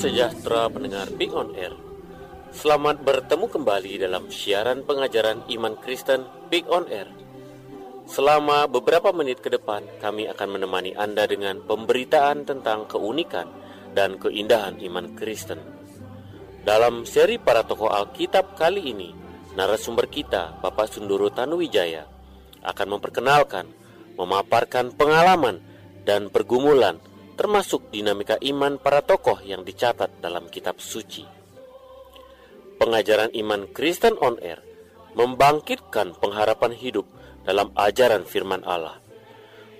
Sejahtera 0.00 0.64
pendengar 0.72 1.12
Big 1.12 1.28
On 1.36 1.52
Air. 1.52 1.76
Selamat 2.56 3.04
bertemu 3.04 3.52
kembali 3.52 4.00
dalam 4.00 4.32
siaran 4.32 4.80
pengajaran 4.80 5.44
iman 5.52 5.76
Kristen 5.76 6.24
Big 6.48 6.64
On 6.72 6.88
Air. 6.88 7.04
Selama 8.08 8.64
beberapa 8.64 9.12
menit 9.12 9.44
ke 9.44 9.52
depan, 9.52 9.84
kami 10.00 10.24
akan 10.24 10.56
menemani 10.56 10.96
Anda 10.96 11.28
dengan 11.28 11.60
pemberitaan 11.68 12.48
tentang 12.48 12.88
keunikan 12.88 13.52
dan 13.92 14.16
keindahan 14.16 14.80
iman 14.80 15.12
Kristen. 15.20 15.60
Dalam 16.64 17.04
seri 17.04 17.36
para 17.36 17.60
tokoh 17.68 17.92
Alkitab 17.92 18.56
kali 18.56 18.96
ini, 18.96 19.12
narasumber 19.52 20.08
kita, 20.08 20.64
Bapak 20.64 20.96
Sundoro 20.96 21.28
Tanuwijaya, 21.28 22.08
akan 22.64 22.96
memperkenalkan, 22.96 23.68
memaparkan 24.16 24.96
pengalaman 24.96 25.60
dan 26.08 26.32
pergumulan 26.32 26.96
termasuk 27.40 27.88
dinamika 27.88 28.36
iman 28.36 28.76
para 28.76 29.00
tokoh 29.00 29.40
yang 29.40 29.64
dicatat 29.64 30.20
dalam 30.20 30.52
kitab 30.52 30.76
suci. 30.76 31.24
Pengajaran 32.76 33.32
iman 33.32 33.64
Kristen 33.72 34.12
on 34.20 34.36
Air 34.44 34.60
membangkitkan 35.16 36.20
pengharapan 36.20 36.76
hidup 36.76 37.08
dalam 37.48 37.72
ajaran 37.80 38.28
firman 38.28 38.60
Allah. 38.68 39.00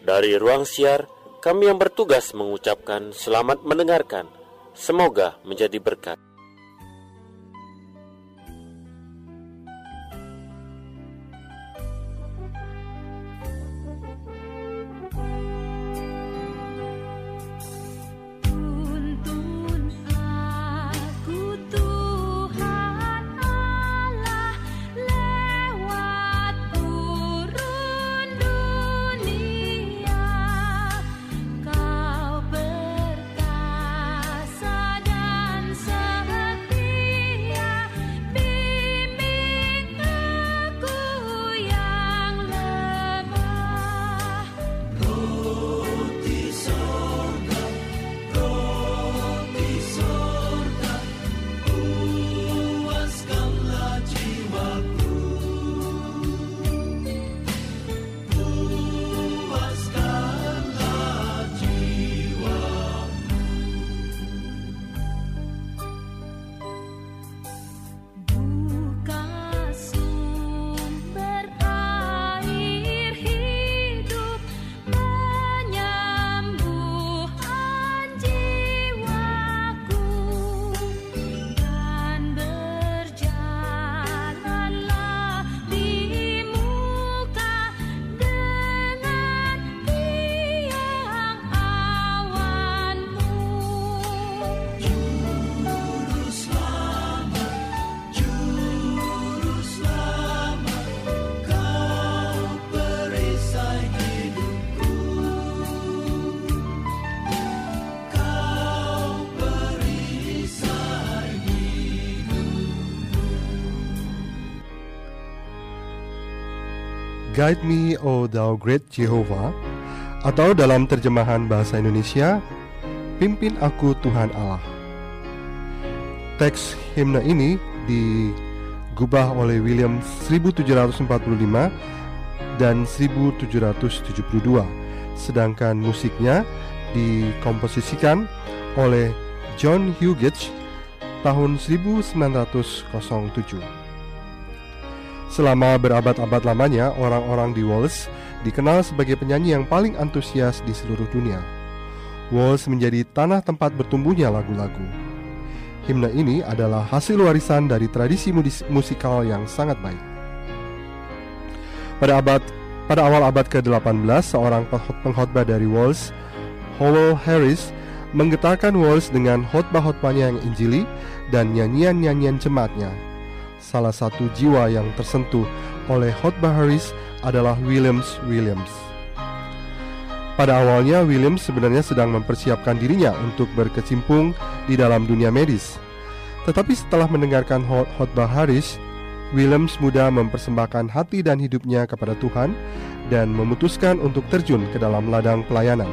Dari 0.00 0.41
ruang 0.41 0.64
siar, 0.64 1.05
kami 1.44 1.69
yang 1.69 1.77
bertugas 1.77 2.33
mengucapkan 2.33 3.12
selamat 3.12 3.61
mendengarkan. 3.69 4.25
Semoga 4.72 5.36
menjadi 5.44 5.77
berkat. 5.77 6.30
Guide 117.41 117.65
me, 117.65 117.97
O 118.05 118.28
Thou 118.28 118.53
Great 118.53 118.93
Jehovah, 118.93 119.56
atau 120.28 120.53
dalam 120.53 120.84
terjemahan 120.84 121.49
bahasa 121.49 121.81
Indonesia, 121.81 122.37
Pimpin 123.17 123.56
aku 123.65 123.97
Tuhan 124.05 124.28
Allah. 124.37 124.61
Teks 126.37 126.77
himne 126.93 127.25
ini 127.25 127.56
digubah 127.89 129.33
oleh 129.33 129.56
William 129.56 130.05
1745 130.28 131.09
dan 132.61 132.84
1772, 132.84 134.61
sedangkan 135.17 135.81
musiknya 135.81 136.45
dikomposisikan 136.93 138.28
oleh 138.77 139.17
John 139.57 139.97
Hughes 139.97 140.53
tahun 141.25 141.57
1907. 141.57 143.79
Selama 145.30 145.78
berabad-abad 145.78 146.42
lamanya, 146.42 146.91
orang-orang 146.98 147.54
di 147.54 147.62
Wales 147.62 148.10
dikenal 148.42 148.82
sebagai 148.82 149.14
penyanyi 149.14 149.54
yang 149.54 149.62
paling 149.62 149.94
antusias 149.94 150.58
di 150.66 150.74
seluruh 150.74 151.06
dunia. 151.14 151.38
Wales 152.34 152.66
menjadi 152.66 153.06
tanah 153.14 153.38
tempat 153.38 153.70
bertumbuhnya 153.78 154.26
lagu-lagu. 154.26 154.82
Himne 155.86 156.10
ini 156.18 156.42
adalah 156.42 156.82
hasil 156.82 157.14
warisan 157.14 157.70
dari 157.70 157.86
tradisi 157.86 158.34
musikal 158.66 159.22
yang 159.22 159.46
sangat 159.46 159.78
baik. 159.78 160.02
Pada 162.02 162.18
abad 162.18 162.42
pada 162.91 163.06
awal 163.06 163.22
abad 163.22 163.47
ke-18, 163.47 164.34
seorang 164.34 164.66
pengkhotbah 165.06 165.47
dari 165.47 165.70
Wales, 165.70 166.10
Howell 166.82 167.14
Harris, 167.14 167.70
menggetarkan 168.18 168.74
Wales 168.74 169.06
dengan 169.14 169.47
khotbah-khotbahnya 169.47 170.34
yang 170.34 170.38
injili 170.42 170.82
dan 171.30 171.54
nyanyian-nyanyian 171.54 172.42
cematnya 172.42 172.91
salah 173.70 173.94
satu 173.94 174.26
jiwa 174.34 174.66
yang 174.66 174.91
tersentuh 174.98 175.47
oleh 175.86 176.10
khotbah 176.19 176.50
Harris 176.50 176.91
adalah 177.22 177.54
Williams 177.62 178.19
Williams. 178.26 178.91
Pada 180.34 180.58
awalnya 180.58 181.06
Williams 181.06 181.47
sebenarnya 181.47 181.86
sedang 181.86 182.10
mempersiapkan 182.10 182.74
dirinya 182.74 183.15
untuk 183.22 183.47
berkecimpung 183.54 184.34
di 184.66 184.74
dalam 184.74 185.06
dunia 185.06 185.30
medis. 185.30 185.78
Tetapi 186.48 186.72
setelah 186.74 187.06
mendengarkan 187.06 187.62
khotbah 187.95 188.27
Harris, 188.27 188.80
Williams 189.36 189.77
mudah 189.78 190.10
mempersembahkan 190.10 190.91
hati 190.91 191.22
dan 191.22 191.39
hidupnya 191.39 191.86
kepada 191.86 192.16
Tuhan 192.18 192.56
dan 193.12 193.30
memutuskan 193.30 194.00
untuk 194.00 194.24
terjun 194.33 194.65
ke 194.74 194.80
dalam 194.80 195.12
ladang 195.12 195.47
pelayanan. 195.47 195.86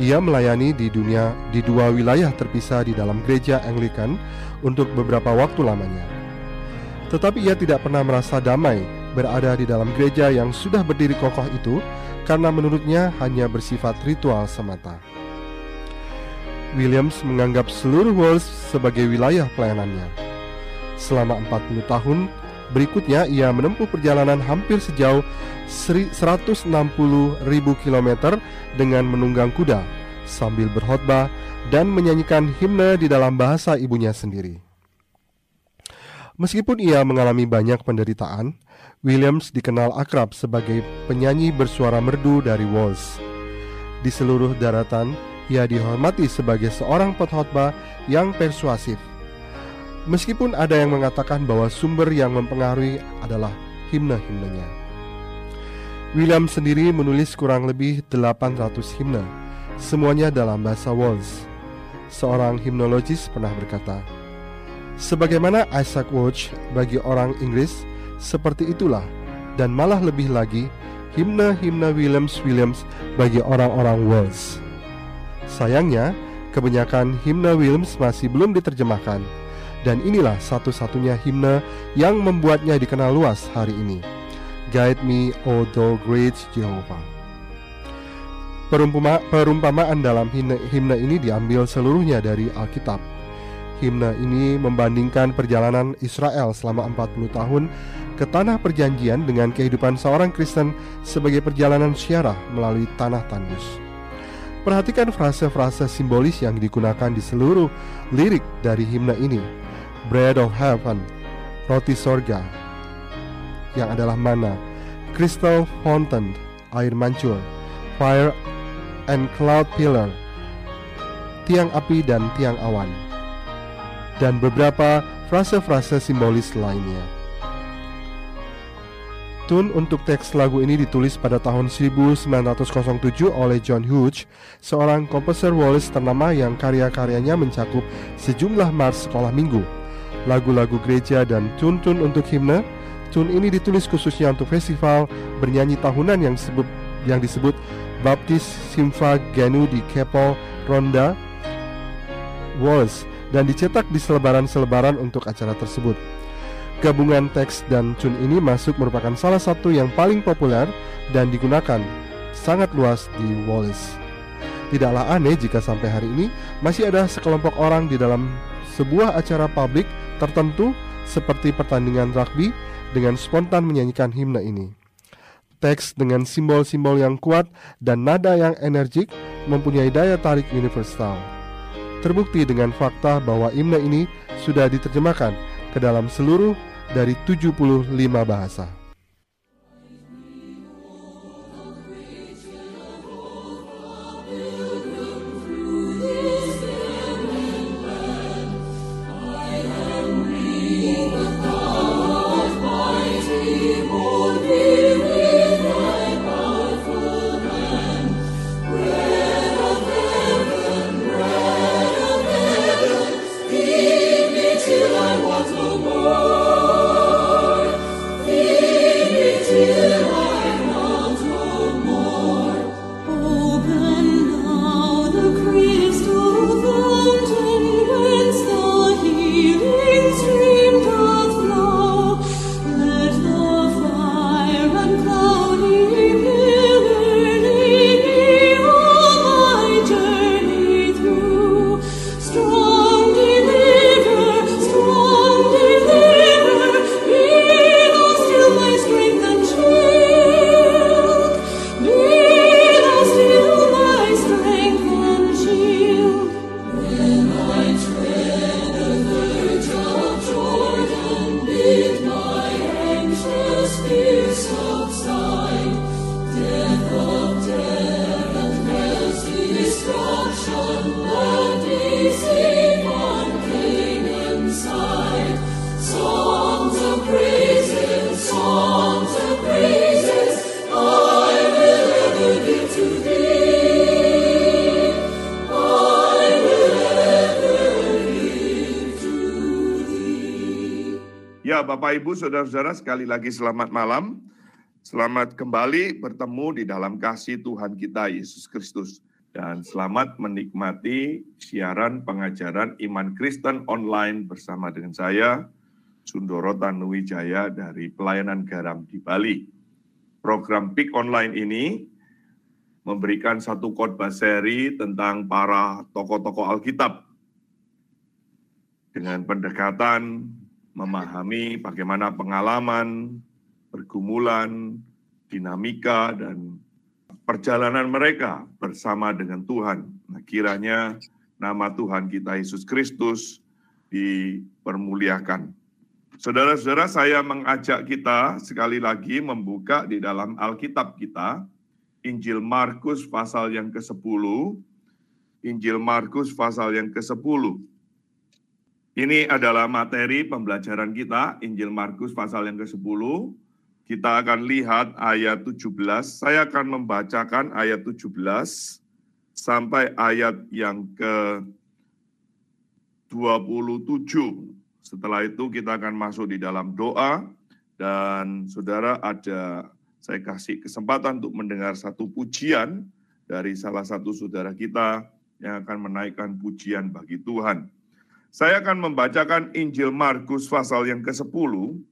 Ia 0.00 0.16
melayani 0.16 0.72
di 0.72 0.88
dunia 0.88 1.34
di 1.52 1.60
dua 1.60 1.92
wilayah 1.92 2.32
terpisah 2.32 2.88
di 2.88 2.96
dalam 2.96 3.20
gereja 3.28 3.60
Anglikan 3.68 4.16
untuk 4.64 4.88
beberapa 4.96 5.34
waktu 5.34 5.60
lamanya. 5.60 6.19
Tetapi 7.10 7.42
ia 7.42 7.58
tidak 7.58 7.82
pernah 7.82 8.06
merasa 8.06 8.38
damai 8.38 8.86
berada 9.12 9.58
di 9.58 9.66
dalam 9.66 9.90
gereja 9.98 10.30
yang 10.30 10.54
sudah 10.54 10.86
berdiri 10.86 11.18
kokoh 11.18 11.46
itu 11.50 11.82
karena 12.22 12.54
menurutnya 12.54 13.10
hanya 13.18 13.50
bersifat 13.50 13.98
ritual 14.06 14.46
semata. 14.46 14.94
Williams 16.78 17.18
menganggap 17.26 17.66
seluruh 17.66 18.14
Wales 18.14 18.46
sebagai 18.70 19.10
wilayah 19.10 19.50
pelayanannya. 19.58 20.06
Selama 20.94 21.42
40 21.50 21.82
tahun 21.90 22.18
berikutnya 22.70 23.26
ia 23.26 23.50
menempuh 23.50 23.90
perjalanan 23.90 24.38
hampir 24.38 24.78
sejauh 24.78 25.26
160 25.66 26.70
ribu 27.50 27.72
kilometer 27.82 28.38
dengan 28.78 29.02
menunggang 29.02 29.50
kuda 29.50 29.82
sambil 30.30 30.70
berkhotbah 30.70 31.26
dan 31.74 31.90
menyanyikan 31.90 32.54
himne 32.62 32.94
di 32.94 33.10
dalam 33.10 33.34
bahasa 33.34 33.74
ibunya 33.74 34.14
sendiri. 34.14 34.69
Meskipun 36.40 36.80
ia 36.80 37.04
mengalami 37.04 37.44
banyak 37.44 37.84
penderitaan, 37.84 38.56
Williams 39.04 39.52
dikenal 39.52 39.92
akrab 39.92 40.32
sebagai 40.32 40.80
penyanyi 41.04 41.52
bersuara 41.52 42.00
merdu 42.00 42.40
dari 42.40 42.64
Wales. 42.64 43.20
Di 44.00 44.08
seluruh 44.08 44.56
daratan, 44.56 45.12
ia 45.52 45.68
dihormati 45.68 46.24
sebagai 46.32 46.72
seorang 46.72 47.12
pengkhotbah 47.12 47.76
yang 48.08 48.32
persuasif. 48.32 48.96
Meskipun 50.08 50.56
ada 50.56 50.80
yang 50.80 50.96
mengatakan 50.96 51.44
bahwa 51.44 51.68
sumber 51.68 52.08
yang 52.08 52.32
mempengaruhi 52.32 53.04
adalah 53.20 53.52
himne-himnenya. 53.92 54.64
William 56.16 56.48
sendiri 56.48 56.88
menulis 56.88 57.36
kurang 57.36 57.68
lebih 57.68 58.00
800 58.08 58.80
himne, 58.96 59.20
semuanya 59.76 60.32
dalam 60.32 60.64
bahasa 60.64 60.88
Wales. 60.88 61.44
seorang 62.10 62.58
himnologis 62.58 63.30
pernah 63.30 63.54
berkata, 63.54 64.02
Sebagaimana 65.00 65.64
Isaac 65.72 66.12
Watch 66.12 66.52
bagi 66.76 67.00
orang 67.00 67.32
Inggris, 67.40 67.88
seperti 68.20 68.68
itulah, 68.68 69.02
dan 69.56 69.72
malah 69.72 69.96
lebih 69.96 70.28
lagi, 70.28 70.68
himne-himne 71.16 71.96
Williams-Williams 71.96 72.84
bagi 73.16 73.40
orang-orang 73.40 74.04
Wales. 74.04 74.60
Sayangnya, 75.48 76.12
kebanyakan 76.52 77.16
himne 77.24 77.56
Williams 77.56 77.96
masih 77.96 78.28
belum 78.28 78.52
diterjemahkan, 78.52 79.24
dan 79.88 80.04
inilah 80.04 80.36
satu-satunya 80.36 81.16
himne 81.24 81.64
yang 81.96 82.20
membuatnya 82.20 82.76
dikenal 82.76 83.16
luas 83.16 83.48
hari 83.56 83.72
ini. 83.72 84.04
Guide 84.68 85.00
me, 85.00 85.32
O 85.48 85.64
thou 85.72 85.96
great 86.04 86.36
Jehovah. 86.52 87.00
Perumpama, 88.68 89.18
perumpamaan 89.32 90.04
dalam 90.04 90.28
himne, 90.30 90.60
himne 90.70 90.94
ini 90.94 91.16
diambil 91.16 91.64
seluruhnya 91.66 92.20
dari 92.22 92.52
Alkitab. 92.54 93.19
Himne 93.80 94.12
ini 94.20 94.60
membandingkan 94.60 95.32
perjalanan 95.32 95.96
Israel 96.04 96.52
selama 96.52 96.84
40 96.92 97.32
tahun 97.32 97.64
ke 98.20 98.28
tanah 98.28 98.60
perjanjian 98.60 99.24
dengan 99.24 99.48
kehidupan 99.48 99.96
seorang 99.96 100.28
Kristen 100.28 100.76
sebagai 101.00 101.40
perjalanan 101.40 101.96
syarah 101.96 102.36
melalui 102.52 102.84
tanah 103.00 103.24
tandus. 103.32 103.64
Perhatikan 104.60 105.08
frase-frase 105.08 105.88
simbolis 105.88 106.44
yang 106.44 106.60
digunakan 106.60 107.08
di 107.08 107.24
seluruh 107.24 107.72
lirik 108.12 108.44
dari 108.60 108.84
himne 108.84 109.16
ini. 109.16 109.40
Bread 110.12 110.36
of 110.36 110.52
Heaven, 110.52 111.00
roti 111.64 111.96
sorga, 111.96 112.44
yang 113.72 113.96
adalah 113.96 114.20
mana, 114.20 114.52
crystal 115.16 115.64
fountain, 115.80 116.36
air 116.76 116.92
mancur, 116.92 117.40
fire 117.96 118.36
and 119.08 119.32
cloud 119.40 119.64
pillar, 119.80 120.12
tiang 121.48 121.72
api 121.72 122.04
dan 122.04 122.28
tiang 122.36 122.58
awan, 122.60 122.90
dan 124.20 124.36
beberapa 124.38 125.00
frase-frase 125.32 125.98
simbolis 125.98 126.52
lainnya. 126.52 127.00
Tune 129.50 129.74
untuk 129.74 130.06
teks 130.06 130.30
lagu 130.38 130.62
ini 130.62 130.78
ditulis 130.78 131.18
pada 131.18 131.42
tahun 131.42 131.66
1907 131.66 132.54
oleh 133.34 133.58
John 133.58 133.82
Hughes, 133.82 134.22
seorang 134.62 135.10
komposer 135.10 135.50
Wallace 135.50 135.90
ternama 135.90 136.30
yang 136.30 136.54
karya-karyanya 136.54 137.34
mencakup 137.34 137.82
sejumlah 138.14 138.70
mars 138.70 139.10
sekolah 139.10 139.34
minggu, 139.34 139.58
lagu-lagu 140.30 140.78
gereja 140.86 141.26
dan 141.26 141.50
tune-tune 141.58 141.98
untuk 141.98 142.22
himne. 142.30 142.62
Tune 143.10 143.26
ini 143.34 143.50
ditulis 143.50 143.90
khususnya 143.90 144.30
untuk 144.30 144.54
festival 144.54 145.10
bernyanyi 145.42 145.74
tahunan 145.82 146.22
yang 146.22 146.38
disebut, 146.38 146.66
yang 147.10 147.18
disebut 147.18 147.58
Baptis 148.06 148.46
Simfa 148.70 149.18
Genu 149.34 149.66
di 149.66 149.82
Kepo 149.90 150.38
Ronda 150.70 151.18
Wallace 152.62 153.09
dan 153.30 153.46
dicetak 153.46 153.86
di 153.90 153.98
selebaran-selebaran 153.98 154.98
untuk 154.98 155.26
acara 155.26 155.54
tersebut. 155.58 155.94
Gabungan 156.80 157.28
teks 157.36 157.60
dan 157.68 157.92
tune 158.00 158.16
ini 158.24 158.40
masuk 158.40 158.78
merupakan 158.80 159.12
salah 159.12 159.40
satu 159.40 159.68
yang 159.68 159.92
paling 159.92 160.24
populer 160.24 160.64
dan 161.12 161.28
digunakan 161.28 161.82
sangat 162.32 162.72
luas 162.72 163.06
di 163.20 163.44
Wallace. 163.44 164.00
Tidaklah 164.72 165.12
aneh 165.12 165.36
jika 165.36 165.58
sampai 165.60 165.90
hari 165.90 166.08
ini 166.08 166.26
masih 166.64 166.88
ada 166.88 167.04
sekelompok 167.04 167.52
orang 167.58 167.90
di 167.90 167.98
dalam 167.98 168.30
sebuah 168.78 169.18
acara 169.18 169.50
publik 169.50 169.84
tertentu 170.22 170.72
seperti 171.04 171.50
pertandingan 171.50 172.14
rugby 172.14 172.54
dengan 172.96 173.18
spontan 173.18 173.66
menyanyikan 173.66 174.14
himne 174.14 174.40
ini. 174.40 174.72
Teks 175.60 175.92
dengan 175.92 176.24
simbol-simbol 176.24 176.96
yang 176.96 177.20
kuat 177.20 177.44
dan 177.84 178.08
nada 178.08 178.32
yang 178.38 178.56
energik 178.64 179.12
mempunyai 179.44 179.92
daya 179.92 180.16
tarik 180.16 180.48
universal. 180.56 181.39
Terbukti 182.00 182.48
dengan 182.48 182.72
fakta 182.72 183.20
bahwa 183.20 183.52
himne 183.52 183.76
ini 183.76 184.02
sudah 184.40 184.72
diterjemahkan 184.72 185.36
ke 185.70 185.78
dalam 185.78 186.08
seluruh 186.08 186.56
dari 186.96 187.12
75 187.28 187.92
bahasa. 188.24 188.79
Ibu, 292.10 292.18
Saudara-saudara, 292.26 292.74
sekali 292.74 293.06
lagi 293.06 293.30
selamat 293.30 293.70
malam. 293.70 294.18
Selamat 294.82 295.38
kembali 295.38 296.02
bertemu 296.02 296.58
di 296.58 296.64
dalam 296.66 296.98
kasih 296.98 297.38
Tuhan 297.38 297.78
kita 297.78 298.10
Yesus 298.10 298.50
Kristus 298.50 298.98
dan 299.30 299.62
selamat 299.62 300.18
menikmati 300.18 301.22
siaran 301.38 302.02
pengajaran 302.02 302.74
iman 302.82 303.14
Kristen 303.14 303.62
online 303.70 304.26
bersama 304.26 304.74
dengan 304.74 304.90
saya 304.90 305.46
Sundoro 306.02 306.50
Tanuwijaya 306.58 307.46
dari 307.46 307.94
Pelayanan 307.94 308.42
Garam 308.42 308.82
di 308.90 308.98
Bali. 308.98 309.46
Program 310.18 310.74
PIK 310.74 310.90
online 310.90 311.38
ini 311.38 311.86
memberikan 312.90 313.38
satu 313.38 313.70
khotbah 313.70 314.10
seri 314.10 314.74
tentang 314.74 315.30
para 315.30 315.86
tokoh-tokoh 315.94 316.58
Alkitab 316.58 317.06
dengan 318.98 319.22
pendekatan 319.22 320.26
memahami 320.74 321.58
bagaimana 321.58 322.14
pengalaman, 322.14 323.18
pergumulan, 323.70 324.78
dinamika, 325.30 326.14
dan 326.14 326.58
perjalanan 327.26 327.86
mereka 327.86 328.42
bersama 328.58 329.14
dengan 329.14 329.46
Tuhan. 329.46 329.86
Nah, 330.10 330.22
kiranya 330.26 330.98
nama 331.38 331.70
Tuhan 331.70 332.10
kita 332.10 332.36
Yesus 332.38 332.66
Kristus 332.66 333.38
dipermuliakan. 333.90 335.54
Saudara-saudara, 336.20 336.84
saya 336.84 337.24
mengajak 337.24 337.88
kita 337.88 338.36
sekali 338.44 338.76
lagi 338.76 339.24
membuka 339.24 339.88
di 339.88 340.02
dalam 340.02 340.36
Alkitab 340.36 341.00
kita, 341.00 341.48
Injil 342.04 342.44
Markus 342.44 343.08
pasal 343.08 343.56
yang 343.56 343.72
ke-10, 343.72 344.24
Injil 345.48 345.80
Markus 345.80 346.36
pasal 346.36 346.76
yang 346.76 346.92
ke-10. 346.92 347.69
Ini 348.98 349.30
adalah 349.30 349.70
materi 349.70 350.26
pembelajaran 350.26 350.90
kita, 350.90 351.38
Injil 351.46 351.70
Markus 351.70 352.10
pasal 352.10 352.50
yang 352.50 352.58
ke-10. 352.58 353.02
Kita 353.86 354.18
akan 354.18 354.46
lihat 354.50 354.98
ayat 354.98 355.46
17. 355.46 355.70
Saya 356.02 356.46
akan 356.46 356.82
membacakan 356.82 357.54
ayat 357.54 357.86
17 357.86 358.10
sampai 359.30 359.94
ayat 359.94 360.42
yang 360.50 360.90
ke 360.98 361.46
27. 363.14 364.58
Setelah 364.82 365.22
itu 365.26 365.46
kita 365.50 365.78
akan 365.78 365.94
masuk 365.94 366.34
di 366.34 366.42
dalam 366.42 366.74
doa 366.74 367.22
dan 367.78 368.50
saudara 368.50 368.98
ada 368.98 369.70
saya 370.02 370.18
kasih 370.18 370.58
kesempatan 370.66 371.22
untuk 371.22 371.34
mendengar 371.34 371.78
satu 371.78 372.10
pujian 372.10 372.90
dari 373.30 373.54
salah 373.54 373.86
satu 373.86 374.10
saudara 374.10 374.50
kita 374.50 375.06
yang 375.38 375.62
akan 375.62 375.78
menaikkan 375.86 376.34
pujian 376.34 376.90
bagi 376.90 377.22
Tuhan. 377.22 377.70
Saya 378.30 378.62
akan 378.62 378.78
membacakan 378.90 379.50
Injil 379.58 379.90
Markus 379.90 380.46
pasal 380.46 380.86
yang 380.86 381.02
ke-10 381.02 381.82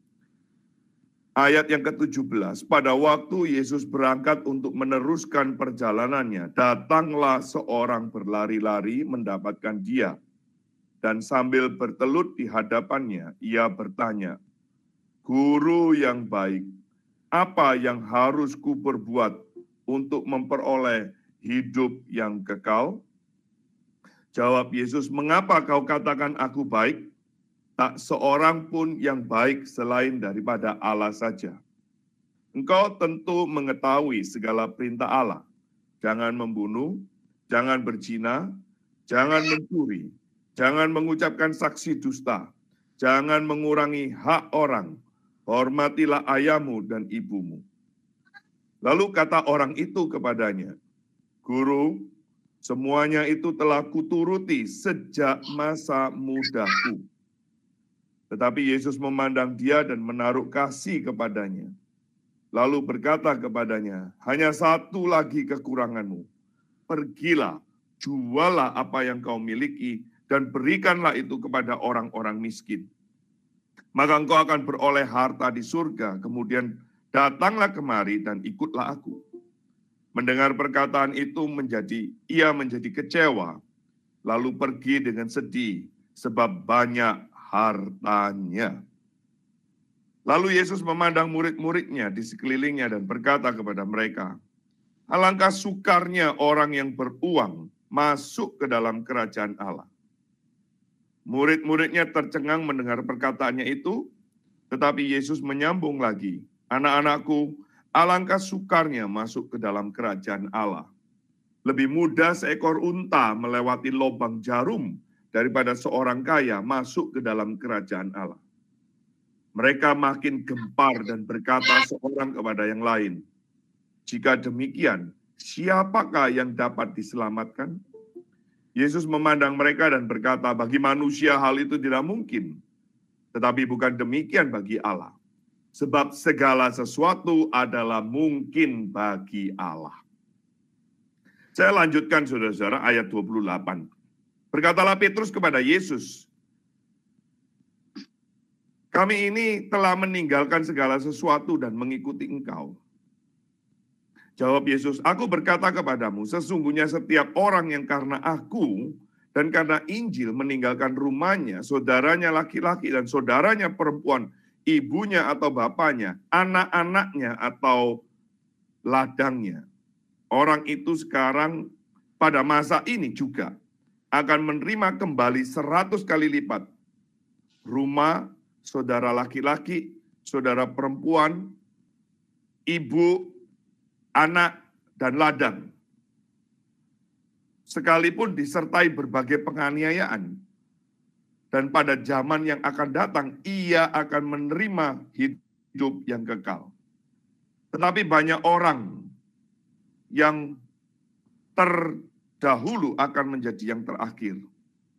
ayat 1.35 1.67
yang 1.67 1.83
ke-17. 1.83 2.63
Pada 2.71 2.95
waktu 2.95 3.59
Yesus 3.59 3.83
berangkat 3.83 4.47
untuk 4.47 4.71
meneruskan 4.71 5.59
perjalanannya, 5.59 6.55
datanglah 6.55 7.43
seorang 7.43 8.15
berlari-lari 8.15 9.03
mendapatkan 9.03 9.83
dia 9.83 10.15
dan 11.03 11.19
sambil 11.19 11.71
bertelut 11.75 12.39
di 12.39 12.47
hadapannya, 12.47 13.35
ia 13.43 13.67
bertanya, 13.67 14.39
Guru 15.27 15.93
yang 15.93 16.25
baik, 16.25 16.65
apa 17.29 17.75
yang 17.75 18.01
harus 18.01 18.55
ku 18.55 18.79
perbuat 18.79 19.37
untuk 19.85 20.25
memperoleh 20.25 21.13
hidup 21.45 21.93
yang 22.09 22.41
kekal? 22.47 23.03
Jawab 24.37 24.73
Yesus, 24.73 25.09
mengapa 25.09 25.61
kau 25.65 25.83
katakan 25.83 26.37
aku 26.37 26.63
baik? 26.63 27.09
Tak 27.79 27.97
seorang 27.97 28.67
pun 28.67 28.99
yang 28.99 29.23
baik 29.23 29.65
selain 29.65 30.19
daripada 30.19 30.75
Allah 30.83 31.15
saja. 31.15 31.55
Engkau 32.51 32.99
tentu 32.99 33.47
mengetahui 33.47 34.27
segala 34.27 34.67
perintah 34.67 35.07
Allah. 35.07 35.43
Jangan 36.03 36.35
membunuh, 36.35 36.99
jangan 37.47 37.83
berzina, 37.87 38.51
jangan 39.07 39.47
mencuri, 39.47 40.11
Jangan 40.59 40.91
mengucapkan 40.91 41.55
saksi 41.55 42.03
dusta. 42.03 42.51
Jangan 42.99 43.47
mengurangi 43.47 44.11
hak 44.11 44.51
orang. 44.51 44.99
Hormatilah 45.47 46.27
ayahmu 46.27 46.83
dan 46.83 47.07
ibumu. 47.15 47.63
Lalu 48.83 49.15
kata 49.15 49.47
orang 49.47 49.79
itu 49.79 50.11
kepadanya, 50.11 50.75
Guru, 51.47 52.03
semuanya 52.63 53.25
itu 53.25 53.55
telah 53.55 53.83
kuturuti 53.87 54.67
sejak 54.69 55.43
masa 55.55 56.11
mudaku. 56.11 57.03
Tetapi 58.29 58.61
Yesus 58.61 59.01
memandang 59.01 59.57
dia 59.57 59.81
dan 59.81 60.05
menaruh 60.05 60.47
kasih 60.53 61.01
kepadanya. 61.01 61.73
Lalu 62.53 62.81
berkata 62.81 63.37
kepadanya, 63.37 64.13
hanya 64.25 64.53
satu 64.53 65.05
lagi 65.05 65.45
kekuranganmu. 65.45 66.25
Pergilah, 66.89 67.61
jualah 68.01 68.73
apa 68.73 69.05
yang 69.05 69.21
kau 69.21 69.37
miliki, 69.37 70.05
dan 70.29 70.49
berikanlah 70.49 71.17
itu 71.17 71.41
kepada 71.41 71.77
orang-orang 71.77 72.41
miskin. 72.41 72.89
Maka 73.93 74.21
engkau 74.21 74.37
akan 74.41 74.65
beroleh 74.65 75.05
harta 75.05 75.49
di 75.53 75.65
surga, 75.65 76.21
kemudian 76.21 76.77
datanglah 77.13 77.73
kemari 77.73 78.21
dan 78.21 78.41
ikutlah 78.45 78.97
aku. 78.97 79.28
Mendengar 80.19 80.51
perkataan 80.51 81.15
itu 81.15 81.47
menjadi 81.47 82.11
ia 82.27 82.51
menjadi 82.51 82.91
kecewa, 82.91 83.63
lalu 84.27 84.51
pergi 84.51 84.99
dengan 84.99 85.31
sedih 85.31 85.87
sebab 86.19 86.67
banyak 86.67 87.23
hartanya. 87.31 88.83
Lalu 90.27 90.59
Yesus 90.59 90.83
memandang 90.83 91.31
murid-muridnya 91.31 92.11
di 92.11 92.27
sekelilingnya 92.27 92.99
dan 92.99 93.07
berkata 93.07 93.55
kepada 93.55 93.87
mereka, 93.87 94.35
Alangkah 95.07 95.55
sukarnya 95.55 96.35
orang 96.43 96.75
yang 96.75 96.91
beruang 96.99 97.71
masuk 97.87 98.59
ke 98.59 98.67
dalam 98.67 99.07
kerajaan 99.07 99.55
Allah. 99.63 99.87
Murid-muridnya 101.31 102.11
tercengang 102.11 102.67
mendengar 102.67 103.07
perkataannya 103.07 103.71
itu, 103.71 104.11
tetapi 104.67 105.15
Yesus 105.15 105.39
menyambung 105.39 106.03
lagi, 106.03 106.43
Anak-anakku, 106.67 107.68
alangkah 107.99 108.39
sukarnya 108.39 109.11
masuk 109.11 109.51
ke 109.51 109.57
dalam 109.59 109.91
kerajaan 109.91 110.47
Allah. 110.55 110.87
Lebih 111.67 111.91
mudah 111.91 112.39
seekor 112.39 112.79
unta 112.79 113.35
melewati 113.35 113.91
lubang 113.91 114.39
jarum 114.39 114.95
daripada 115.35 115.75
seorang 115.75 116.23
kaya 116.23 116.63
masuk 116.63 117.19
ke 117.19 117.21
dalam 117.21 117.59
kerajaan 117.59 118.15
Allah. 118.15 118.39
Mereka 119.59 119.99
makin 119.99 120.47
gempar 120.47 121.03
dan 121.03 121.27
berkata 121.27 121.83
seorang 121.91 122.39
kepada 122.39 122.71
yang 122.71 122.79
lain, 122.79 123.27
"Jika 124.07 124.39
demikian, 124.39 125.11
siapakah 125.35 126.31
yang 126.31 126.55
dapat 126.55 126.95
diselamatkan?" 126.95 127.83
Yesus 128.79 129.11
memandang 129.11 129.59
mereka 129.59 129.91
dan 129.91 130.07
berkata, 130.07 130.55
bagi 130.55 130.79
manusia 130.79 131.35
hal 131.35 131.59
itu 131.59 131.75
tidak 131.83 132.07
mungkin. 132.07 132.63
Tetapi 133.35 133.67
bukan 133.67 133.99
demikian 133.99 134.55
bagi 134.55 134.79
Allah. 134.87 135.18
Sebab 135.79 136.11
segala 136.11 136.75
sesuatu 136.75 137.47
adalah 137.55 138.03
mungkin 138.03 138.91
bagi 138.91 139.55
Allah. 139.55 139.95
Saya 141.55 141.71
lanjutkan 141.71 142.27
saudara-saudara 142.27 142.83
ayat 142.83 143.07
28. 143.07 143.87
Berkatalah 144.51 144.99
Petrus 144.99 145.31
kepada 145.31 145.63
Yesus, 145.63 146.27
kami 148.91 149.31
ini 149.31 149.71
telah 149.71 149.95
meninggalkan 149.95 150.67
segala 150.67 150.99
sesuatu 150.99 151.55
dan 151.55 151.79
mengikuti 151.79 152.27
engkau. 152.27 152.75
Jawab 154.35 154.67
Yesus, 154.67 154.99
aku 155.07 155.31
berkata 155.31 155.71
kepadamu, 155.71 156.27
sesungguhnya 156.27 156.91
setiap 156.91 157.31
orang 157.39 157.71
yang 157.71 157.87
karena 157.87 158.19
aku 158.27 158.99
dan 159.31 159.55
karena 159.55 159.79
Injil 159.87 160.35
meninggalkan 160.35 160.99
rumahnya, 160.99 161.63
saudaranya 161.63 162.35
laki-laki 162.35 162.91
dan 162.91 163.07
saudaranya 163.07 163.71
perempuan, 163.71 164.35
ibunya 164.69 165.25
atau 165.33 165.49
bapaknya, 165.49 166.21
anak-anaknya 166.29 167.41
atau 167.41 168.05
ladangnya. 168.85 169.65
Orang 170.29 170.69
itu 170.69 170.93
sekarang 170.93 171.73
pada 172.21 172.45
masa 172.45 172.85
ini 172.85 173.09
juga 173.17 173.57
akan 174.13 174.41
menerima 174.45 175.01
kembali 175.01 175.41
seratus 175.49 176.05
kali 176.05 176.29
lipat 176.29 176.69
rumah, 177.65 178.29
saudara 178.65 179.13
laki-laki, 179.13 179.93
saudara 180.25 180.65
perempuan, 180.65 181.53
ibu, 182.65 183.29
anak, 184.17 184.61
dan 184.97 185.17
ladang. 185.21 185.59
Sekalipun 187.69 188.33
disertai 188.33 188.89
berbagai 188.89 189.45
penganiayaan, 189.45 190.41
dan 191.49 191.73
pada 191.73 191.97
zaman 192.01 192.45
yang 192.45 192.61
akan 192.61 192.89
datang, 192.93 193.27
ia 193.45 193.89
akan 193.93 194.23
menerima 194.25 195.01
hidup 195.17 196.05
yang 196.05 196.23
kekal. 196.29 196.69
Tetapi 197.73 198.05
banyak 198.05 198.41
orang 198.45 199.09
yang 200.13 200.57
terdahulu 201.57 202.97
akan 202.97 203.27
menjadi 203.39 203.77
yang 203.77 203.83
terakhir, 203.85 204.37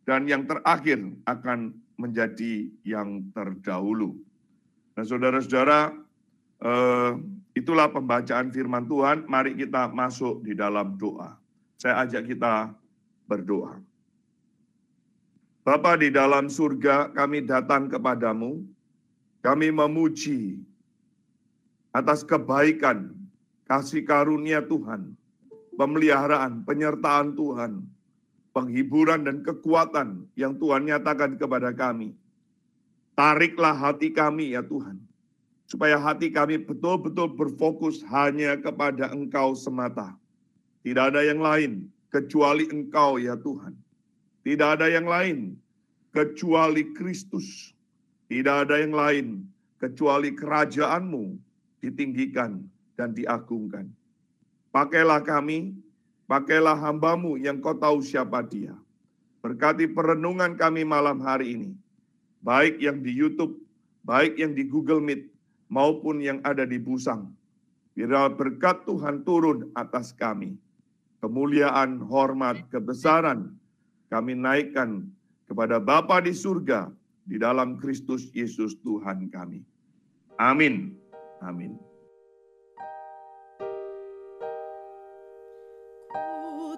dan 0.06 0.26
yang 0.26 0.42
terakhir 0.46 0.98
akan 1.26 1.74
menjadi 1.98 2.66
yang 2.82 3.26
terdahulu. 3.34 4.18
Nah, 4.98 5.04
saudara-saudara, 5.06 5.94
eh, 6.62 7.12
Itulah 7.50 7.90
pembacaan 7.90 8.54
firman 8.54 8.86
Tuhan. 8.86 9.26
Mari 9.26 9.58
kita 9.58 9.90
masuk 9.90 10.46
di 10.46 10.54
dalam 10.54 10.94
doa. 10.94 11.34
Saya 11.74 12.06
ajak 12.06 12.30
kita 12.30 12.70
berdoa. 13.26 13.82
Bapa 15.60 16.00
di 16.00 16.08
dalam 16.08 16.48
surga, 16.48 17.12
kami 17.12 17.44
datang 17.44 17.92
kepadamu. 17.92 18.64
Kami 19.40 19.72
memuji 19.72 20.60
atas 21.96 22.20
kebaikan, 22.24 23.12
kasih 23.64 24.04
karunia 24.04 24.60
Tuhan, 24.60 25.16
pemeliharaan, 25.80 26.60
penyertaan 26.68 27.32
Tuhan, 27.32 27.80
penghiburan 28.52 29.24
dan 29.24 29.40
kekuatan 29.40 30.28
yang 30.36 30.60
Tuhan 30.60 30.88
nyatakan 30.88 31.40
kepada 31.40 31.72
kami. 31.72 32.12
Tariklah 33.16 33.76
hati 33.76 34.12
kami 34.12 34.52
ya 34.56 34.64
Tuhan 34.64 35.00
supaya 35.70 35.94
hati 36.02 36.34
kami 36.34 36.58
betul-betul 36.58 37.30
berfokus 37.38 38.02
hanya 38.10 38.58
kepada 38.58 39.14
Engkau 39.14 39.54
semata. 39.54 40.18
Tidak 40.82 41.14
ada 41.14 41.22
yang 41.22 41.38
lain 41.38 41.86
kecuali 42.10 42.66
Engkau 42.74 43.22
ya 43.22 43.38
Tuhan. 43.38 43.78
Tidak 44.40 44.68
ada 44.80 44.88
yang 44.88 45.04
lain 45.04 45.60
kecuali 46.16 46.96
Kristus. 46.96 47.76
Tidak 48.30 48.66
ada 48.66 48.80
yang 48.80 48.94
lain 48.94 49.26
kecuali 49.76 50.32
kerajaanmu 50.32 51.36
ditinggikan 51.82 52.62
dan 52.94 53.12
diagungkan. 53.12 53.90
Pakailah 54.70 55.20
kami, 55.26 55.74
pakailah 56.30 56.78
hambamu 56.78 57.36
yang 57.36 57.58
kau 57.58 57.74
tahu 57.74 58.00
siapa 58.00 58.46
dia. 58.46 58.76
Berkati 59.40 59.90
perenungan 59.90 60.54
kami 60.54 60.86
malam 60.86 61.18
hari 61.18 61.58
ini. 61.58 61.70
Baik 62.40 62.78
yang 62.80 63.02
di 63.02 63.12
Youtube, 63.12 63.56
baik 64.04 64.38
yang 64.38 64.54
di 64.56 64.64
Google 64.64 65.02
Meet, 65.02 65.28
maupun 65.68 66.22
yang 66.22 66.38
ada 66.46 66.64
di 66.64 66.80
busang. 66.80 67.28
Biarlah 67.92 68.32
berkat 68.32 68.88
Tuhan 68.88 69.26
turun 69.26 69.68
atas 69.76 70.16
kami. 70.16 70.56
Kemuliaan, 71.20 72.00
hormat, 72.00 72.64
kebesaran 72.72 73.59
kami 74.10 74.34
naikkan 74.34 75.06
kepada 75.46 75.78
Bapa 75.78 76.18
di 76.18 76.34
surga 76.34 76.90
di 77.24 77.38
dalam 77.38 77.78
Kristus 77.78 78.28
Yesus 78.34 78.74
Tuhan 78.82 79.30
kami. 79.30 79.62
Amin. 80.42 80.98
Amin. 81.40 81.78
Ku 86.10 86.76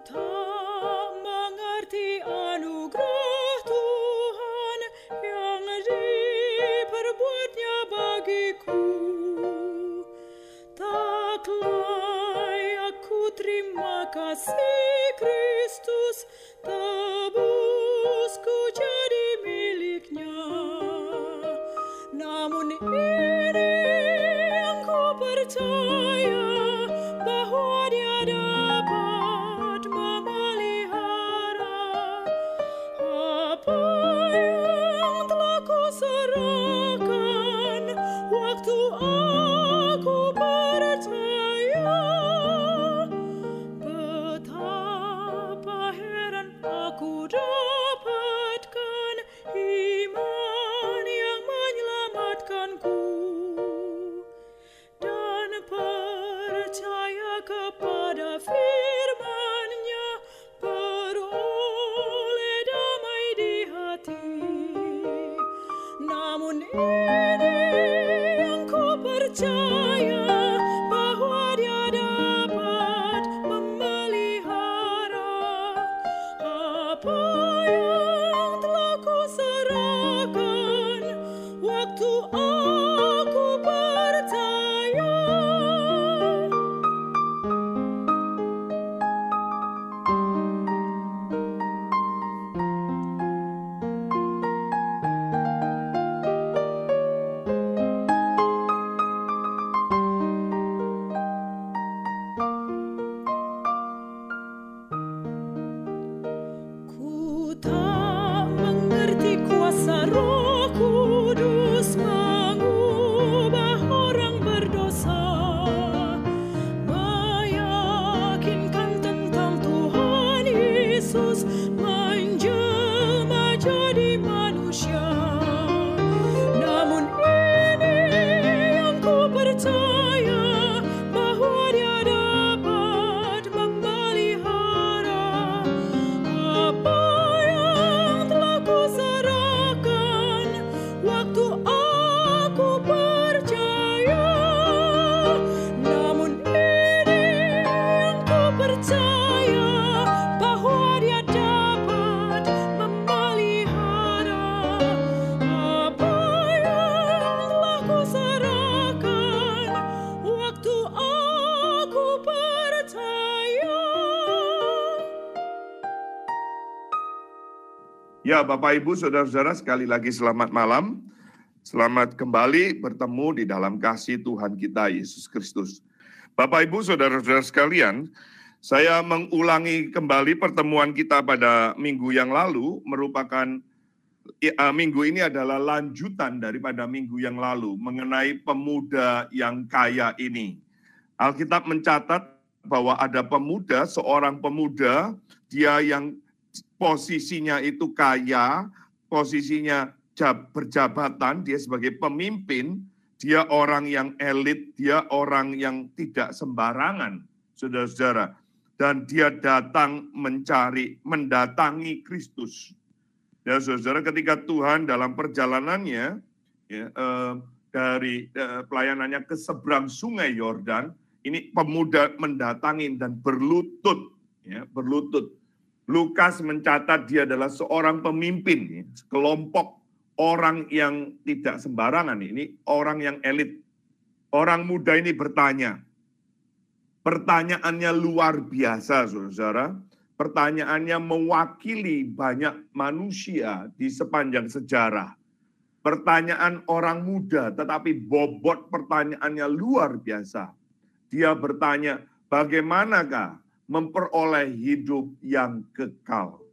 Ya, 168.32 168.40
Bapak 168.40 168.80
Ibu, 168.80 168.96
Saudara-saudara, 168.96 169.52
sekali 169.52 169.84
lagi 169.84 170.08
selamat 170.08 170.48
malam. 170.56 171.04
Selamat 171.68 172.16
kembali 172.16 172.80
bertemu 172.80 173.26
di 173.36 173.44
dalam 173.44 173.76
kasih 173.76 174.24
Tuhan 174.24 174.56
kita 174.56 174.88
Yesus 174.88 175.28
Kristus. 175.28 175.84
Bapak 176.32 176.64
Ibu, 176.64 176.80
Saudara-saudara 176.80 177.44
sekalian, 177.44 178.08
saya 178.56 179.04
mengulangi 179.04 179.92
kembali 179.92 180.40
pertemuan 180.40 180.96
kita 180.96 181.20
pada 181.20 181.76
minggu 181.76 182.08
yang 182.16 182.32
lalu 182.32 182.80
merupakan 182.88 183.60
eh, 184.40 184.56
minggu 184.56 185.12
ini 185.12 185.28
adalah 185.28 185.60
lanjutan 185.60 186.40
daripada 186.40 186.88
minggu 186.88 187.20
yang 187.20 187.36
lalu 187.36 187.76
mengenai 187.76 188.40
pemuda 188.40 189.28
yang 189.28 189.68
kaya 189.68 190.16
ini. 190.16 190.56
Alkitab 191.20 191.68
mencatat 191.68 192.32
bahwa 192.64 192.96
ada 192.96 193.20
pemuda, 193.20 193.84
seorang 193.84 194.40
pemuda, 194.40 195.12
dia 195.52 195.84
yang 195.84 196.16
posisinya 196.82 197.62
itu 197.62 197.94
kaya, 197.94 198.66
posisinya 199.06 199.94
jab- 200.18 200.50
berjabatan, 200.50 201.46
dia 201.46 201.54
sebagai 201.54 201.94
pemimpin, 202.02 202.82
dia 203.22 203.46
orang 203.54 203.86
yang 203.86 204.18
elit, 204.18 204.74
dia 204.74 205.06
orang 205.14 205.54
yang 205.54 205.86
tidak 205.94 206.34
sembarangan, 206.34 207.22
saudara-saudara. 207.54 208.34
Dan 208.74 209.06
dia 209.06 209.30
datang 209.30 210.10
mencari, 210.10 210.98
mendatangi 211.06 212.02
Kristus. 212.02 212.74
Ya, 213.46 213.62
saudara, 213.62 214.02
ketika 214.02 214.42
Tuhan 214.42 214.90
dalam 214.90 215.14
perjalanannya 215.14 216.18
ya, 216.66 216.84
eh, 216.90 217.32
dari 217.70 218.26
eh, 218.26 218.60
pelayanannya 218.66 219.22
ke 219.22 219.38
seberang 219.38 219.86
Sungai 219.86 220.34
Yordan, 220.34 220.90
ini 221.22 221.54
pemuda 221.54 222.10
mendatangi 222.18 222.98
dan 222.98 223.22
berlutut, 223.22 224.18
ya, 224.42 224.66
berlutut. 224.74 225.41
Lukas 225.92 226.40
mencatat 226.40 227.04
dia 227.04 227.28
adalah 227.28 227.52
seorang 227.52 228.00
pemimpin, 228.00 228.60
ya, 228.64 228.82
kelompok 229.12 229.76
orang 230.16 230.64
yang 230.72 231.20
tidak 231.28 231.60
sembarangan. 231.60 232.16
Ini 232.16 232.64
orang 232.64 232.98
yang 233.04 233.16
elit. 233.20 233.60
Orang 234.32 234.64
muda 234.64 234.96
ini 234.96 235.12
bertanya. 235.12 235.76
Pertanyaannya 237.04 237.92
luar 237.92 238.40
biasa, 238.40 239.04
saudara. 239.12 239.76
Pertanyaannya 240.16 240.96
mewakili 240.96 242.08
banyak 242.08 242.72
manusia 242.72 243.68
di 243.76 243.92
sepanjang 243.92 244.48
sejarah. 244.48 245.12
Pertanyaan 245.82 246.62
orang 246.70 247.04
muda, 247.04 247.52
tetapi 247.52 248.06
bobot 248.06 248.70
pertanyaannya 248.72 249.46
luar 249.50 249.98
biasa. 249.98 250.54
Dia 251.10 251.34
bertanya, 251.36 252.00
bagaimanakah 252.30 253.41
memperoleh 253.72 254.52
hidup 254.52 255.08
yang 255.24 255.64
kekal? 255.72 256.44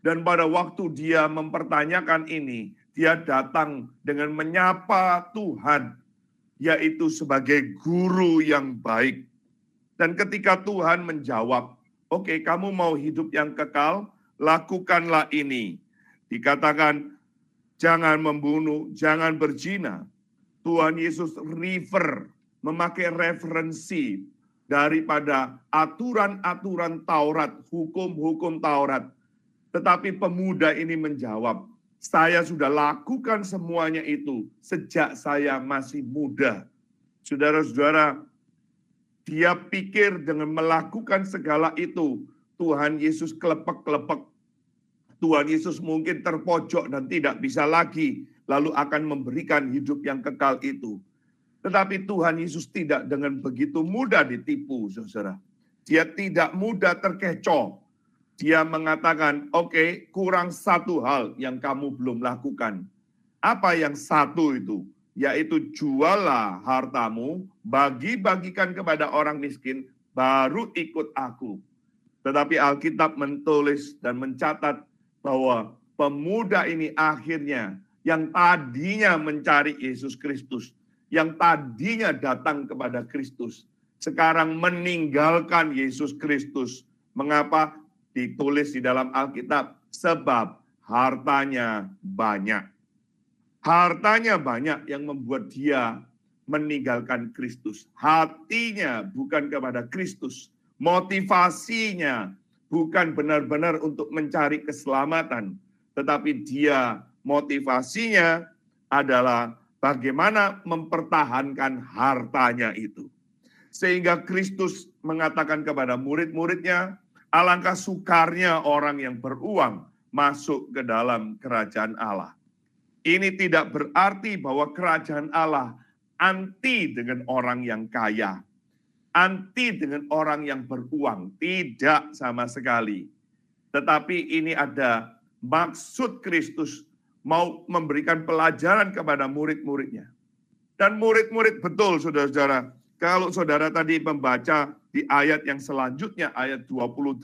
Dan 0.00 0.24
pada 0.24 0.48
waktu 0.48 0.88
dia 0.96 1.28
mempertanyakan 1.28 2.24
ini, 2.32 2.72
dia 2.96 3.20
datang 3.20 3.92
dengan 4.00 4.32
menyapa 4.32 5.28
Tuhan, 5.36 6.00
yaitu 6.56 7.12
sebagai 7.12 7.76
guru 7.84 8.40
yang 8.40 8.80
baik. 8.80 9.28
Dan 10.00 10.16
ketika 10.16 10.64
Tuhan 10.64 11.04
menjawab, 11.04 11.76
"Oke, 12.08 12.40
kamu 12.40 12.72
mau 12.72 12.96
hidup 12.96 13.28
yang 13.36 13.52
kekal, 13.52 14.08
lakukanlah 14.40 15.28
ini." 15.28 15.76
Dikatakan, 16.32 17.12
"Jangan 17.76 18.16
membunuh, 18.24 18.88
jangan 18.96 19.36
berzina." 19.36 20.08
Tuhan 20.64 20.96
Yesus 20.96 21.36
refer, 21.36 22.32
memakai 22.64 23.12
referensi 23.12 24.24
daripada 24.66 25.58
aturan-aturan 25.70 27.06
Taurat, 27.06 27.54
hukum-hukum 27.70 28.58
Taurat 28.58 29.06
Tetapi 29.70 30.16
pemuda 30.16 30.72
ini 30.72 30.96
menjawab, 30.96 31.68
saya 32.00 32.40
sudah 32.40 32.70
lakukan 32.70 33.44
semuanya 33.44 34.00
itu 34.00 34.48
sejak 34.62 35.18
saya 35.18 35.58
masih 35.60 36.00
muda. 36.00 36.64
Saudara-saudara, 37.26 38.22
dia 39.26 39.58
pikir 39.58 40.22
dengan 40.22 40.48
melakukan 40.54 41.26
segala 41.26 41.74
itu, 41.74 42.24
Tuhan 42.56 43.02
Yesus 43.02 43.34
kelepek-kelepek. 43.36 44.22
Tuhan 45.18 45.50
Yesus 45.50 45.82
mungkin 45.82 46.22
terpojok 46.22 46.88
dan 46.92 47.10
tidak 47.10 47.42
bisa 47.42 47.66
lagi, 47.66 48.24
lalu 48.46 48.70
akan 48.72 49.02
memberikan 49.02 49.68
hidup 49.74 50.00
yang 50.06 50.22
kekal 50.22 50.56
itu. 50.62 51.02
Tetapi 51.66 52.06
Tuhan 52.06 52.38
Yesus 52.38 52.70
tidak 52.70 53.10
dengan 53.10 53.42
begitu 53.42 53.82
mudah 53.82 54.22
ditipu, 54.22 54.86
saudara. 54.86 55.34
Dia 55.82 56.06
tidak 56.06 56.54
mudah 56.54 56.94
terkecoh. 56.94 57.82
Dia 58.38 58.62
mengatakan, 58.62 59.50
oke, 59.50 59.74
okay, 59.74 59.88
kurang 60.14 60.54
satu 60.54 61.02
hal 61.02 61.34
yang 61.34 61.58
kamu 61.58 61.90
belum 61.98 62.22
lakukan. 62.22 62.86
Apa 63.42 63.74
yang 63.74 63.98
satu 63.98 64.54
itu? 64.54 64.86
Yaitu 65.18 65.74
jualah 65.74 66.62
hartamu, 66.62 67.42
bagi-bagikan 67.66 68.70
kepada 68.70 69.10
orang 69.10 69.42
miskin, 69.42 69.90
baru 70.14 70.70
ikut 70.78 71.10
aku. 71.18 71.58
Tetapi 72.22 72.62
Alkitab 72.62 73.18
menulis 73.18 73.98
dan 73.98 74.22
mencatat 74.22 74.86
bahwa 75.18 75.74
pemuda 75.98 76.62
ini 76.70 76.94
akhirnya 76.94 77.74
yang 78.06 78.30
tadinya 78.30 79.18
mencari 79.18 79.74
Yesus 79.82 80.14
Kristus, 80.14 80.75
yang 81.12 81.38
tadinya 81.38 82.10
datang 82.10 82.66
kepada 82.66 83.06
Kristus, 83.06 83.66
sekarang 84.02 84.58
meninggalkan 84.58 85.72
Yesus 85.72 86.14
Kristus. 86.18 86.86
Mengapa? 87.16 87.74
Ditulis 88.16 88.72
di 88.72 88.80
dalam 88.80 89.12
Alkitab, 89.12 89.76
sebab 89.92 90.56
hartanya 90.88 91.84
banyak. 92.00 92.64
Hartanya 93.60 94.40
banyak 94.40 94.88
yang 94.88 95.04
membuat 95.04 95.52
dia 95.52 96.00
meninggalkan 96.46 97.34
Kristus. 97.34 97.90
Hatinya 97.98 99.04
bukan 99.04 99.50
kepada 99.50 99.84
Kristus. 99.90 100.48
Motivasinya 100.78 102.32
bukan 102.70 103.12
benar-benar 103.12 103.82
untuk 103.82 104.08
mencari 104.14 104.62
keselamatan, 104.62 105.58
tetapi 105.98 106.46
dia 106.46 107.02
motivasinya 107.26 108.46
adalah 108.92 109.58
bagaimana 109.80 110.62
mempertahankan 110.64 111.82
hartanya 111.84 112.72
itu. 112.76 113.08
Sehingga 113.70 114.24
Kristus 114.24 114.88
mengatakan 115.04 115.60
kepada 115.60 116.00
murid-muridnya, 116.00 116.96
alangkah 117.28 117.76
sukarnya 117.76 118.64
orang 118.64 119.04
yang 119.04 119.20
beruang 119.20 119.84
masuk 120.16 120.72
ke 120.72 120.80
dalam 120.80 121.36
kerajaan 121.36 121.92
Allah. 122.00 122.32
Ini 123.04 123.36
tidak 123.36 123.76
berarti 123.76 124.40
bahwa 124.40 124.72
kerajaan 124.72 125.28
Allah 125.36 125.76
anti 126.16 126.90
dengan 126.96 127.22
orang 127.28 127.62
yang 127.62 127.86
kaya, 127.92 128.40
anti 129.12 129.76
dengan 129.76 130.08
orang 130.08 130.48
yang 130.48 130.64
beruang, 130.64 131.36
tidak 131.36 132.16
sama 132.16 132.48
sekali. 132.48 133.06
Tetapi 133.76 134.32
ini 134.32 134.56
ada 134.56 135.20
maksud 135.44 136.24
Kristus 136.24 136.85
mau 137.26 137.66
memberikan 137.66 138.22
pelajaran 138.22 138.94
kepada 138.94 139.26
murid-muridnya. 139.26 140.06
Dan 140.78 141.02
murid-murid 141.02 141.58
betul 141.58 141.98
saudara-saudara, 141.98 142.70
kalau 143.02 143.34
saudara 143.34 143.66
tadi 143.66 143.98
membaca 143.98 144.70
di 144.94 145.02
ayat 145.10 145.42
yang 145.42 145.58
selanjutnya, 145.58 146.30
ayat 146.38 146.70
28, 146.70 147.18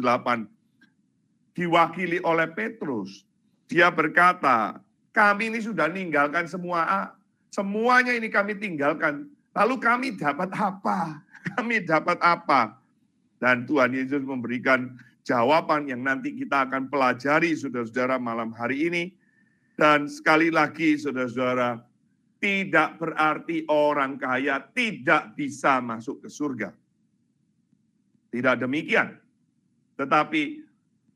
diwakili 1.54 2.18
oleh 2.26 2.50
Petrus. 2.50 3.22
Dia 3.70 3.94
berkata, 3.94 4.82
kami 5.14 5.54
ini 5.54 5.62
sudah 5.62 5.86
meninggalkan 5.86 6.50
semua, 6.50 7.14
semuanya 7.54 8.10
ini 8.10 8.26
kami 8.26 8.58
tinggalkan. 8.58 9.30
Lalu 9.54 9.76
kami 9.78 10.08
dapat 10.18 10.50
apa? 10.58 11.22
Kami 11.52 11.82
dapat 11.82 12.22
apa? 12.22 12.78
Dan 13.42 13.66
Tuhan 13.66 13.90
Yesus 13.90 14.22
memberikan 14.22 14.94
jawaban 15.26 15.90
yang 15.90 16.06
nanti 16.06 16.30
kita 16.38 16.70
akan 16.70 16.86
pelajari 16.86 17.50
saudara-saudara 17.58 18.14
malam 18.22 18.54
hari 18.54 18.86
ini 18.86 19.02
dan 19.82 20.06
sekali 20.06 20.46
lagi 20.54 20.94
saudara-saudara, 20.94 21.82
tidak 22.38 23.02
berarti 23.02 23.66
orang 23.66 24.14
kaya 24.14 24.62
tidak 24.70 25.34
bisa 25.34 25.82
masuk 25.82 26.22
ke 26.22 26.30
surga. 26.30 26.70
Tidak 28.30 28.62
demikian. 28.62 29.18
Tetapi 29.98 30.62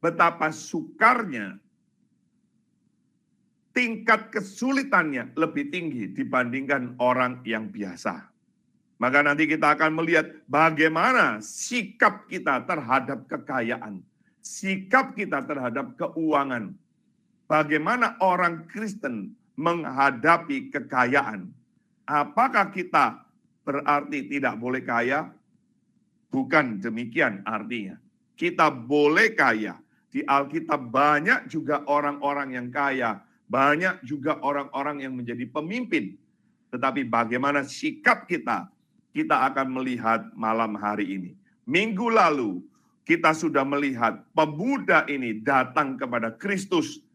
betapa 0.03 0.51
sukarnya 0.51 1.63
tingkat 3.71 4.35
kesulitannya 4.35 5.31
lebih 5.39 5.71
tinggi 5.71 6.11
dibandingkan 6.11 6.99
orang 6.99 7.47
yang 7.47 7.71
biasa. 7.71 8.19
Maka 8.99 9.23
nanti 9.23 9.47
kita 9.47 9.79
akan 9.79 9.95
melihat 9.95 10.43
bagaimana 10.51 11.39
sikap 11.39 12.27
kita 12.27 12.67
terhadap 12.67 13.31
kekayaan, 13.31 14.03
sikap 14.43 15.15
kita 15.15 15.47
terhadap 15.47 15.95
keuangan, 15.95 16.75
bagaimana 17.51 18.19
orang 18.23 18.67
Kristen 18.71 19.35
menghadapi 19.57 20.71
kekayaan. 20.71 21.51
Apakah 22.07 22.71
kita 22.71 23.27
berarti 23.67 24.31
tidak 24.31 24.55
boleh 24.61 24.85
kaya? 24.85 25.33
Bukan 26.31 26.79
demikian 26.79 27.43
artinya. 27.43 27.97
Kita 28.37 28.69
boleh 28.71 29.33
kaya. 29.33 29.81
Di 30.13 30.23
Alkitab 30.23 30.93
banyak 30.93 31.51
juga 31.51 31.83
orang-orang 31.89 32.57
yang 32.57 32.69
kaya, 32.73 33.21
banyak 33.49 34.01
juga 34.07 34.39
orang-orang 34.41 35.03
yang 35.05 35.13
menjadi 35.17 35.45
pemimpin. 35.51 36.15
Tetapi 36.71 37.09
bagaimana 37.09 37.65
sikap 37.65 38.29
kita? 38.29 38.69
Kita 39.17 39.49
akan 39.49 39.81
melihat 39.81 40.29
malam 40.37 40.77
hari 40.77 41.17
ini. 41.17 41.31
Minggu 41.65 42.13
lalu 42.13 42.61
kita 43.09 43.33
sudah 43.33 43.65
melihat 43.65 44.21
pemuda 44.37 45.09
ini 45.09 45.41
datang 45.41 45.97
kepada 45.97 46.37
Kristus 46.37 47.06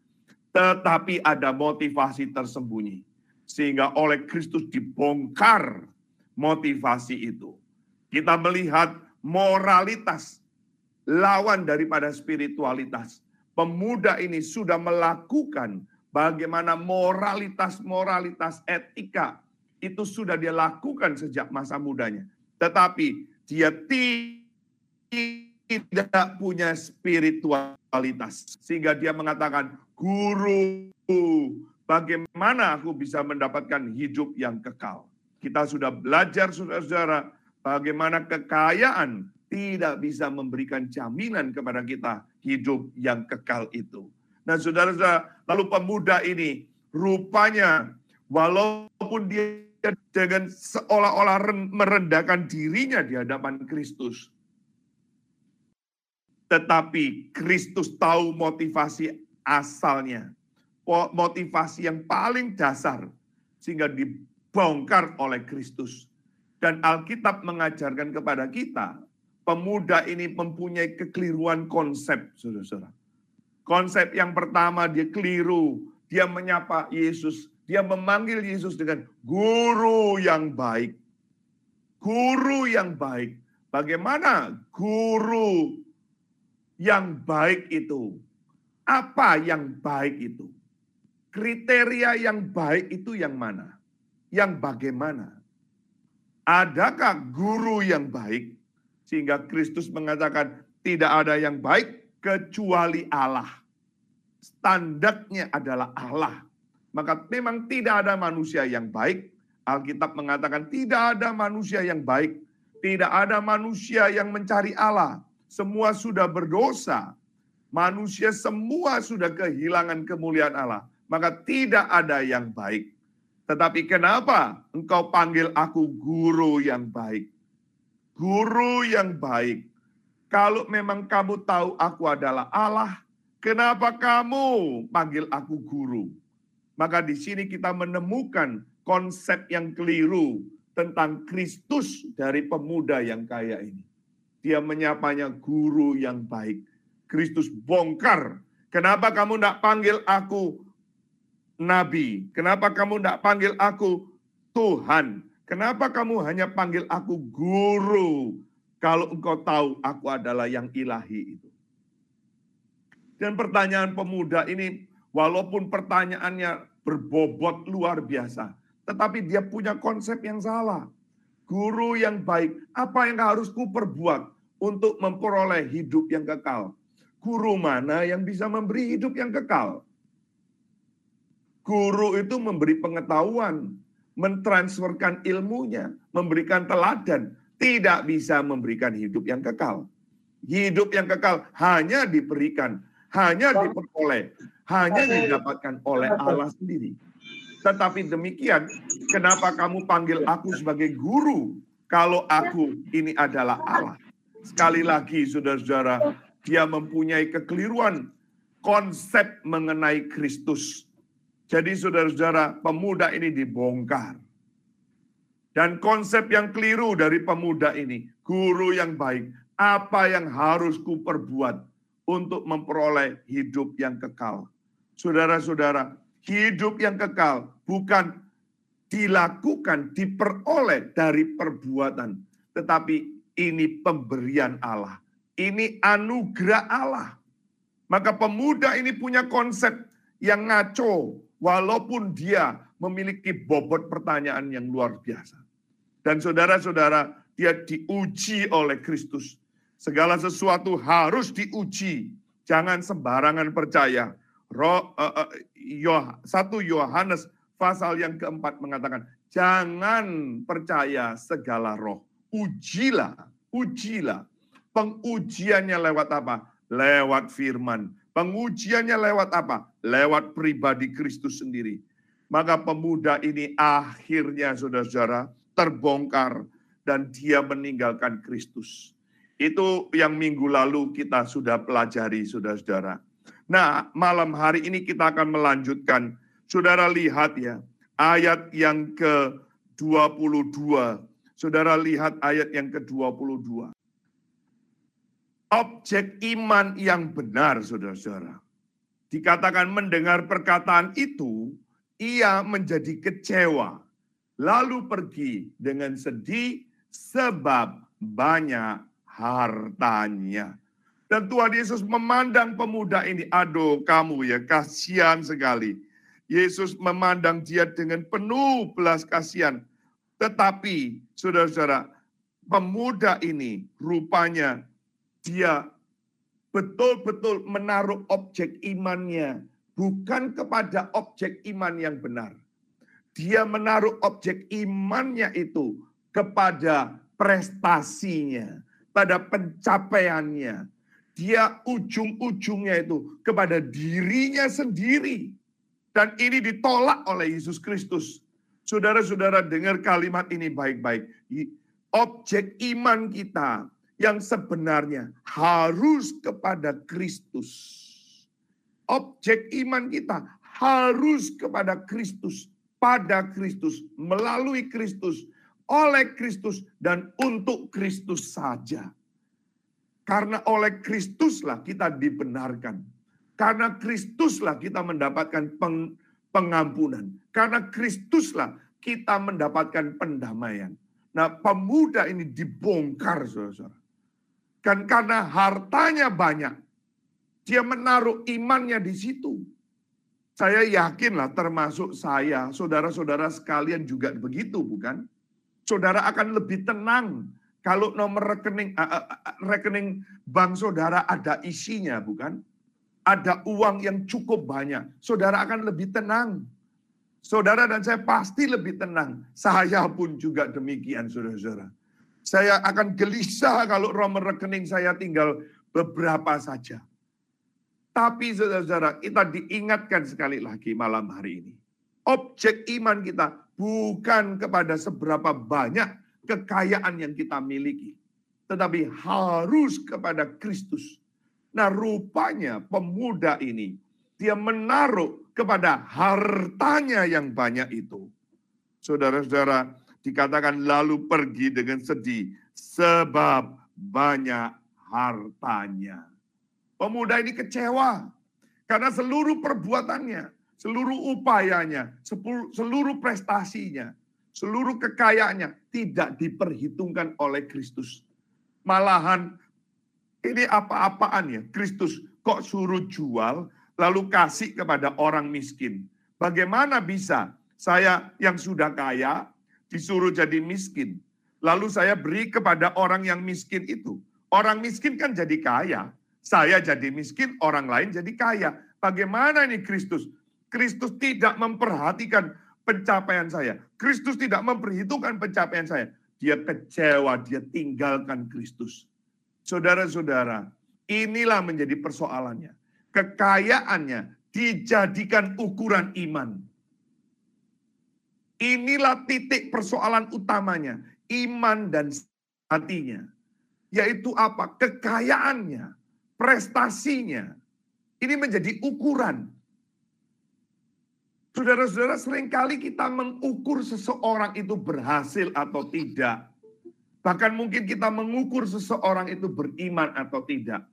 tetapi 0.52 1.24
ada 1.24 1.50
motivasi 1.50 2.30
tersembunyi. 2.30 3.00
Sehingga 3.48 3.92
oleh 3.98 4.24
Kristus 4.28 4.68
dibongkar 4.72 5.84
motivasi 6.38 7.16
itu. 7.32 7.52
Kita 8.12 8.36
melihat 8.40 8.96
moralitas 9.24 10.40
lawan 11.08 11.64
daripada 11.64 12.12
spiritualitas. 12.12 13.20
Pemuda 13.52 14.16
ini 14.16 14.40
sudah 14.40 14.80
melakukan 14.80 15.84
bagaimana 16.12 16.72
moralitas-moralitas 16.76 18.64
etika 18.64 19.40
itu 19.82 20.06
sudah 20.06 20.40
dia 20.40 20.54
lakukan 20.54 21.18
sejak 21.18 21.52
masa 21.52 21.76
mudanya. 21.76 22.24
Tetapi 22.56 23.28
dia 23.44 23.68
tidak 23.74 25.51
punya 26.36 26.74
spiritualitas. 26.74 28.58
Sehingga 28.60 28.92
dia 28.98 29.14
mengatakan, 29.14 29.78
Guru, 29.94 30.90
bagaimana 31.86 32.76
aku 32.76 32.92
bisa 32.92 33.22
mendapatkan 33.22 33.94
hidup 33.94 34.34
yang 34.34 34.58
kekal? 34.60 35.06
Kita 35.38 35.64
sudah 35.64 35.94
belajar, 35.94 36.50
saudara-saudara, 36.50 37.30
bagaimana 37.62 38.26
kekayaan 38.26 39.30
tidak 39.52 40.00
bisa 40.00 40.32
memberikan 40.32 40.88
jaminan 40.88 41.52
kepada 41.52 41.84
kita 41.84 42.24
hidup 42.40 42.88
yang 42.96 43.28
kekal 43.28 43.68
itu. 43.76 44.08
Nah, 44.48 44.56
saudara-saudara, 44.58 45.28
lalu 45.46 45.68
pemuda 45.70 46.24
ini 46.24 46.66
rupanya 46.90 47.92
walaupun 48.32 49.28
dia 49.28 49.62
dengan 50.14 50.46
seolah-olah 50.46 51.42
merendahkan 51.74 52.46
dirinya 52.46 53.02
di 53.02 53.18
hadapan 53.18 53.66
Kristus, 53.66 54.30
tetapi 56.52 57.32
Kristus 57.32 57.96
tahu 57.96 58.36
motivasi 58.36 59.16
asalnya. 59.40 60.28
Motivasi 61.16 61.88
yang 61.88 62.04
paling 62.04 62.52
dasar 62.52 63.08
sehingga 63.56 63.88
dibongkar 63.88 65.16
oleh 65.16 65.40
Kristus. 65.48 66.04
Dan 66.60 66.84
Alkitab 66.84 67.40
mengajarkan 67.40 68.12
kepada 68.12 68.44
kita, 68.52 69.00
pemuda 69.48 70.04
ini 70.04 70.28
mempunyai 70.28 70.94
kekeliruan 71.00 71.66
konsep, 71.72 72.30
saudara-saudara. 72.36 72.92
Konsep 73.64 74.12
yang 74.12 74.36
pertama 74.36 74.84
dia 74.90 75.08
keliru, 75.08 75.80
dia 76.06 76.28
menyapa 76.28 76.86
Yesus, 76.92 77.48
dia 77.64 77.80
memanggil 77.80 78.44
Yesus 78.44 78.76
dengan 78.76 79.08
guru 79.24 80.20
yang 80.20 80.52
baik. 80.52 80.98
Guru 82.02 82.68
yang 82.68 82.98
baik. 82.98 83.38
Bagaimana 83.72 84.60
guru 84.74 85.81
yang 86.82 87.22
baik 87.22 87.70
itu? 87.70 88.18
Apa 88.82 89.38
yang 89.38 89.78
baik 89.78 90.18
itu? 90.18 90.50
Kriteria 91.30 92.18
yang 92.18 92.50
baik 92.50 92.90
itu 92.90 93.14
yang 93.14 93.38
mana? 93.38 93.78
Yang 94.34 94.58
bagaimana? 94.58 95.30
Adakah 96.42 97.22
guru 97.30 97.86
yang 97.86 98.10
baik? 98.10 98.58
Sehingga 99.06 99.46
Kristus 99.46 99.86
mengatakan 99.94 100.58
tidak 100.82 101.22
ada 101.22 101.38
yang 101.38 101.62
baik 101.62 102.18
kecuali 102.18 103.06
Allah. 103.14 103.62
standarnya 104.42 105.54
adalah 105.54 105.94
Allah. 105.94 106.42
Maka 106.90 107.14
memang 107.30 107.70
tidak 107.70 108.02
ada 108.02 108.18
manusia 108.18 108.66
yang 108.66 108.90
baik. 108.90 109.30
Alkitab 109.62 110.18
mengatakan 110.18 110.66
tidak 110.66 111.14
ada 111.14 111.30
manusia 111.30 111.78
yang 111.86 112.02
baik. 112.02 112.42
Tidak 112.82 113.06
ada 113.06 113.38
manusia 113.38 114.10
yang 114.10 114.34
mencari 114.34 114.74
Allah. 114.74 115.22
Semua 115.52 115.92
sudah 115.92 116.24
berdosa. 116.24 117.12
Manusia 117.68 118.32
semua 118.32 119.04
sudah 119.04 119.28
kehilangan 119.28 120.08
kemuliaan 120.08 120.56
Allah. 120.56 120.88
Maka 121.12 121.44
tidak 121.44 121.92
ada 121.92 122.24
yang 122.24 122.48
baik. 122.48 122.88
Tetapi 123.44 123.84
kenapa 123.84 124.64
engkau 124.72 125.12
panggil 125.12 125.52
aku 125.52 125.92
guru 126.00 126.56
yang 126.64 126.88
baik? 126.88 127.28
Guru 128.16 128.88
yang 128.88 129.20
baik. 129.20 129.68
Kalau 130.32 130.64
memang 130.72 131.04
kamu 131.04 131.44
tahu 131.44 131.76
aku 131.76 132.08
adalah 132.08 132.48
Allah, 132.48 133.04
kenapa 133.36 133.92
kamu 133.92 134.88
panggil 134.88 135.28
aku 135.28 135.60
guru? 135.60 136.08
Maka 136.80 137.04
di 137.04 137.12
sini 137.12 137.44
kita 137.44 137.76
menemukan 137.76 138.64
konsep 138.88 139.44
yang 139.52 139.76
keliru 139.76 140.40
tentang 140.72 141.28
Kristus 141.28 142.08
dari 142.16 142.48
pemuda 142.48 143.04
yang 143.04 143.28
kaya 143.28 143.60
ini. 143.60 143.91
Dia 144.42 144.58
menyapanya 144.58 145.30
guru 145.30 145.94
yang 145.94 146.26
baik. 146.26 146.62
Kristus 147.06 147.46
bongkar. 147.48 148.42
Kenapa 148.74 149.14
kamu 149.14 149.38
tidak 149.38 149.62
panggil 149.62 150.02
aku 150.04 150.64
nabi? 151.60 152.26
Kenapa 152.34 152.74
kamu 152.74 152.98
tidak 152.98 153.20
panggil 153.22 153.52
aku 153.56 154.10
Tuhan? 154.50 155.22
Kenapa 155.46 155.92
kamu 155.92 156.24
hanya 156.26 156.48
panggil 156.50 156.88
aku 156.88 157.20
guru? 157.30 158.40
Kalau 158.82 159.14
engkau 159.14 159.38
tahu 159.46 159.78
aku 159.84 160.06
adalah 160.10 160.50
yang 160.50 160.66
ilahi 160.74 161.38
itu. 161.38 161.48
Dan 163.22 163.38
pertanyaan 163.38 163.94
pemuda 163.94 164.42
ini, 164.50 164.90
walaupun 165.14 165.70
pertanyaannya 165.70 166.66
berbobot 166.82 167.70
luar 167.70 168.02
biasa, 168.02 168.50
tetapi 168.82 169.22
dia 169.22 169.38
punya 169.38 169.78
konsep 169.78 170.18
yang 170.26 170.42
salah. 170.42 170.90
Guru 171.46 171.98
yang 171.98 172.22
baik, 172.22 172.54
apa 172.72 173.10
yang 173.10 173.18
harus 173.20 173.52
ku 173.52 173.68
perbuat 173.68 174.30
untuk 174.62 174.96
memperoleh 175.02 175.68
hidup 175.68 176.08
yang 176.08 176.24
kekal? 176.24 176.72
Guru 177.22 177.54
mana 177.58 178.02
yang 178.02 178.26
bisa 178.26 178.46
memberi 178.50 178.96
hidup 178.96 179.14
yang 179.14 179.30
kekal? 179.30 179.82
Guru 181.62 182.18
itu 182.18 182.42
memberi 182.42 182.82
pengetahuan, 182.82 183.78
mentransferkan 184.18 185.22
ilmunya, 185.22 185.94
memberikan 186.10 186.66
teladan, 186.66 187.38
tidak 187.62 188.10
bisa 188.10 188.42
memberikan 188.42 188.90
hidup 188.90 189.22
yang 189.22 189.38
kekal. 189.38 189.86
Hidup 190.42 190.90
yang 190.90 191.06
kekal 191.06 191.46
hanya 191.54 192.02
diberikan, 192.02 192.82
hanya 193.14 193.54
diperoleh, 193.54 194.34
hanya 194.66 195.02
didapatkan 195.06 195.78
oleh 195.86 196.10
Allah 196.10 196.50
sendiri. 196.50 196.98
Tetapi 197.62 198.10
demikian, 198.10 198.66
kenapa 199.06 199.54
kamu 199.54 199.86
panggil 199.86 200.26
aku 200.26 200.50
sebagai 200.58 200.98
guru 200.98 201.62
kalau 201.86 202.26
aku 202.26 202.74
ini 202.90 203.14
adalah 203.14 203.62
Allah? 203.62 203.96
Sekali 204.42 204.82
lagi, 204.82 205.22
saudara-saudara, 205.22 206.18
dia 206.42 206.66
mempunyai 206.66 207.30
kekeliruan 207.30 208.10
konsep 208.58 209.38
mengenai 209.46 210.10
Kristus. 210.10 210.90
Jadi 211.46 211.78
saudara-saudara, 211.78 212.58
pemuda 212.58 213.14
ini 213.14 213.30
dibongkar. 213.30 214.18
Dan 215.54 215.78
konsep 215.78 216.26
yang 216.32 216.50
keliru 216.50 216.98
dari 216.98 217.22
pemuda 217.22 217.76
ini, 217.78 218.10
guru 218.26 218.74
yang 218.74 218.98
baik, 218.98 219.30
apa 219.54 220.10
yang 220.10 220.26
harus 220.26 220.80
ku 220.82 221.04
perbuat 221.04 221.62
untuk 222.10 222.42
memperoleh 222.42 223.22
hidup 223.30 223.78
yang 223.78 224.00
kekal. 224.02 224.50
Saudara-saudara, 224.98 226.01
hidup 226.26 226.78
yang 226.78 226.98
kekal 226.98 227.50
bukan 227.66 228.22
dilakukan, 228.92 229.96
diperoleh 229.96 230.92
dari 230.92 231.32
perbuatan. 231.34 232.20
Tetapi 232.52 232.96
ini 233.40 233.80
pemberian 233.80 234.60
Allah. 234.60 235.00
Ini 235.38 235.80
anugerah 235.80 236.68
Allah. 236.68 237.16
Maka 237.88 238.12
pemuda 238.16 238.76
ini 238.76 238.92
punya 238.92 239.28
konsep 239.28 239.72
yang 240.20 240.48
ngaco, 240.48 241.18
walaupun 241.42 242.14
dia 242.14 242.56
memiliki 242.78 243.34
bobot 243.34 243.90
pertanyaan 243.90 244.48
yang 244.52 244.70
luar 244.70 245.00
biasa. 245.02 245.36
Dan 246.02 246.22
saudara-saudara, 246.22 247.12
dia 247.34 247.52
diuji 247.64 248.48
oleh 248.52 248.78
Kristus. 248.78 249.40
Segala 249.80 250.14
sesuatu 250.20 250.78
harus 250.78 251.34
diuji. 251.34 252.14
Jangan 252.46 252.84
sembarangan 252.84 253.50
percaya. 253.50 254.14
Roh, 254.52 254.94
uh, 254.94 255.26
uh, 255.26 255.28
Yoh, 255.34 255.51
1 255.62 256.26
Yohanes 256.66 257.30
pasal 257.56 258.02
yang 258.02 258.18
keempat 258.18 258.58
mengatakan, 258.58 259.06
jangan 259.30 260.06
percaya 260.42 261.14
segala 261.14 261.78
roh. 261.78 262.02
Ujilah, 262.34 263.14
ujilah. 263.54 264.26
Pengujiannya 264.72 265.78
lewat 265.78 266.08
apa? 266.10 266.48
Lewat 266.72 267.28
firman. 267.28 267.92
Pengujiannya 268.16 268.96
lewat 268.96 269.30
apa? 269.32 269.68
Lewat 269.84 270.32
pribadi 270.32 270.90
Kristus 270.92 271.40
sendiri. 271.44 271.80
Maka 272.32 272.56
pemuda 272.56 273.20
ini 273.20 273.52
akhirnya 273.60 274.56
saudara-saudara 274.56 275.28
terbongkar 275.52 276.48
dan 276.88 277.12
dia 277.12 277.44
meninggalkan 277.44 278.24
Kristus. 278.24 278.96
Itu 279.36 279.92
yang 279.92 280.16
minggu 280.16 280.48
lalu 280.48 280.96
kita 280.96 281.28
sudah 281.28 281.60
pelajari 281.60 282.24
saudara-saudara. 282.24 283.00
Nah, 283.50 283.90
malam 283.94 284.34
hari 284.34 284.62
ini 284.66 284.84
kita 284.86 285.14
akan 285.14 285.34
melanjutkan. 285.34 286.18
Saudara 286.46 286.90
lihat 286.90 287.38
ya, 287.38 287.62
ayat 287.96 288.52
yang 288.54 288.92
ke-22. 288.98 290.66
Saudara 291.34 291.74
lihat 291.80 292.20
ayat 292.22 292.54
yang 292.54 292.70
ke-22 292.70 293.72
objek 295.52 296.16
iman 296.32 296.72
yang 296.80 297.12
benar, 297.12 297.60
saudara-saudara. 297.60 298.40
Dikatakan 299.12 299.68
mendengar 299.68 300.24
perkataan 300.24 300.96
itu, 300.96 301.52
ia 302.00 302.40
menjadi 302.40 302.96
kecewa, 302.96 303.84
lalu 304.40 304.88
pergi 304.88 305.52
dengan 305.60 305.92
sedih 305.92 306.64
sebab 306.88 307.76
banyak 308.00 308.80
hartanya. 309.04 310.56
Dan 311.12 311.28
Tuhan 311.28 311.52
Yesus 311.52 311.84
memandang 311.84 312.56
pemuda 312.56 313.04
ini, 313.04 313.28
aduh 313.28 313.84
kamu 313.84 314.32
ya 314.32 314.40
kasihan 314.40 315.20
sekali. 315.20 315.76
Yesus 316.24 316.72
memandang 316.80 317.44
dia 317.44 317.68
dengan 317.68 318.00
penuh 318.08 318.72
belas 318.72 319.04
kasihan. 319.04 319.60
Tetapi 320.16 321.04
saudara-saudara, 321.12 321.92
pemuda 322.48 323.20
ini 323.20 323.68
rupanya 323.76 324.64
dia 325.20 325.68
betul-betul 326.48 327.44
menaruh 327.44 328.08
objek 328.08 328.56
imannya 328.64 329.44
bukan 329.76 330.32
kepada 330.32 330.88
objek 330.96 331.44
iman 331.44 331.76
yang 331.76 332.00
benar. 332.00 332.32
Dia 333.12 333.44
menaruh 333.44 334.00
objek 334.00 334.48
imannya 334.48 335.28
itu 335.36 335.76
kepada 336.08 336.96
prestasinya, 337.20 338.64
pada 338.96 339.20
pencapaiannya. 339.20 340.80
Dia 341.12 341.60
ujung-ujungnya 341.68 342.82
itu 342.88 343.20
kepada 343.20 343.60
dirinya 343.60 344.48
sendiri. 344.48 345.28
Dan 345.92 346.16
ini 346.16 346.40
ditolak 346.40 347.04
oleh 347.04 347.36
Yesus 347.36 347.60
Kristus. 347.60 348.24
Saudara-saudara 348.64 349.44
dengar 349.44 349.84
kalimat 349.84 350.24
ini 350.32 350.48
baik-baik. 350.48 351.04
Objek 351.92 352.56
iman 352.72 353.12
kita 353.12 353.68
yang 354.00 354.16
sebenarnya 354.24 355.12
harus 355.28 356.16
kepada 356.24 356.72
Kristus. 356.88 357.78
Objek 358.88 359.52
iman 359.52 359.92
kita 359.92 360.24
harus 360.40 361.32
kepada 361.36 361.84
Kristus, 361.84 362.48
pada 362.80 363.28
Kristus, 363.30 363.84
melalui 364.00 364.72
Kristus, 364.72 365.28
oleh 365.68 366.16
Kristus, 366.16 366.64
dan 366.80 367.12
untuk 367.20 367.68
Kristus 367.68 368.32
saja. 368.32 368.88
Karena 370.02 370.42
oleh 370.50 370.82
Kristuslah 370.82 371.62
kita 371.62 371.94
dibenarkan. 371.94 372.82
Karena 373.38 373.78
Kristuslah 373.78 374.58
kita 374.58 374.82
mendapatkan 374.82 375.58
peng, 375.58 375.94
pengampunan. 376.34 377.10
Karena 377.30 377.70
Kristuslah 377.70 378.58
kita 378.82 379.18
mendapatkan 379.22 379.94
pendamaian. 379.96 380.74
Nah, 381.14 381.38
pemuda 381.38 382.08
ini 382.10 382.26
dibongkar, 382.26 383.28
saudara. 383.30 383.78
Kan 384.62 384.86
karena 384.86 385.26
hartanya 385.26 386.08
banyak, 386.08 386.54
dia 387.42 387.62
menaruh 387.62 388.22
imannya 388.26 388.78
di 388.78 388.94
situ. 388.94 389.42
Saya 390.32 390.64
yakinlah 390.64 391.36
termasuk 391.36 391.92
saya, 391.92 392.48
saudara-saudara 392.50 393.28
sekalian 393.28 393.84
juga 393.84 394.14
begitu 394.16 394.64
bukan? 394.64 395.04
Saudara 395.68 396.08
akan 396.08 396.40
lebih 396.40 396.64
tenang 396.64 397.28
kalau 397.62 397.94
nomor 397.94 398.36
rekening 398.38 398.74
rekening 399.42 400.02
bank 400.26 400.58
saudara 400.58 401.06
ada 401.06 401.38
isinya 401.46 402.02
bukan? 402.02 402.42
ada 403.02 403.42
uang 403.46 403.82
yang 403.82 404.06
cukup 404.06 404.46
banyak, 404.46 404.86
saudara 405.02 405.42
akan 405.42 405.66
lebih 405.66 405.90
tenang. 405.90 406.46
Saudara 407.22 407.70
dan 407.70 407.86
saya 407.86 408.02
pasti 408.02 408.50
lebih 408.50 408.82
tenang. 408.82 409.22
Saya 409.30 409.86
pun 409.86 410.18
juga 410.18 410.50
demikian, 410.50 411.06
saudara-saudara. 411.06 411.70
Saya 412.22 412.58
akan 412.62 412.98
gelisah 412.98 413.66
kalau 413.66 413.94
nomor 413.94 414.34
rekening 414.34 414.66
saya 414.66 414.94
tinggal 414.98 415.38
beberapa 415.70 416.38
saja. 416.42 416.82
Tapi 417.94 418.34
saudara-saudara, 418.34 418.98
kita 418.98 419.22
diingatkan 419.30 420.02
sekali 420.02 420.42
lagi 420.42 420.74
malam 420.74 421.10
hari 421.14 421.46
ini. 421.46 421.54
Objek 422.10 422.66
iman 422.82 423.06
kita 423.06 423.30
bukan 423.54 424.42
kepada 424.42 424.74
seberapa 424.74 425.30
banyak 425.30 426.01
kekayaan 426.26 427.02
yang 427.02 427.12
kita 427.12 427.42
miliki. 427.42 427.94
Tetapi 428.46 428.90
harus 429.02 429.80
kepada 429.82 430.28
Kristus. 430.38 431.00
Nah 431.52 431.68
rupanya 431.68 432.60
pemuda 432.60 433.36
ini, 433.40 433.76
dia 434.16 434.32
menaruh 434.32 435.20
kepada 435.32 435.84
hartanya 435.88 437.04
yang 437.08 437.32
banyak 437.32 437.84
itu. 437.84 438.08
Saudara-saudara, 438.82 439.72
dikatakan 440.02 440.66
lalu 440.66 441.06
pergi 441.06 441.54
dengan 441.54 441.78
sedih 441.80 442.34
sebab 442.52 443.54
banyak 443.76 444.50
hartanya. 444.90 446.04
Pemuda 446.76 447.22
ini 447.22 447.32
kecewa 447.32 448.10
karena 448.66 448.90
seluruh 448.90 449.38
perbuatannya, 449.38 450.34
seluruh 450.58 451.14
upayanya, 451.14 451.94
seluruh 452.52 452.98
prestasinya, 452.98 453.94
seluruh 454.32 454.80
kekayaannya 454.80 455.70
tidak 455.72 456.16
diperhitungkan 456.16 457.16
oleh 457.20 457.44
Kristus. 457.48 458.04
Malahan 458.64 459.36
ini 460.24 460.48
apa-apaan 460.48 461.24
ya? 461.28 461.42
Kristus 461.52 462.00
kok 462.24 462.40
suruh 462.44 462.86
jual 462.88 463.48
lalu 463.76 464.08
kasih 464.08 464.56
kepada 464.56 464.96
orang 464.96 465.28
miskin. 465.28 465.86
Bagaimana 466.16 466.78
bisa 466.78 467.34
saya 467.58 468.14
yang 468.22 468.38
sudah 468.38 468.72
kaya 468.72 469.26
disuruh 469.66 470.14
jadi 470.14 470.38
miskin? 470.38 471.02
Lalu 471.42 471.66
saya 471.66 471.98
beri 471.98 472.30
kepada 472.30 472.70
orang 472.78 473.02
yang 473.02 473.18
miskin 473.18 473.66
itu. 473.66 473.98
Orang 474.30 474.62
miskin 474.62 474.94
kan 474.94 475.12
jadi 475.12 475.36
kaya. 475.42 475.90
Saya 476.22 476.62
jadi 476.62 476.94
miskin, 476.94 477.34
orang 477.42 477.66
lain 477.66 477.90
jadi 477.90 478.12
kaya. 478.14 478.54
Bagaimana 478.78 479.42
ini 479.42 479.58
Kristus? 479.58 480.06
Kristus 480.46 480.94
tidak 481.02 481.34
memperhatikan 481.34 482.30
pencapaian 482.62 483.28
saya. 483.28 483.58
Kristus 483.76 484.18
tidak 484.18 484.42
memperhitungkan 484.46 485.18
pencapaian 485.18 485.66
saya. 485.66 485.86
Dia 486.22 486.38
kecewa, 486.38 487.18
dia 487.22 487.42
tinggalkan 487.50 488.30
Kristus. 488.30 488.86
Saudara-saudara, 489.42 490.46
inilah 490.86 491.42
menjadi 491.42 491.74
persoalannya 491.82 492.54
kekayaannya 492.92 494.30
dijadikan 494.30 495.34
ukuran 495.40 495.90
iman. 495.96 496.38
Inilah 498.38 499.08
titik 499.08 499.48
persoalan 499.48 500.12
utamanya, 500.12 500.78
iman 501.08 501.72
dan 501.72 501.88
hatinya. 502.52 503.00
Yaitu 503.72 504.12
apa? 504.12 504.52
Kekayaannya, 504.60 505.72
prestasinya. 506.20 507.32
Ini 508.02 508.14
menjadi 508.18 508.60
ukuran. 508.60 509.30
Saudara-saudara, 511.32 511.96
sering 511.96 512.28
kali 512.28 512.60
kita 512.60 512.92
mengukur 512.92 513.64
seseorang 513.64 514.36
itu 514.36 514.52
berhasil 514.52 515.32
atau 515.32 515.64
tidak. 515.72 516.28
Bahkan 517.00 517.32
mungkin 517.32 517.64
kita 517.64 517.88
mengukur 517.88 518.44
seseorang 518.44 519.08
itu 519.08 519.32
beriman 519.32 519.96
atau 519.96 520.20
tidak. 520.28 520.68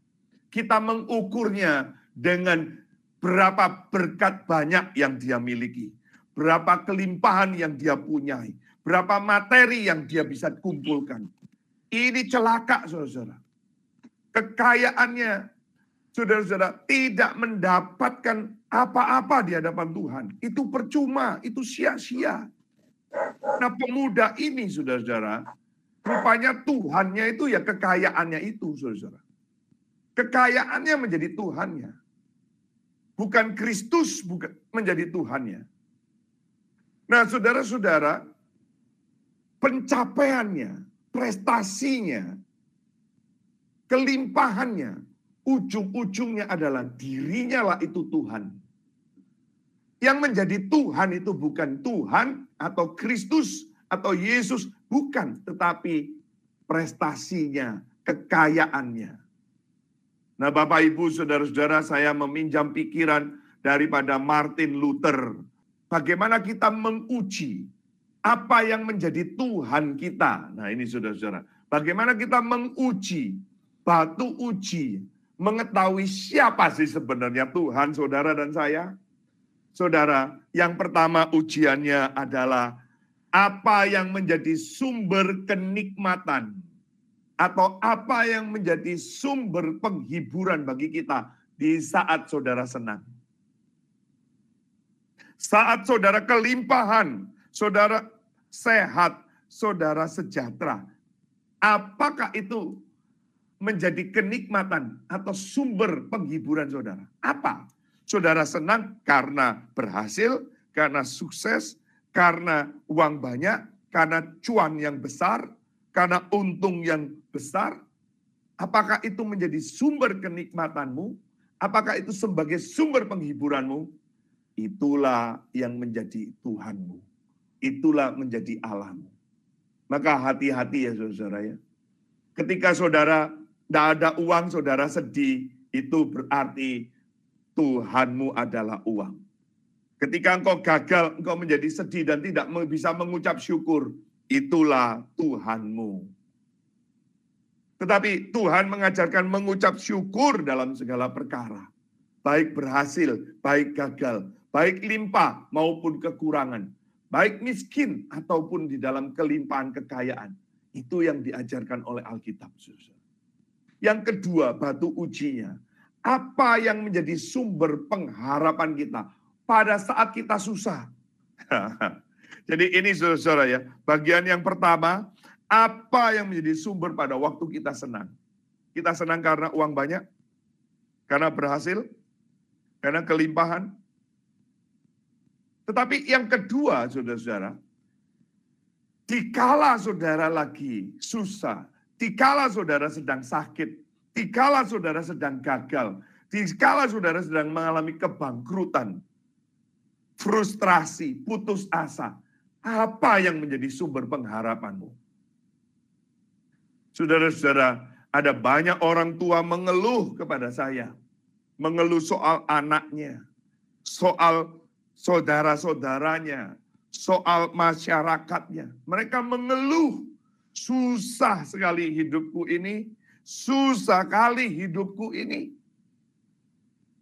Kita 0.52 0.84
mengukurnya 0.84 1.96
dengan 2.12 2.76
berapa 3.24 3.88
berkat 3.88 4.44
banyak 4.44 5.00
yang 5.00 5.16
dia 5.16 5.40
miliki, 5.40 5.96
berapa 6.36 6.84
kelimpahan 6.84 7.56
yang 7.56 7.80
dia 7.80 7.96
punyai, 7.96 8.52
berapa 8.84 9.16
materi 9.24 9.88
yang 9.88 10.04
dia 10.04 10.28
bisa 10.28 10.52
kumpulkan. 10.60 11.24
Ini 11.88 12.28
celaka, 12.28 12.84
saudara-saudara. 12.84 13.40
Kekayaannya, 14.36 15.32
saudara-saudara, 16.12 16.84
tidak 16.84 17.32
mendapatkan 17.40 18.59
apa-apa 18.70 19.42
di 19.44 19.58
hadapan 19.58 19.90
Tuhan. 19.90 20.26
Itu 20.40 20.70
percuma, 20.70 21.42
itu 21.42 21.66
sia-sia. 21.66 22.46
Nah 23.60 23.72
pemuda 23.74 24.38
ini, 24.38 24.70
saudara-saudara, 24.70 25.42
rupanya 26.06 26.54
Tuhannya 26.62 27.34
itu 27.34 27.50
ya 27.50 27.66
kekayaannya 27.66 28.40
itu, 28.46 28.78
saudara-saudara. 28.78 29.26
Kekayaannya 30.14 30.96
menjadi 30.96 31.28
Tuhannya. 31.34 31.92
Bukan 33.18 33.58
Kristus 33.58 34.24
bukan 34.24 34.56
menjadi 34.72 35.10
Tuhannya. 35.12 35.66
Nah 37.10 37.26
saudara-saudara, 37.26 38.24
pencapaiannya, 39.60 40.72
prestasinya, 41.10 42.38
kelimpahannya, 43.90 45.02
ujung-ujungnya 45.44 46.46
adalah 46.46 46.86
dirinya 46.86 47.74
lah 47.74 47.78
itu 47.82 48.06
Tuhan. 48.08 48.59
Yang 50.00 50.18
menjadi 50.24 50.58
Tuhan 50.72 51.10
itu 51.12 51.36
bukan 51.36 51.84
Tuhan 51.84 52.48
atau 52.56 52.96
Kristus 52.96 53.68
atau 53.92 54.16
Yesus, 54.16 54.72
bukan. 54.88 55.44
Tetapi 55.44 56.16
prestasinya, 56.64 57.84
kekayaannya. 58.08 59.12
Nah 60.40 60.50
Bapak 60.56 60.88
Ibu 60.88 61.12
Saudara-saudara 61.12 61.84
saya 61.84 62.16
meminjam 62.16 62.72
pikiran 62.72 63.36
daripada 63.60 64.16
Martin 64.16 64.80
Luther. 64.80 65.36
Bagaimana 65.92 66.40
kita 66.40 66.72
menguji 66.72 67.68
apa 68.24 68.64
yang 68.64 68.88
menjadi 68.88 69.36
Tuhan 69.36 70.00
kita. 70.00 70.56
Nah 70.56 70.72
ini 70.72 70.88
saudara-saudara. 70.88 71.44
Bagaimana 71.68 72.16
kita 72.16 72.40
menguji, 72.40 73.36
batu 73.84 74.32
uji, 74.40 75.04
mengetahui 75.36 76.08
siapa 76.08 76.72
sih 76.72 76.88
sebenarnya 76.88 77.52
Tuhan 77.52 77.92
saudara 77.92 78.32
dan 78.32 78.56
saya. 78.56 78.96
Saudara, 79.72 80.36
yang 80.52 80.76
pertama 80.76 81.30
ujiannya 81.32 82.12
adalah 82.18 82.76
apa 83.30 83.86
yang 83.86 84.10
menjadi 84.10 84.58
sumber 84.58 85.46
kenikmatan 85.46 86.58
atau 87.40 87.80
apa 87.80 88.28
yang 88.28 88.52
menjadi 88.52 89.00
sumber 89.00 89.80
penghiburan 89.80 90.68
bagi 90.68 90.92
kita 90.92 91.32
di 91.56 91.80
saat 91.80 92.28
saudara 92.28 92.68
senang. 92.68 93.00
Saat 95.40 95.88
saudara 95.88 96.20
kelimpahan, 96.20 97.32
saudara 97.48 98.04
sehat, 98.52 99.24
saudara 99.48 100.04
sejahtera. 100.10 100.84
Apakah 101.64 102.36
itu 102.36 102.76
menjadi 103.60 104.12
kenikmatan 104.12 105.00
atau 105.08 105.32
sumber 105.32 106.08
penghiburan 106.12 106.68
saudara? 106.68 107.04
Apa? 107.24 107.68
Saudara 108.10 108.42
senang 108.42 108.98
karena 109.06 109.62
berhasil, 109.78 110.42
karena 110.74 111.06
sukses, 111.06 111.78
karena 112.10 112.66
uang 112.90 113.22
banyak, 113.22 113.70
karena 113.94 114.26
cuan 114.42 114.82
yang 114.82 114.98
besar, 114.98 115.46
karena 115.94 116.26
untung 116.34 116.82
yang 116.82 117.14
besar, 117.30 117.78
apakah 118.58 118.98
itu 119.06 119.22
menjadi 119.22 119.62
sumber 119.62 120.18
kenikmatanmu? 120.18 121.14
Apakah 121.62 122.02
itu 122.02 122.10
sebagai 122.10 122.58
sumber 122.58 123.06
penghiburanmu? 123.06 123.86
Itulah 124.58 125.46
yang 125.54 125.78
menjadi 125.78 126.34
Tuhanmu. 126.42 126.98
Itulah 127.62 128.18
menjadi 128.18 128.58
Allahmu. 128.66 129.06
Maka 129.86 130.18
hati-hati 130.18 130.90
ya 130.90 130.98
saudara 130.98 131.46
ya. 131.46 131.56
Ketika 132.34 132.74
saudara 132.74 133.30
tidak 133.70 133.86
ada 134.00 134.10
uang, 134.18 134.50
saudara 134.50 134.90
sedih, 134.90 135.52
itu 135.70 136.00
berarti 136.10 136.90
Tuhanmu 137.60 138.40
adalah 138.40 138.80
uang. 138.88 139.20
Ketika 140.00 140.40
engkau 140.40 140.64
gagal, 140.64 141.20
engkau 141.20 141.36
menjadi 141.36 141.68
sedih 141.68 142.08
dan 142.08 142.24
tidak 142.24 142.48
bisa 142.72 142.96
mengucap 142.96 143.36
syukur, 143.36 143.92
itulah 144.32 145.04
Tuhanmu. 145.20 146.08
Tetapi 147.84 148.32
Tuhan 148.32 148.72
mengajarkan 148.72 149.28
mengucap 149.28 149.76
syukur 149.76 150.40
dalam 150.40 150.72
segala 150.72 151.12
perkara. 151.12 151.68
Baik 152.24 152.56
berhasil, 152.56 153.28
baik 153.44 153.76
gagal, 153.76 154.32
baik 154.56 154.80
limpah 154.80 155.44
maupun 155.52 156.00
kekurangan. 156.00 156.72
Baik 157.12 157.44
miskin 157.44 158.08
ataupun 158.08 158.72
di 158.72 158.80
dalam 158.80 159.12
kelimpahan 159.12 159.76
kekayaan. 159.76 160.32
Itu 160.72 161.04
yang 161.04 161.20
diajarkan 161.26 161.84
oleh 161.84 162.08
Alkitab. 162.08 162.56
Yang 163.84 164.00
kedua, 164.08 164.56
batu 164.56 164.96
ujinya. 164.96 165.60
Apa 166.00 166.58
yang 166.60 166.88
menjadi 166.88 167.20
sumber 167.20 167.86
pengharapan 167.92 168.76
kita 168.76 169.12
pada 169.44 169.76
saat 169.76 170.16
kita 170.16 170.40
susah? 170.40 170.88
Jadi 172.50 172.66
ini 172.74 172.90
saudara-saudara 172.96 173.46
ya, 173.46 173.60
bagian 173.86 174.26
yang 174.26 174.42
pertama, 174.42 175.06
apa 175.46 176.04
yang 176.18 176.30
menjadi 176.30 176.54
sumber 176.58 176.94
pada 176.94 177.18
waktu 177.18 177.60
kita 177.60 177.74
senang? 177.74 178.10
Kita 178.74 178.94
senang 178.94 179.22
karena 179.22 179.50
uang 179.54 179.74
banyak, 179.74 180.02
karena 181.10 181.30
berhasil, 181.30 181.86
karena 182.80 183.02
kelimpahan. 183.06 183.74
Tetapi 185.70 186.10
yang 186.10 186.26
kedua, 186.26 186.90
saudara-saudara, 186.90 187.54
dikala 189.10 189.78
saudara 189.82 190.30
lagi 190.30 190.94
susah, 191.02 191.66
dikala 191.98 192.50
saudara 192.50 192.90
sedang 192.94 193.26
sakit, 193.26 193.89
dikala 194.14 194.66
saudara 194.66 195.02
sedang 195.02 195.42
gagal, 195.42 196.00
dikala 196.30 196.86
saudara 196.90 197.22
sedang 197.24 197.50
mengalami 197.50 197.98
kebangkrutan, 197.98 199.02
frustrasi, 200.20 201.16
putus 201.24 201.66
asa, 201.72 202.20
apa 202.60 203.24
yang 203.24 203.40
menjadi 203.40 203.72
sumber 203.72 204.04
pengharapanmu? 204.06 204.92
Saudara-saudara, 206.92 207.88
ada 208.12 208.32
banyak 208.36 208.76
orang 208.84 209.16
tua 209.16 209.40
mengeluh 209.40 210.18
kepada 210.18 210.52
saya, 210.52 210.92
mengeluh 211.56 212.04
soal 212.04 212.44
anaknya, 212.52 213.24
soal 213.88 214.52
saudara-saudaranya, 215.00 216.60
soal 216.92 217.56
masyarakatnya. 217.56 218.68
Mereka 218.84 219.24
mengeluh, 219.24 220.04
susah 220.52 221.48
sekali 221.48 221.96
hidupku 221.96 222.50
ini, 222.52 222.92
susah 223.30 224.10
kali 224.10 224.50
hidupku 224.50 225.14
ini. 225.14 225.54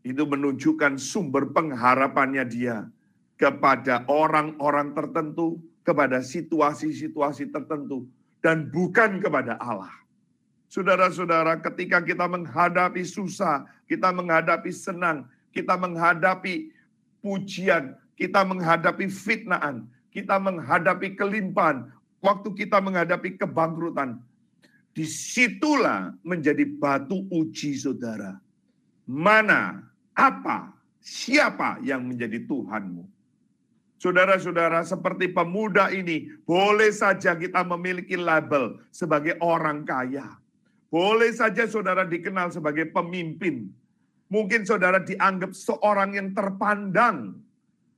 Itu 0.03 0.27
menunjukkan 0.27 0.99
sumber 0.99 1.47
pengharapannya 1.55 2.43
dia 2.43 2.91
kepada 3.39 4.03
orang-orang 4.11 4.91
tertentu, 4.91 5.63
kepada 5.87 6.19
situasi-situasi 6.19 7.47
tertentu, 7.55 8.11
dan 8.43 8.67
bukan 8.67 9.23
kepada 9.23 9.55
Allah. 9.63 9.91
Saudara-saudara, 10.67 11.63
ketika 11.63 12.03
kita 12.03 12.27
menghadapi 12.27 13.07
susah, 13.07 13.63
kita 13.87 14.11
menghadapi 14.11 14.67
senang, 14.67 15.23
kita 15.55 15.79
menghadapi 15.79 16.75
pujian, 17.23 17.95
kita 18.19 18.43
menghadapi 18.43 19.07
fitnaan, 19.07 19.87
kita 20.11 20.35
menghadapi 20.35 21.15
kelimpahan, 21.15 21.87
waktu 22.19 22.51
kita 22.51 22.83
menghadapi 22.83 23.39
kebangkrutan, 23.39 24.19
di 24.97 25.05
situlah 25.05 26.09
menjadi 26.25 26.65
batu 26.65 27.29
uji 27.29 27.77
saudara. 27.77 28.41
Mana, 29.05 29.85
apa, 30.17 30.73
siapa 30.97 31.77
yang 31.85 32.01
menjadi 32.09 32.41
Tuhanmu? 32.49 33.05
Saudara-saudara, 34.01 34.81
seperti 34.81 35.29
pemuda 35.29 35.93
ini, 35.93 36.33
boleh 36.49 36.89
saja 36.89 37.37
kita 37.37 37.61
memiliki 37.61 38.17
label 38.17 38.81
sebagai 38.89 39.37
orang 39.37 39.85
kaya. 39.85 40.33
Boleh 40.89 41.29
saja 41.29 41.69
saudara 41.69 42.01
dikenal 42.01 42.49
sebagai 42.49 42.89
pemimpin. 42.89 43.69
Mungkin 44.33 44.65
saudara 44.65 44.97
dianggap 44.97 45.53
seorang 45.53 46.17
yang 46.17 46.33
terpandang, 46.33 47.37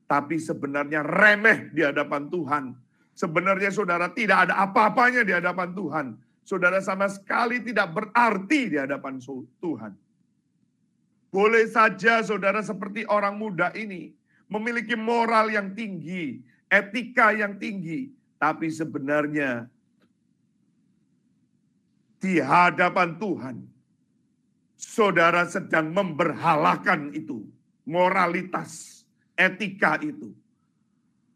tapi 0.03 0.35
sebenarnya 0.35 1.07
remeh 1.07 1.71
di 1.71 1.79
hadapan 1.79 2.27
Tuhan. 2.27 2.63
Sebenarnya 3.15 3.71
saudara 3.71 4.11
tidak 4.11 4.51
ada 4.51 4.67
apa-apanya 4.67 5.23
di 5.23 5.31
hadapan 5.31 5.71
Tuhan. 5.71 6.28
Saudara 6.49 6.81
sama 6.81 7.05
sekali 7.05 7.61
tidak 7.61 7.93
berarti 7.93 8.73
di 8.73 8.77
hadapan 8.81 9.21
Tuhan. 9.61 9.93
Boleh 11.29 11.69
saja 11.69 12.25
saudara 12.25 12.65
seperti 12.65 13.05
orang 13.05 13.37
muda 13.37 13.69
ini 13.77 14.17
memiliki 14.49 14.97
moral 14.97 15.53
yang 15.53 15.77
tinggi, 15.77 16.41
etika 16.65 17.37
yang 17.37 17.61
tinggi, 17.61 18.09
tapi 18.41 18.65
sebenarnya 18.73 19.69
di 22.17 22.41
hadapan 22.41 23.21
Tuhan, 23.21 23.57
saudara 24.73 25.45
sedang 25.45 25.93
memberhalakan 25.93 27.13
itu, 27.13 27.45
moralitas, 27.85 29.05
etika 29.37 30.01
itu. 30.01 30.33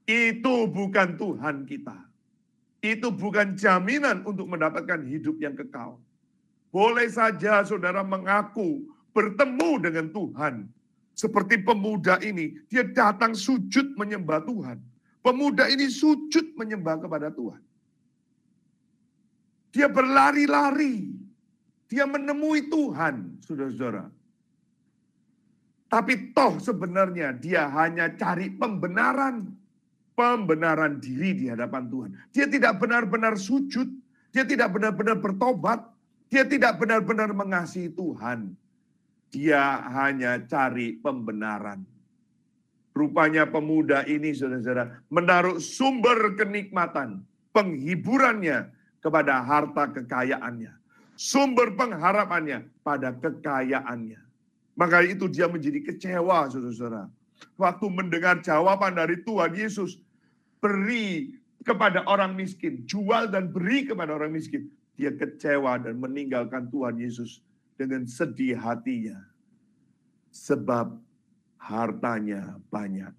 Itu 0.10 0.66
bukan 0.74 1.22
Tuhan 1.22 1.70
kita. 1.70 2.13
Itu 2.84 3.16
bukan 3.16 3.56
jaminan 3.56 4.28
untuk 4.28 4.52
mendapatkan 4.52 5.08
hidup 5.08 5.40
yang 5.40 5.56
kekal. 5.56 6.04
Boleh 6.68 7.08
saja 7.08 7.64
saudara 7.64 8.04
mengaku 8.04 8.84
bertemu 9.16 9.72
dengan 9.80 10.12
Tuhan. 10.12 10.68
Seperti 11.16 11.64
pemuda 11.64 12.20
ini, 12.20 12.60
dia 12.68 12.84
datang 12.84 13.32
sujud 13.32 13.96
menyembah 13.96 14.44
Tuhan. 14.44 14.84
Pemuda 15.24 15.72
ini 15.72 15.88
sujud 15.88 16.60
menyembah 16.60 17.00
kepada 17.00 17.32
Tuhan. 17.32 17.64
Dia 19.72 19.88
berlari-lari. 19.88 21.16
Dia 21.88 22.04
menemui 22.04 22.68
Tuhan, 22.68 23.40
saudara-saudara. 23.46 24.12
Tapi 25.88 26.34
toh 26.34 26.58
sebenarnya 26.58 27.38
dia 27.38 27.70
hanya 27.70 28.10
cari 28.18 28.50
pembenaran. 28.50 29.54
Pembenaran 30.14 31.02
diri 31.02 31.34
di 31.34 31.46
hadapan 31.50 31.90
Tuhan. 31.90 32.12
Dia 32.30 32.46
tidak 32.46 32.78
benar-benar 32.78 33.34
sujud. 33.34 33.90
Dia 34.30 34.46
tidak 34.46 34.74
benar-benar 34.74 35.18
bertobat. 35.18 35.82
Dia 36.30 36.46
tidak 36.46 36.82
benar-benar 36.82 37.34
mengasihi 37.34 37.90
Tuhan. 37.94 38.54
Dia 39.34 39.82
hanya 39.90 40.38
cari 40.46 41.02
pembenaran. 41.02 41.82
Rupanya 42.94 43.50
pemuda 43.50 44.06
ini 44.06 44.38
saudara-saudara 44.38 45.02
menaruh 45.10 45.58
sumber 45.58 46.38
kenikmatan, 46.38 47.26
penghiburannya 47.50 48.70
kepada 49.02 49.42
harta 49.42 49.90
kekayaannya. 49.90 50.70
Sumber 51.18 51.74
pengharapannya 51.74 52.70
pada 52.86 53.14
kekayaannya. 53.18 54.22
Maka 54.78 55.06
itu 55.06 55.26
dia 55.30 55.46
menjadi 55.50 55.82
kecewa, 55.86 56.50
saudara-saudara. 56.50 57.10
Waktu 57.58 57.86
mendengar 57.90 58.42
jawaban 58.42 58.98
dari 58.98 59.22
Tuhan 59.22 59.54
Yesus, 59.54 60.00
beri 60.64 61.36
kepada 61.64 62.04
orang 62.06 62.36
miskin, 62.36 62.84
jual 62.84 63.32
dan 63.32 63.50
beri 63.50 63.88
kepada 63.88 64.16
orang 64.16 64.36
miskin. 64.36 64.68
Dia 64.94 65.10
kecewa 65.10 65.82
dan 65.82 65.98
meninggalkan 65.98 66.70
Tuhan 66.70 67.02
Yesus 67.02 67.42
dengan 67.80 68.06
sedih 68.06 68.60
hatinya. 68.60 69.18
Sebab 70.30 70.94
hartanya 71.58 72.60
banyak. 72.70 73.14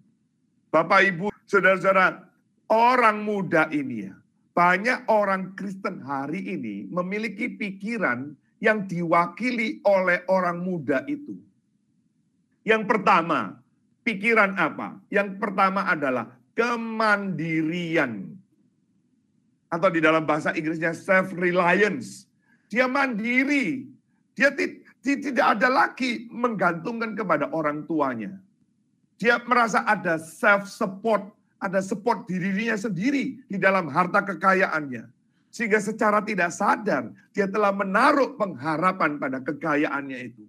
Bapak, 0.71 1.01
Ibu, 1.07 1.31
saudara-saudara, 1.47 2.27
orang 2.71 3.23
muda 3.25 3.71
ini 3.71 4.11
ya, 4.11 4.15
banyak 4.55 5.07
orang 5.11 5.55
Kristen 5.59 6.03
hari 6.03 6.43
ini 6.43 6.87
memiliki 6.91 7.51
pikiran 7.59 8.35
yang 8.63 8.87
diwakili 8.87 9.83
oleh 9.87 10.23
orang 10.31 10.63
muda 10.63 11.03
itu. 11.11 11.39
Yang 12.65 12.89
pertama, 12.89 13.61
pikiran 14.05 14.55
apa? 14.61 15.01
Yang 15.09 15.41
pertama 15.41 15.89
adalah 15.89 16.37
kemandirian. 16.55 18.37
Atau 19.73 19.91
di 19.91 19.99
dalam 19.99 20.23
bahasa 20.23 20.55
Inggrisnya 20.55 20.95
self-reliance. 20.95 22.31
Dia 22.71 22.87
mandiri. 22.87 23.91
Dia 24.37 24.55
tidak 25.03 25.47
ada 25.59 25.67
lagi 25.67 26.31
menggantungkan 26.31 27.19
kepada 27.19 27.51
orang 27.51 27.83
tuanya. 27.89 28.39
Dia 29.19 29.43
merasa 29.43 29.83
ada 29.83 30.21
self-support 30.21 31.35
ada 31.65 31.81
support 31.81 32.29
dirinya 32.29 32.77
sendiri 32.77 33.41
di 33.49 33.57
dalam 33.57 33.89
harta 33.89 34.21
kekayaannya. 34.21 35.09
Sehingga 35.49 35.81
secara 35.81 36.21
tidak 36.21 36.53
sadar 36.53 37.09
dia 37.33 37.49
telah 37.49 37.73
menaruh 37.73 38.37
pengharapan 38.37 39.17
pada 39.17 39.41
kekayaannya 39.41 40.19
itu. 40.29 40.45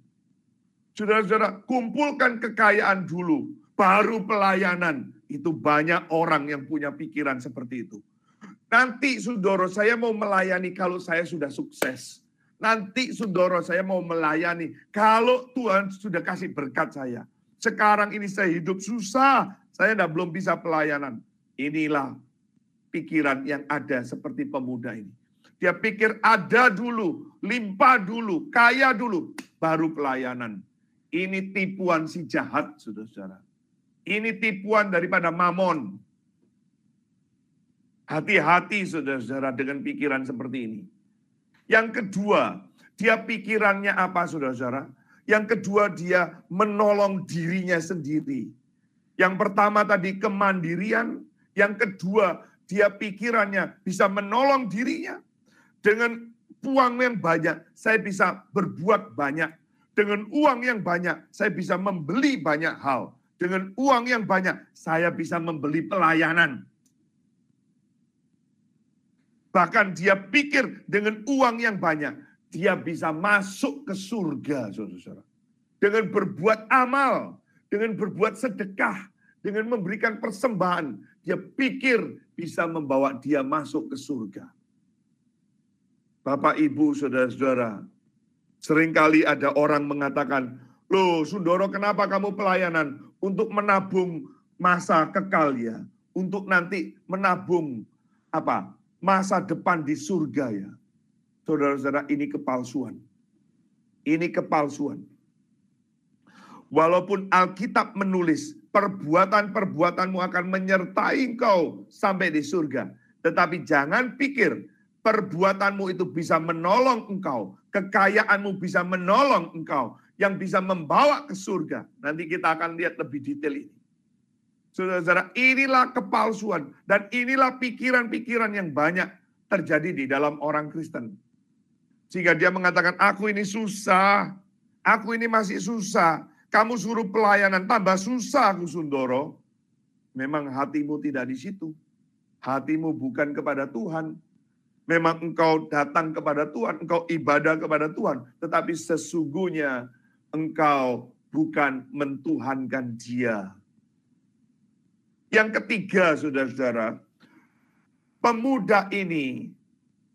Saudara-saudara, 0.95 1.59
kumpulkan 1.67 2.39
kekayaan 2.39 3.03
dulu, 3.03 3.51
baru 3.75 4.23
pelayanan. 4.23 5.11
Itu 5.27 5.51
banyak 5.51 6.07
orang 6.07 6.47
yang 6.47 6.63
punya 6.63 6.95
pikiran 6.95 7.43
seperti 7.43 7.83
itu. 7.83 7.99
Nanti 8.71 9.19
saudara 9.19 9.67
saya 9.67 9.99
mau 9.99 10.15
melayani 10.15 10.71
kalau 10.71 10.97
saya 10.97 11.27
sudah 11.27 11.51
sukses. 11.51 12.23
Nanti 12.55 13.11
saudara 13.11 13.59
saya 13.59 13.83
mau 13.83 13.99
melayani 13.99 14.71
kalau 14.95 15.51
Tuhan 15.51 15.91
sudah 15.91 16.23
kasih 16.23 16.55
berkat 16.55 16.95
saya. 16.95 17.27
Sekarang 17.59 18.15
ini 18.15 18.31
saya 18.31 18.47
hidup 18.55 18.79
susah, 18.79 19.51
saya 19.75 19.91
tidak 19.91 20.15
belum 20.15 20.31
bisa 20.31 20.55
pelayanan. 20.55 21.19
Inilah 21.59 22.15
pikiran 22.95 23.43
yang 23.43 23.67
ada 23.67 24.07
seperti 24.07 24.47
pemuda 24.47 24.95
ini. 24.95 25.11
Dia 25.59 25.75
pikir 25.75 26.19
ada 26.23 26.71
dulu, 26.71 27.31
limpah 27.43 27.99
dulu, 27.99 28.47
kaya 28.51 28.91
dulu, 28.95 29.35
baru 29.59 29.91
pelayanan. 29.91 30.59
Ini 31.15 31.55
tipuan 31.55 32.11
si 32.11 32.27
jahat, 32.27 32.75
saudara-saudara. 32.75 33.39
Ini 34.03 34.35
tipuan 34.35 34.91
daripada 34.91 35.31
mamon. 35.31 35.95
Hati-hati 38.03 38.83
saudara-saudara 38.83 39.55
dengan 39.55 39.79
pikiran 39.79 40.27
seperti 40.27 40.57
ini. 40.67 40.81
Yang 41.71 42.03
kedua, 42.03 42.59
dia 42.99 43.15
pikirannya 43.15 43.95
apa 43.95 44.27
saudara-saudara? 44.27 44.91
Yang 45.23 45.57
kedua 45.57 45.89
dia 45.89 46.35
menolong 46.51 47.23
dirinya 47.23 47.79
sendiri. 47.79 48.51
Yang 49.15 49.33
pertama 49.39 49.87
tadi 49.87 50.19
kemandirian, 50.19 51.23
yang 51.55 51.79
kedua 51.79 52.43
dia 52.67 52.91
pikirannya 52.91 53.71
bisa 53.87 54.11
menolong 54.11 54.67
dirinya 54.67 55.17
dengan 55.79 56.29
uang 56.61 56.93
yang 56.99 57.15
banyak. 57.17 57.57
Saya 57.71 57.97
bisa 58.03 58.43
berbuat 58.51 59.15
banyak. 59.15 59.49
Dengan 59.95 60.27
uang 60.27 60.59
yang 60.59 60.83
banyak, 60.83 61.31
saya 61.31 61.47
bisa 61.49 61.79
membeli 61.79 62.35
banyak 62.35 62.75
hal. 62.83 63.15
Dengan 63.39 63.71
uang 63.79 64.03
yang 64.11 64.27
banyak, 64.27 64.75
saya 64.75 65.07
bisa 65.07 65.39
membeli 65.39 65.87
pelayanan. 65.87 66.67
Bahkan 69.55 69.95
dia 69.95 70.19
pikir 70.19 70.83
dengan 70.83 71.23
uang 71.23 71.63
yang 71.63 71.79
banyak, 71.79 72.11
dia 72.51 72.75
bisa 72.75 73.15
masuk 73.15 73.87
ke 73.87 73.95
surga, 73.95 74.75
saudara-saudara. 74.75 75.23
Dengan 75.79 76.03
berbuat 76.11 76.67
amal, 76.67 77.39
dengan 77.71 77.95
berbuat 77.95 78.35
sedekah, 78.35 79.07
dengan 79.39 79.71
memberikan 79.71 80.19
persembahan, 80.19 80.99
dia 81.23 81.39
pikir 81.39 82.19
bisa 82.35 82.67
membawa 82.67 83.15
dia 83.15 83.39
masuk 83.47 83.95
ke 83.95 83.97
surga. 83.99 84.43
Bapak, 86.25 86.57
Ibu, 86.57 86.97
Saudara-saudara, 86.97 87.85
sering 88.65 88.97
kali 88.97 89.21
ada 89.21 89.53
orang 89.53 89.85
mengatakan, 89.85 90.57
Loh, 90.89 91.21
Sundoro 91.21 91.69
kenapa 91.69 92.09
kamu 92.09 92.33
pelayanan? 92.33 92.97
Untuk 93.21 93.53
menabung 93.53 94.25
masa 94.57 95.05
kekal 95.13 95.53
ya. 95.53 95.85
Untuk 96.17 96.49
nanti 96.49 96.97
menabung 97.05 97.85
apa? 98.33 98.73
Masa 98.97 99.37
depan 99.37 99.85
di 99.85 99.93
surga 99.93 100.49
ya. 100.49 100.69
Saudara-saudara, 101.45 102.09
ini 102.09 102.25
kepalsuan. 102.25 102.97
Ini 104.01 104.33
kepalsuan. 104.33 105.05
Walaupun 106.73 107.29
Alkitab 107.29 107.93
menulis 107.93 108.57
perbuatan-perbuatanmu 108.73 110.17
akan 110.17 110.45
menyertai 110.49 111.33
engkau 111.33 111.85
sampai 111.93 112.33
di 112.33 112.41
surga. 112.41 112.89
Tetapi 113.21 113.61
jangan 113.61 114.17
pikir 114.17 114.65
perbuatanmu 115.05 115.93
itu 115.93 116.09
bisa 116.09 116.41
menolong 116.41 117.05
engkau. 117.13 117.53
Kekayaanmu 117.69 118.57
bisa 118.57 118.81
menolong 118.81 119.53
engkau. 119.53 120.01
Yang 120.17 120.49
bisa 120.49 120.59
membawa 120.63 121.29
ke 121.29 121.37
surga. 121.37 121.85
Nanti 122.01 122.25
kita 122.25 122.57
akan 122.57 122.73
lihat 122.73 122.97
lebih 122.97 123.21
detail 123.21 123.53
ini. 123.53 123.73
Saudara-saudara, 124.73 125.29
inilah 125.37 125.93
kepalsuan. 125.93 126.73
Dan 126.89 127.05
inilah 127.13 127.61
pikiran-pikiran 127.61 128.57
yang 128.57 128.73
banyak 128.73 129.07
terjadi 129.45 129.93
di 129.93 130.05
dalam 130.09 130.41
orang 130.41 130.73
Kristen. 130.73 131.13
Sehingga 132.09 132.33
dia 132.33 132.49
mengatakan, 132.49 132.97
aku 132.97 133.29
ini 133.29 133.45
susah. 133.45 134.33
Aku 134.81 135.13
ini 135.13 135.29
masih 135.29 135.61
susah 135.61 136.25
kamu 136.55 136.79
suruh 136.79 137.03
pelayanan 137.11 137.67
tambah 137.67 137.99
susah 137.99 138.55
Sundoro. 138.63 139.35
Memang 140.15 140.47
hatimu 140.47 141.03
tidak 141.03 141.27
di 141.27 141.35
situ. 141.35 141.75
Hatimu 142.39 142.95
bukan 142.95 143.35
kepada 143.35 143.67
Tuhan. 143.67 144.15
Memang 144.85 145.17
engkau 145.21 145.65
datang 145.65 146.13
kepada 146.13 146.45
Tuhan, 146.49 146.85
engkau 146.85 147.09
ibadah 147.09 147.57
kepada 147.57 147.89
Tuhan. 147.89 148.21
Tetapi 148.37 148.73
sesungguhnya 148.77 149.89
engkau 150.29 151.09
bukan 151.33 151.89
mentuhankan 151.89 152.93
dia. 152.93 153.49
Yang 155.33 155.59
ketiga, 155.61 156.13
saudara-saudara, 156.13 157.01
pemuda 158.21 158.87
ini 158.93 159.49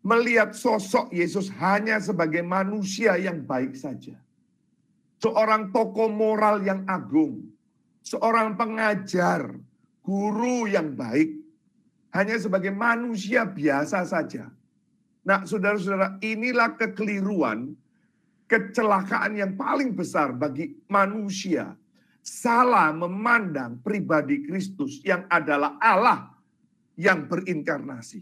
melihat 0.01 0.55
sosok 0.55 1.11
Yesus 1.11 1.51
hanya 1.59 1.99
sebagai 1.99 2.41
manusia 2.41 3.19
yang 3.19 3.43
baik 3.43 3.75
saja 3.75 4.15
seorang 5.21 5.69
tokoh 5.69 6.09
moral 6.09 6.65
yang 6.65 6.81
agung, 6.89 7.45
seorang 8.01 8.57
pengajar, 8.57 9.53
guru 10.01 10.65
yang 10.65 10.97
baik, 10.97 11.37
hanya 12.11 12.35
sebagai 12.41 12.73
manusia 12.73 13.45
biasa 13.45 14.01
saja. 14.03 14.49
Nah, 15.21 15.45
saudara-saudara, 15.45 16.17
inilah 16.25 16.73
kekeliruan, 16.77 17.77
kecelakaan 18.49 19.37
yang 19.37 19.53
paling 19.53 19.93
besar 19.93 20.33
bagi 20.33 20.73
manusia. 20.89 21.77
Salah 22.21 22.93
memandang 22.93 23.81
pribadi 23.81 24.45
Kristus 24.45 25.01
yang 25.01 25.25
adalah 25.29 25.77
Allah 25.81 26.29
yang 26.93 27.25
berinkarnasi. 27.25 28.21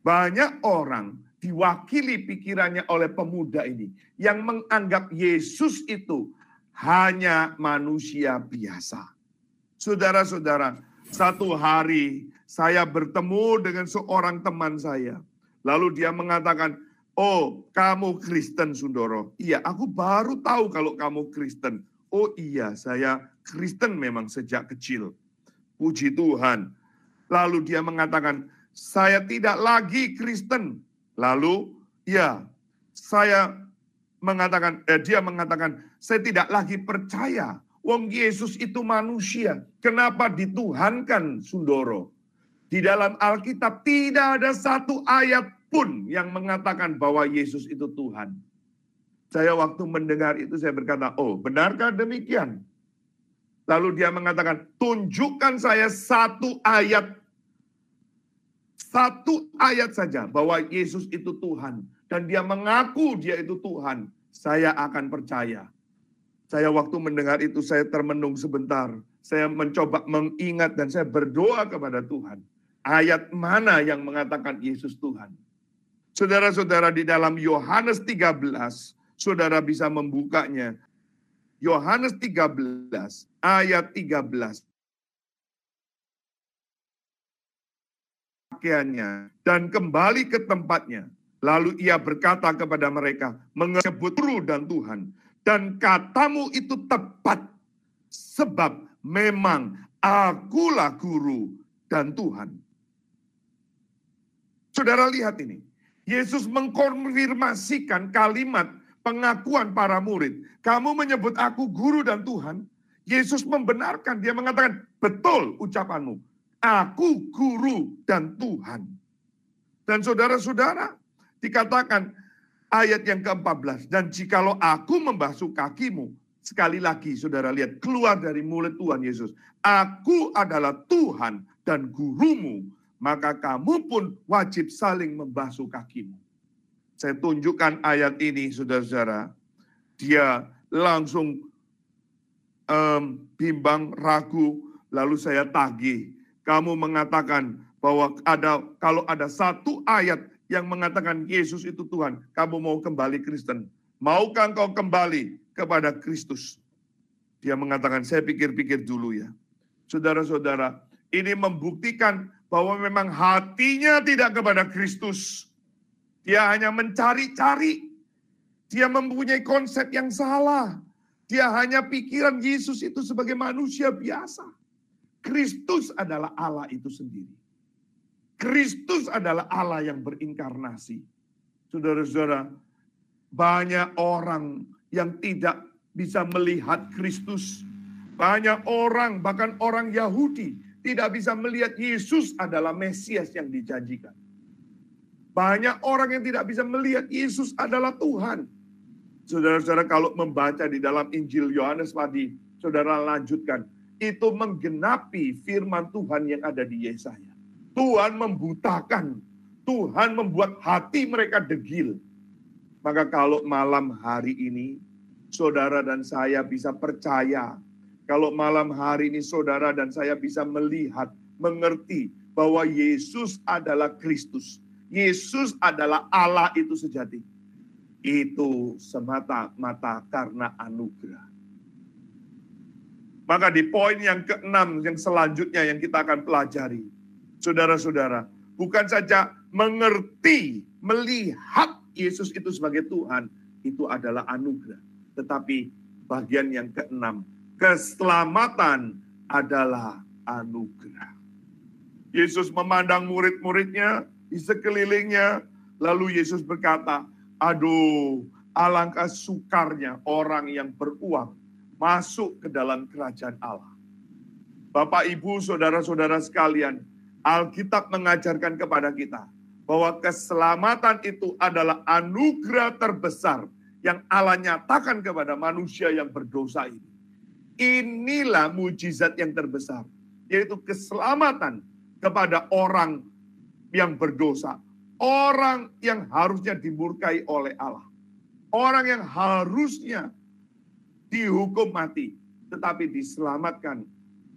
Banyak 0.00 0.64
orang 0.64 1.20
diwakili 1.42 2.24
pikirannya 2.24 2.88
oleh 2.88 3.12
pemuda 3.12 3.68
ini 3.68 3.92
yang 4.16 4.40
menganggap 4.46 5.12
Yesus 5.12 5.84
itu 5.90 6.32
hanya 6.78 7.52
manusia 7.60 8.40
biasa. 8.40 9.12
Saudara-saudara, 9.76 10.78
satu 11.12 11.52
hari 11.58 12.32
saya 12.48 12.86
bertemu 12.86 13.60
dengan 13.60 13.86
seorang 13.90 14.40
teman 14.40 14.80
saya. 14.80 15.20
Lalu 15.62 16.02
dia 16.02 16.10
mengatakan, 16.10 16.78
"Oh, 17.14 17.66
kamu 17.74 18.18
Kristen, 18.22 18.74
Sundoro." 18.74 19.34
"Iya, 19.38 19.62
aku 19.62 19.86
baru 19.86 20.38
tahu 20.42 20.70
kalau 20.70 20.92
kamu 20.98 21.30
Kristen." 21.30 21.86
"Oh 22.10 22.30
iya, 22.38 22.74
saya 22.78 23.22
Kristen 23.46 23.98
memang 23.98 24.26
sejak 24.26 24.70
kecil." 24.70 25.14
Puji 25.78 26.14
Tuhan. 26.14 26.74
Lalu 27.32 27.64
dia 27.66 27.80
mengatakan, 27.82 28.46
"Saya 28.70 29.24
tidak 29.24 29.58
lagi 29.58 30.14
Kristen, 30.14 30.82
Lalu 31.16 31.68
ya 32.08 32.44
saya 32.96 33.52
mengatakan, 34.22 34.80
eh, 34.88 35.00
dia 35.02 35.20
mengatakan, 35.20 35.82
saya 36.00 36.22
tidak 36.22 36.48
lagi 36.48 36.80
percaya. 36.80 37.60
Wong 37.82 38.14
Yesus 38.14 38.54
itu 38.62 38.86
manusia. 38.86 39.66
Kenapa 39.82 40.30
dituhankan 40.30 41.42
Sundoro? 41.42 42.11
Di 42.72 42.80
dalam 42.80 43.20
Alkitab 43.20 43.84
tidak 43.84 44.40
ada 44.40 44.56
satu 44.56 45.04
ayat 45.04 45.44
pun 45.68 46.08
yang 46.08 46.32
mengatakan 46.32 46.96
bahwa 46.96 47.28
Yesus 47.28 47.68
itu 47.68 47.84
Tuhan. 47.92 48.32
Saya 49.28 49.52
waktu 49.52 49.84
mendengar 49.84 50.40
itu 50.40 50.56
saya 50.56 50.72
berkata, 50.72 51.12
oh 51.20 51.36
benarkah 51.36 51.92
demikian? 51.92 52.64
Lalu 53.68 54.00
dia 54.00 54.08
mengatakan, 54.08 54.64
tunjukkan 54.80 55.60
saya 55.60 55.92
satu 55.92 56.64
ayat 56.64 57.12
satu 58.76 59.52
ayat 59.60 59.92
saja 59.92 60.24
bahwa 60.24 60.60
Yesus 60.68 61.08
itu 61.12 61.36
Tuhan 61.40 61.84
dan 62.08 62.24
dia 62.24 62.40
mengaku 62.40 63.20
dia 63.20 63.36
itu 63.40 63.60
Tuhan, 63.60 64.08
saya 64.32 64.72
akan 64.80 65.12
percaya. 65.12 65.68
Saya 66.48 66.72
waktu 66.72 66.96
mendengar 67.00 67.40
itu 67.44 67.60
saya 67.60 67.84
termenung 67.84 68.36
sebentar. 68.36 68.92
Saya 69.20 69.48
mencoba 69.48 70.04
mengingat 70.08 70.76
dan 70.76 70.92
saya 70.92 71.04
berdoa 71.08 71.68
kepada 71.68 72.04
Tuhan. 72.04 72.51
Ayat 72.82 73.30
mana 73.30 73.78
yang 73.78 74.02
mengatakan 74.02 74.58
Yesus 74.58 74.98
Tuhan? 74.98 75.30
Saudara-saudara 76.12 76.90
di 76.90 77.06
dalam 77.06 77.38
Yohanes 77.38 78.02
13, 78.02 78.98
saudara 79.14 79.62
bisa 79.62 79.86
membukanya. 79.86 80.74
Yohanes 81.62 82.18
13 82.18 82.90
ayat 83.38 83.94
13. 83.94 84.66
pakaiannya 88.62 89.34
dan 89.42 89.66
kembali 89.66 90.30
ke 90.30 90.46
tempatnya. 90.46 91.10
Lalu 91.42 91.74
ia 91.82 91.98
berkata 91.98 92.54
kepada 92.54 92.86
mereka, 92.86 93.34
menyebut 93.58 94.14
guru 94.14 94.38
dan 94.46 94.70
Tuhan. 94.70 95.10
Dan 95.42 95.82
katamu 95.82 96.54
itu 96.54 96.86
tepat, 96.86 97.42
sebab 98.06 98.78
memang 99.02 99.74
akulah 99.98 100.94
guru 100.94 101.50
dan 101.90 102.14
Tuhan. 102.14 102.61
Saudara 104.72 105.12
lihat 105.12 105.36
ini, 105.38 105.60
Yesus 106.08 106.48
mengkonfirmasikan 106.48 108.10
kalimat 108.10 108.72
pengakuan 109.04 109.76
para 109.76 110.00
murid. 110.00 110.42
Kamu 110.64 110.96
menyebut 110.96 111.36
aku 111.36 111.68
guru 111.68 112.00
dan 112.02 112.24
Tuhan. 112.24 112.64
Yesus 113.04 113.44
membenarkan, 113.44 114.22
dia 114.22 114.32
mengatakan, 114.32 114.82
betul 115.02 115.58
ucapanmu. 115.60 116.16
Aku 116.62 117.26
guru 117.34 117.92
dan 118.06 118.38
Tuhan. 118.38 118.86
Dan 119.82 119.98
saudara-saudara, 120.00 120.94
dikatakan 121.42 122.14
ayat 122.70 123.02
yang 123.02 123.20
ke-14. 123.20 123.90
Dan 123.90 124.08
jikalau 124.08 124.54
aku 124.62 125.02
membasuh 125.02 125.50
kakimu, 125.50 126.14
sekali 126.40 126.78
lagi 126.78 127.18
saudara 127.18 127.50
lihat, 127.50 127.82
keluar 127.82 128.16
dari 128.22 128.40
mulut 128.40 128.78
Tuhan 128.78 129.02
Yesus. 129.02 129.34
Aku 129.62 130.30
adalah 130.38 130.78
Tuhan 130.86 131.42
dan 131.66 131.90
gurumu, 131.90 132.62
maka 133.02 133.34
kamu 133.34 133.90
pun 133.90 134.04
wajib 134.30 134.70
saling 134.70 135.18
membasuh 135.18 135.66
kakimu. 135.66 136.14
Saya 136.94 137.18
tunjukkan 137.18 137.82
ayat 137.82 138.22
ini, 138.22 138.54
saudara-saudara. 138.54 139.34
Dia 139.98 140.46
langsung 140.70 141.50
um, 142.70 143.02
bimbang, 143.34 143.90
ragu, 143.98 144.62
lalu 144.94 145.18
saya 145.18 145.42
tagih 145.50 146.14
kamu 146.42 146.74
mengatakan 146.74 147.58
bahwa 147.78 148.14
ada 148.26 148.62
kalau 148.78 149.02
ada 149.06 149.26
satu 149.30 149.82
ayat 149.86 150.22
yang 150.50 150.66
mengatakan 150.66 151.24
Yesus 151.26 151.64
itu 151.64 151.86
Tuhan, 151.86 152.22
kamu 152.34 152.60
mau 152.60 152.78
kembali 152.82 153.22
Kristen. 153.22 153.66
Maukah 154.02 154.50
engkau 154.50 154.74
kembali 154.74 155.38
kepada 155.54 155.94
Kristus? 155.94 156.58
Dia 157.42 157.54
mengatakan, 157.58 158.06
saya 158.06 158.22
pikir-pikir 158.22 158.86
dulu 158.86 159.14
ya. 159.14 159.30
Saudara-saudara, 159.90 160.82
ini 161.14 161.34
membuktikan 161.34 162.30
bahwa 162.52 162.76
memang 162.76 163.08
hatinya 163.08 164.04
tidak 164.04 164.36
kepada 164.36 164.68
Kristus. 164.68 165.48
Dia 166.20 166.52
hanya 166.52 166.68
mencari-cari. 166.68 167.88
Dia 168.68 168.92
mempunyai 168.92 169.40
konsep 169.40 169.88
yang 169.88 170.12
salah. 170.12 170.76
Dia 171.32 171.48
hanya 171.48 171.80
pikiran 171.88 172.44
Yesus 172.44 172.84
itu 172.84 173.00
sebagai 173.00 173.32
manusia 173.32 173.88
biasa. 173.88 174.44
Kristus 175.24 175.96
adalah 175.96 176.36
Allah 176.36 176.68
itu 176.68 176.92
sendiri. 176.92 177.32
Kristus 178.36 179.08
adalah 179.08 179.48
Allah 179.48 179.88
yang 179.88 180.04
berinkarnasi. 180.04 181.00
Saudara-saudara, 181.72 182.52
banyak 183.32 183.96
orang 183.96 184.68
yang 184.92 185.16
tidak 185.24 185.56
bisa 185.96 186.28
melihat 186.28 186.84
Kristus. 186.92 187.64
Banyak 188.20 188.68
orang, 188.68 189.24
bahkan 189.24 189.56
orang 189.56 189.88
Yahudi, 189.88 190.60
tidak 190.82 191.14
bisa 191.14 191.32
melihat 191.38 191.78
Yesus 191.78 192.34
adalah 192.36 192.74
Mesias 192.74 193.30
yang 193.32 193.46
dijanjikan. 193.46 194.12
Banyak 195.32 195.80
orang 195.80 196.20
yang 196.20 196.24
tidak 196.26 196.44
bisa 196.44 196.60
melihat 196.66 197.08
Yesus 197.08 197.56
adalah 197.56 197.96
Tuhan. 197.96 198.44
Saudara-saudara 199.24 199.88
kalau 199.88 200.12
membaca 200.12 200.68
di 200.68 200.76
dalam 200.76 201.08
Injil 201.14 201.54
Yohanes 201.54 201.96
tadi, 201.96 202.36
saudara 202.60 203.00
lanjutkan. 203.00 203.64
Itu 204.02 204.34
menggenapi 204.34 205.46
firman 205.46 205.88
Tuhan 205.94 206.26
yang 206.26 206.42
ada 206.42 206.66
di 206.66 206.90
Yesaya. 206.90 207.32
Tuhan 207.72 208.18
membutakan. 208.18 209.22
Tuhan 209.62 210.18
membuat 210.18 210.58
hati 210.58 211.06
mereka 211.06 211.38
degil. 211.38 211.94
Maka 212.82 213.06
kalau 213.06 213.46
malam 213.46 213.94
hari 214.02 214.34
ini, 214.34 214.82
saudara 215.30 215.86
dan 215.86 216.02
saya 216.02 216.42
bisa 216.42 216.74
percaya. 216.74 217.56
Kalau 218.12 218.28
malam 218.28 218.68
hari 218.76 219.08
ini 219.08 219.24
saudara 219.24 219.72
dan 219.72 219.88
saya 219.88 220.12
bisa 220.12 220.44
melihat, 220.44 221.08
mengerti 221.40 222.12
bahwa 222.36 222.60
Yesus 222.68 223.40
adalah 223.48 223.96
Kristus. 223.96 224.60
Yesus 224.92 225.56
adalah 225.64 226.04
Allah 226.12 226.52
itu 226.52 226.76
sejati 226.76 227.24
itu 228.04 228.76
semata-mata 228.82 230.04
karena 230.10 230.52
anugerah. 230.60 231.24
Maka 233.24 233.48
di 233.48 233.70
poin 233.72 233.96
yang 233.96 234.26
keenam 234.28 234.82
yang 234.84 234.98
selanjutnya 234.98 235.64
yang 235.64 235.80
kita 235.80 236.04
akan 236.04 236.26
pelajari. 236.26 236.84
Saudara-saudara, 237.40 238.28
bukan 238.60 238.92
saja 238.92 239.32
mengerti, 239.54 240.68
melihat 240.84 241.80
Yesus 241.96 242.28
itu 242.36 242.52
sebagai 242.52 242.84
Tuhan, 242.92 243.32
itu 243.64 243.88
adalah 243.88 244.28
anugerah. 244.28 244.84
Tetapi 245.16 245.72
bagian 246.10 246.52
yang 246.52 246.68
keenam, 246.76 247.24
keselamatan 247.62 248.98
adalah 249.30 250.02
anugerah. 250.26 251.14
Yesus 252.10 252.50
memandang 252.50 253.06
murid-muridnya 253.06 254.02
di 254.26 254.42
sekelilingnya, 254.42 255.46
lalu 255.78 256.18
Yesus 256.18 256.42
berkata, 256.42 257.06
Aduh, 257.38 258.26
alangkah 258.58 259.06
sukarnya 259.06 260.02
orang 260.02 260.50
yang 260.50 260.74
beruang 260.74 261.38
masuk 261.78 262.42
ke 262.42 262.50
dalam 262.50 262.90
kerajaan 262.90 263.38
Allah. 263.38 263.70
Bapak, 264.74 265.06
Ibu, 265.06 265.38
saudara-saudara 265.38 266.18
sekalian, 266.18 266.82
Alkitab 267.22 267.94
mengajarkan 267.94 268.58
kepada 268.58 268.90
kita 268.90 269.22
bahwa 269.70 270.02
keselamatan 270.02 270.98
itu 271.06 271.38
adalah 271.38 271.86
anugerah 271.86 272.74
terbesar 272.74 273.46
yang 273.86 274.02
Allah 274.10 274.34
nyatakan 274.34 274.98
kepada 274.98 275.38
manusia 275.38 275.90
yang 275.94 276.10
berdosa 276.10 276.66
ini. 276.66 276.91
Inilah 277.60 278.48
mujizat 278.52 279.16
yang 279.20 279.36
terbesar, 279.36 279.84
yaitu 280.28 280.56
keselamatan 280.64 281.60
kepada 282.00 282.48
orang 282.48 283.04
yang 283.72 283.96
berdosa, 283.96 284.56
orang 285.00 285.72
yang 285.84 286.08
harusnya 286.08 286.56
dimurkai 286.56 287.24
oleh 287.28 287.52
Allah. 287.60 287.84
Orang 288.52 288.84
yang 288.84 289.04
harusnya 289.04 290.12
dihukum 291.08 291.72
mati, 291.72 292.16
tetapi 292.52 292.88
diselamatkan 292.92 293.84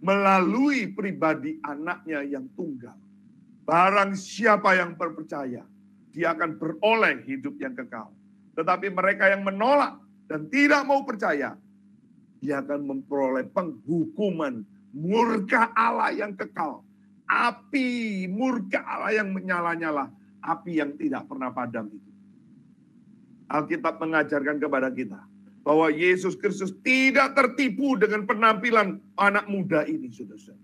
melalui 0.00 0.92
pribadi 0.92 1.60
anaknya 1.64 2.24
yang 2.24 2.48
tunggal. 2.56 2.96
Barang 3.66 4.16
siapa 4.16 4.76
yang 4.76 4.96
berpercaya, 4.96 5.64
dia 6.14 6.28
akan 6.32 6.56
beroleh 6.56 7.20
hidup 7.28 7.60
yang 7.60 7.76
kekal. 7.76 8.08
Tetapi 8.56 8.88
mereka 8.88 9.28
yang 9.28 9.44
menolak 9.44 10.00
dan 10.32 10.48
tidak 10.48 10.86
mau 10.88 11.04
percaya, 11.04 11.58
dia 12.46 12.62
akan 12.62 12.86
memperoleh 12.86 13.50
penghukuman 13.50 14.62
murka 14.94 15.74
Allah 15.74 16.14
yang 16.14 16.32
kekal. 16.38 16.86
Api 17.26 18.24
murka 18.30 18.86
Allah 18.86 19.18
yang 19.18 19.34
menyala-nyala 19.34 20.14
api 20.46 20.78
yang 20.78 20.94
tidak 20.94 21.26
pernah 21.26 21.50
padam 21.50 21.90
itu. 21.90 22.10
Alkitab 23.50 23.98
mengajarkan 23.98 24.62
kepada 24.62 24.90
kita 24.94 25.18
bahwa 25.66 25.90
Yesus 25.90 26.38
Kristus 26.38 26.70
tidak 26.86 27.34
tertipu 27.34 27.98
dengan 27.98 28.22
penampilan 28.22 29.02
anak 29.18 29.50
muda 29.50 29.82
ini, 29.90 30.10
saudara. 30.14 30.54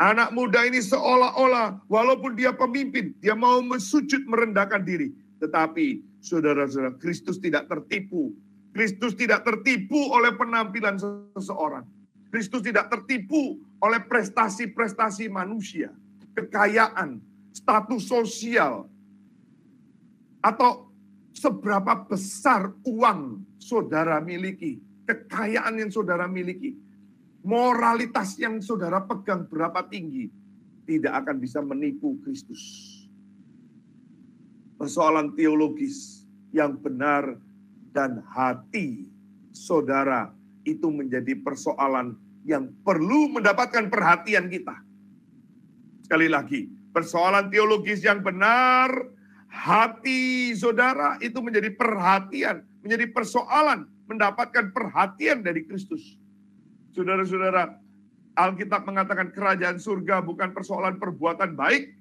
Anak 0.00 0.32
muda 0.32 0.64
ini 0.64 0.80
seolah-olah 0.80 1.84
walaupun 1.88 2.32
dia 2.36 2.56
pemimpin, 2.56 3.12
dia 3.20 3.36
mau 3.36 3.60
mesujud 3.60 4.24
merendahkan 4.24 4.80
diri. 4.80 5.12
Tetapi 5.40 6.04
saudara-saudara, 6.24 6.96
Kristus 7.00 7.36
tidak 7.40 7.68
tertipu. 7.68 8.32
Kristus 8.70 9.18
tidak 9.18 9.42
tertipu 9.42 10.14
oleh 10.14 10.34
penampilan 10.38 10.94
seseorang. 11.34 11.82
Kristus 12.30 12.62
tidak 12.62 12.86
tertipu 12.86 13.58
oleh 13.82 13.98
prestasi-prestasi 14.06 15.26
manusia, 15.26 15.90
kekayaan, 16.38 17.18
status 17.50 18.06
sosial, 18.06 18.86
atau 20.38 20.86
seberapa 21.34 22.06
besar 22.06 22.70
uang 22.86 23.42
saudara 23.58 24.22
miliki, 24.22 24.78
kekayaan 25.10 25.82
yang 25.82 25.90
saudara 25.90 26.30
miliki, 26.30 26.78
moralitas 27.42 28.38
yang 28.38 28.62
saudara 28.62 29.02
pegang 29.02 29.50
berapa 29.50 29.82
tinggi, 29.90 30.30
tidak 30.86 31.26
akan 31.26 31.36
bisa 31.42 31.58
menipu 31.58 32.14
Kristus. 32.22 32.62
Persoalan 34.78 35.34
teologis 35.34 36.24
yang 36.54 36.78
benar 36.78 37.36
dan 37.90 38.22
hati 38.30 39.06
saudara 39.50 40.30
itu 40.62 40.88
menjadi 40.90 41.34
persoalan 41.42 42.14
yang 42.46 42.70
perlu 42.86 43.30
mendapatkan 43.36 43.90
perhatian 43.92 44.48
kita. 44.48 44.76
Sekali 46.06 46.26
lagi, 46.26 46.66
persoalan 46.90 47.52
teologis 47.52 48.02
yang 48.02 48.24
benar 48.24 48.90
hati 49.50 50.54
saudara 50.54 51.18
itu 51.22 51.38
menjadi 51.42 51.74
perhatian, 51.74 52.62
menjadi 52.82 53.06
persoalan, 53.10 53.86
mendapatkan 54.06 54.74
perhatian 54.74 55.42
dari 55.42 55.66
Kristus. 55.66 56.18
Saudara-saudara, 56.94 57.78
Alkitab 58.34 58.86
mengatakan 58.86 59.30
kerajaan 59.30 59.78
surga 59.78 60.22
bukan 60.22 60.50
persoalan 60.54 60.98
perbuatan 60.98 61.54
baik, 61.54 61.94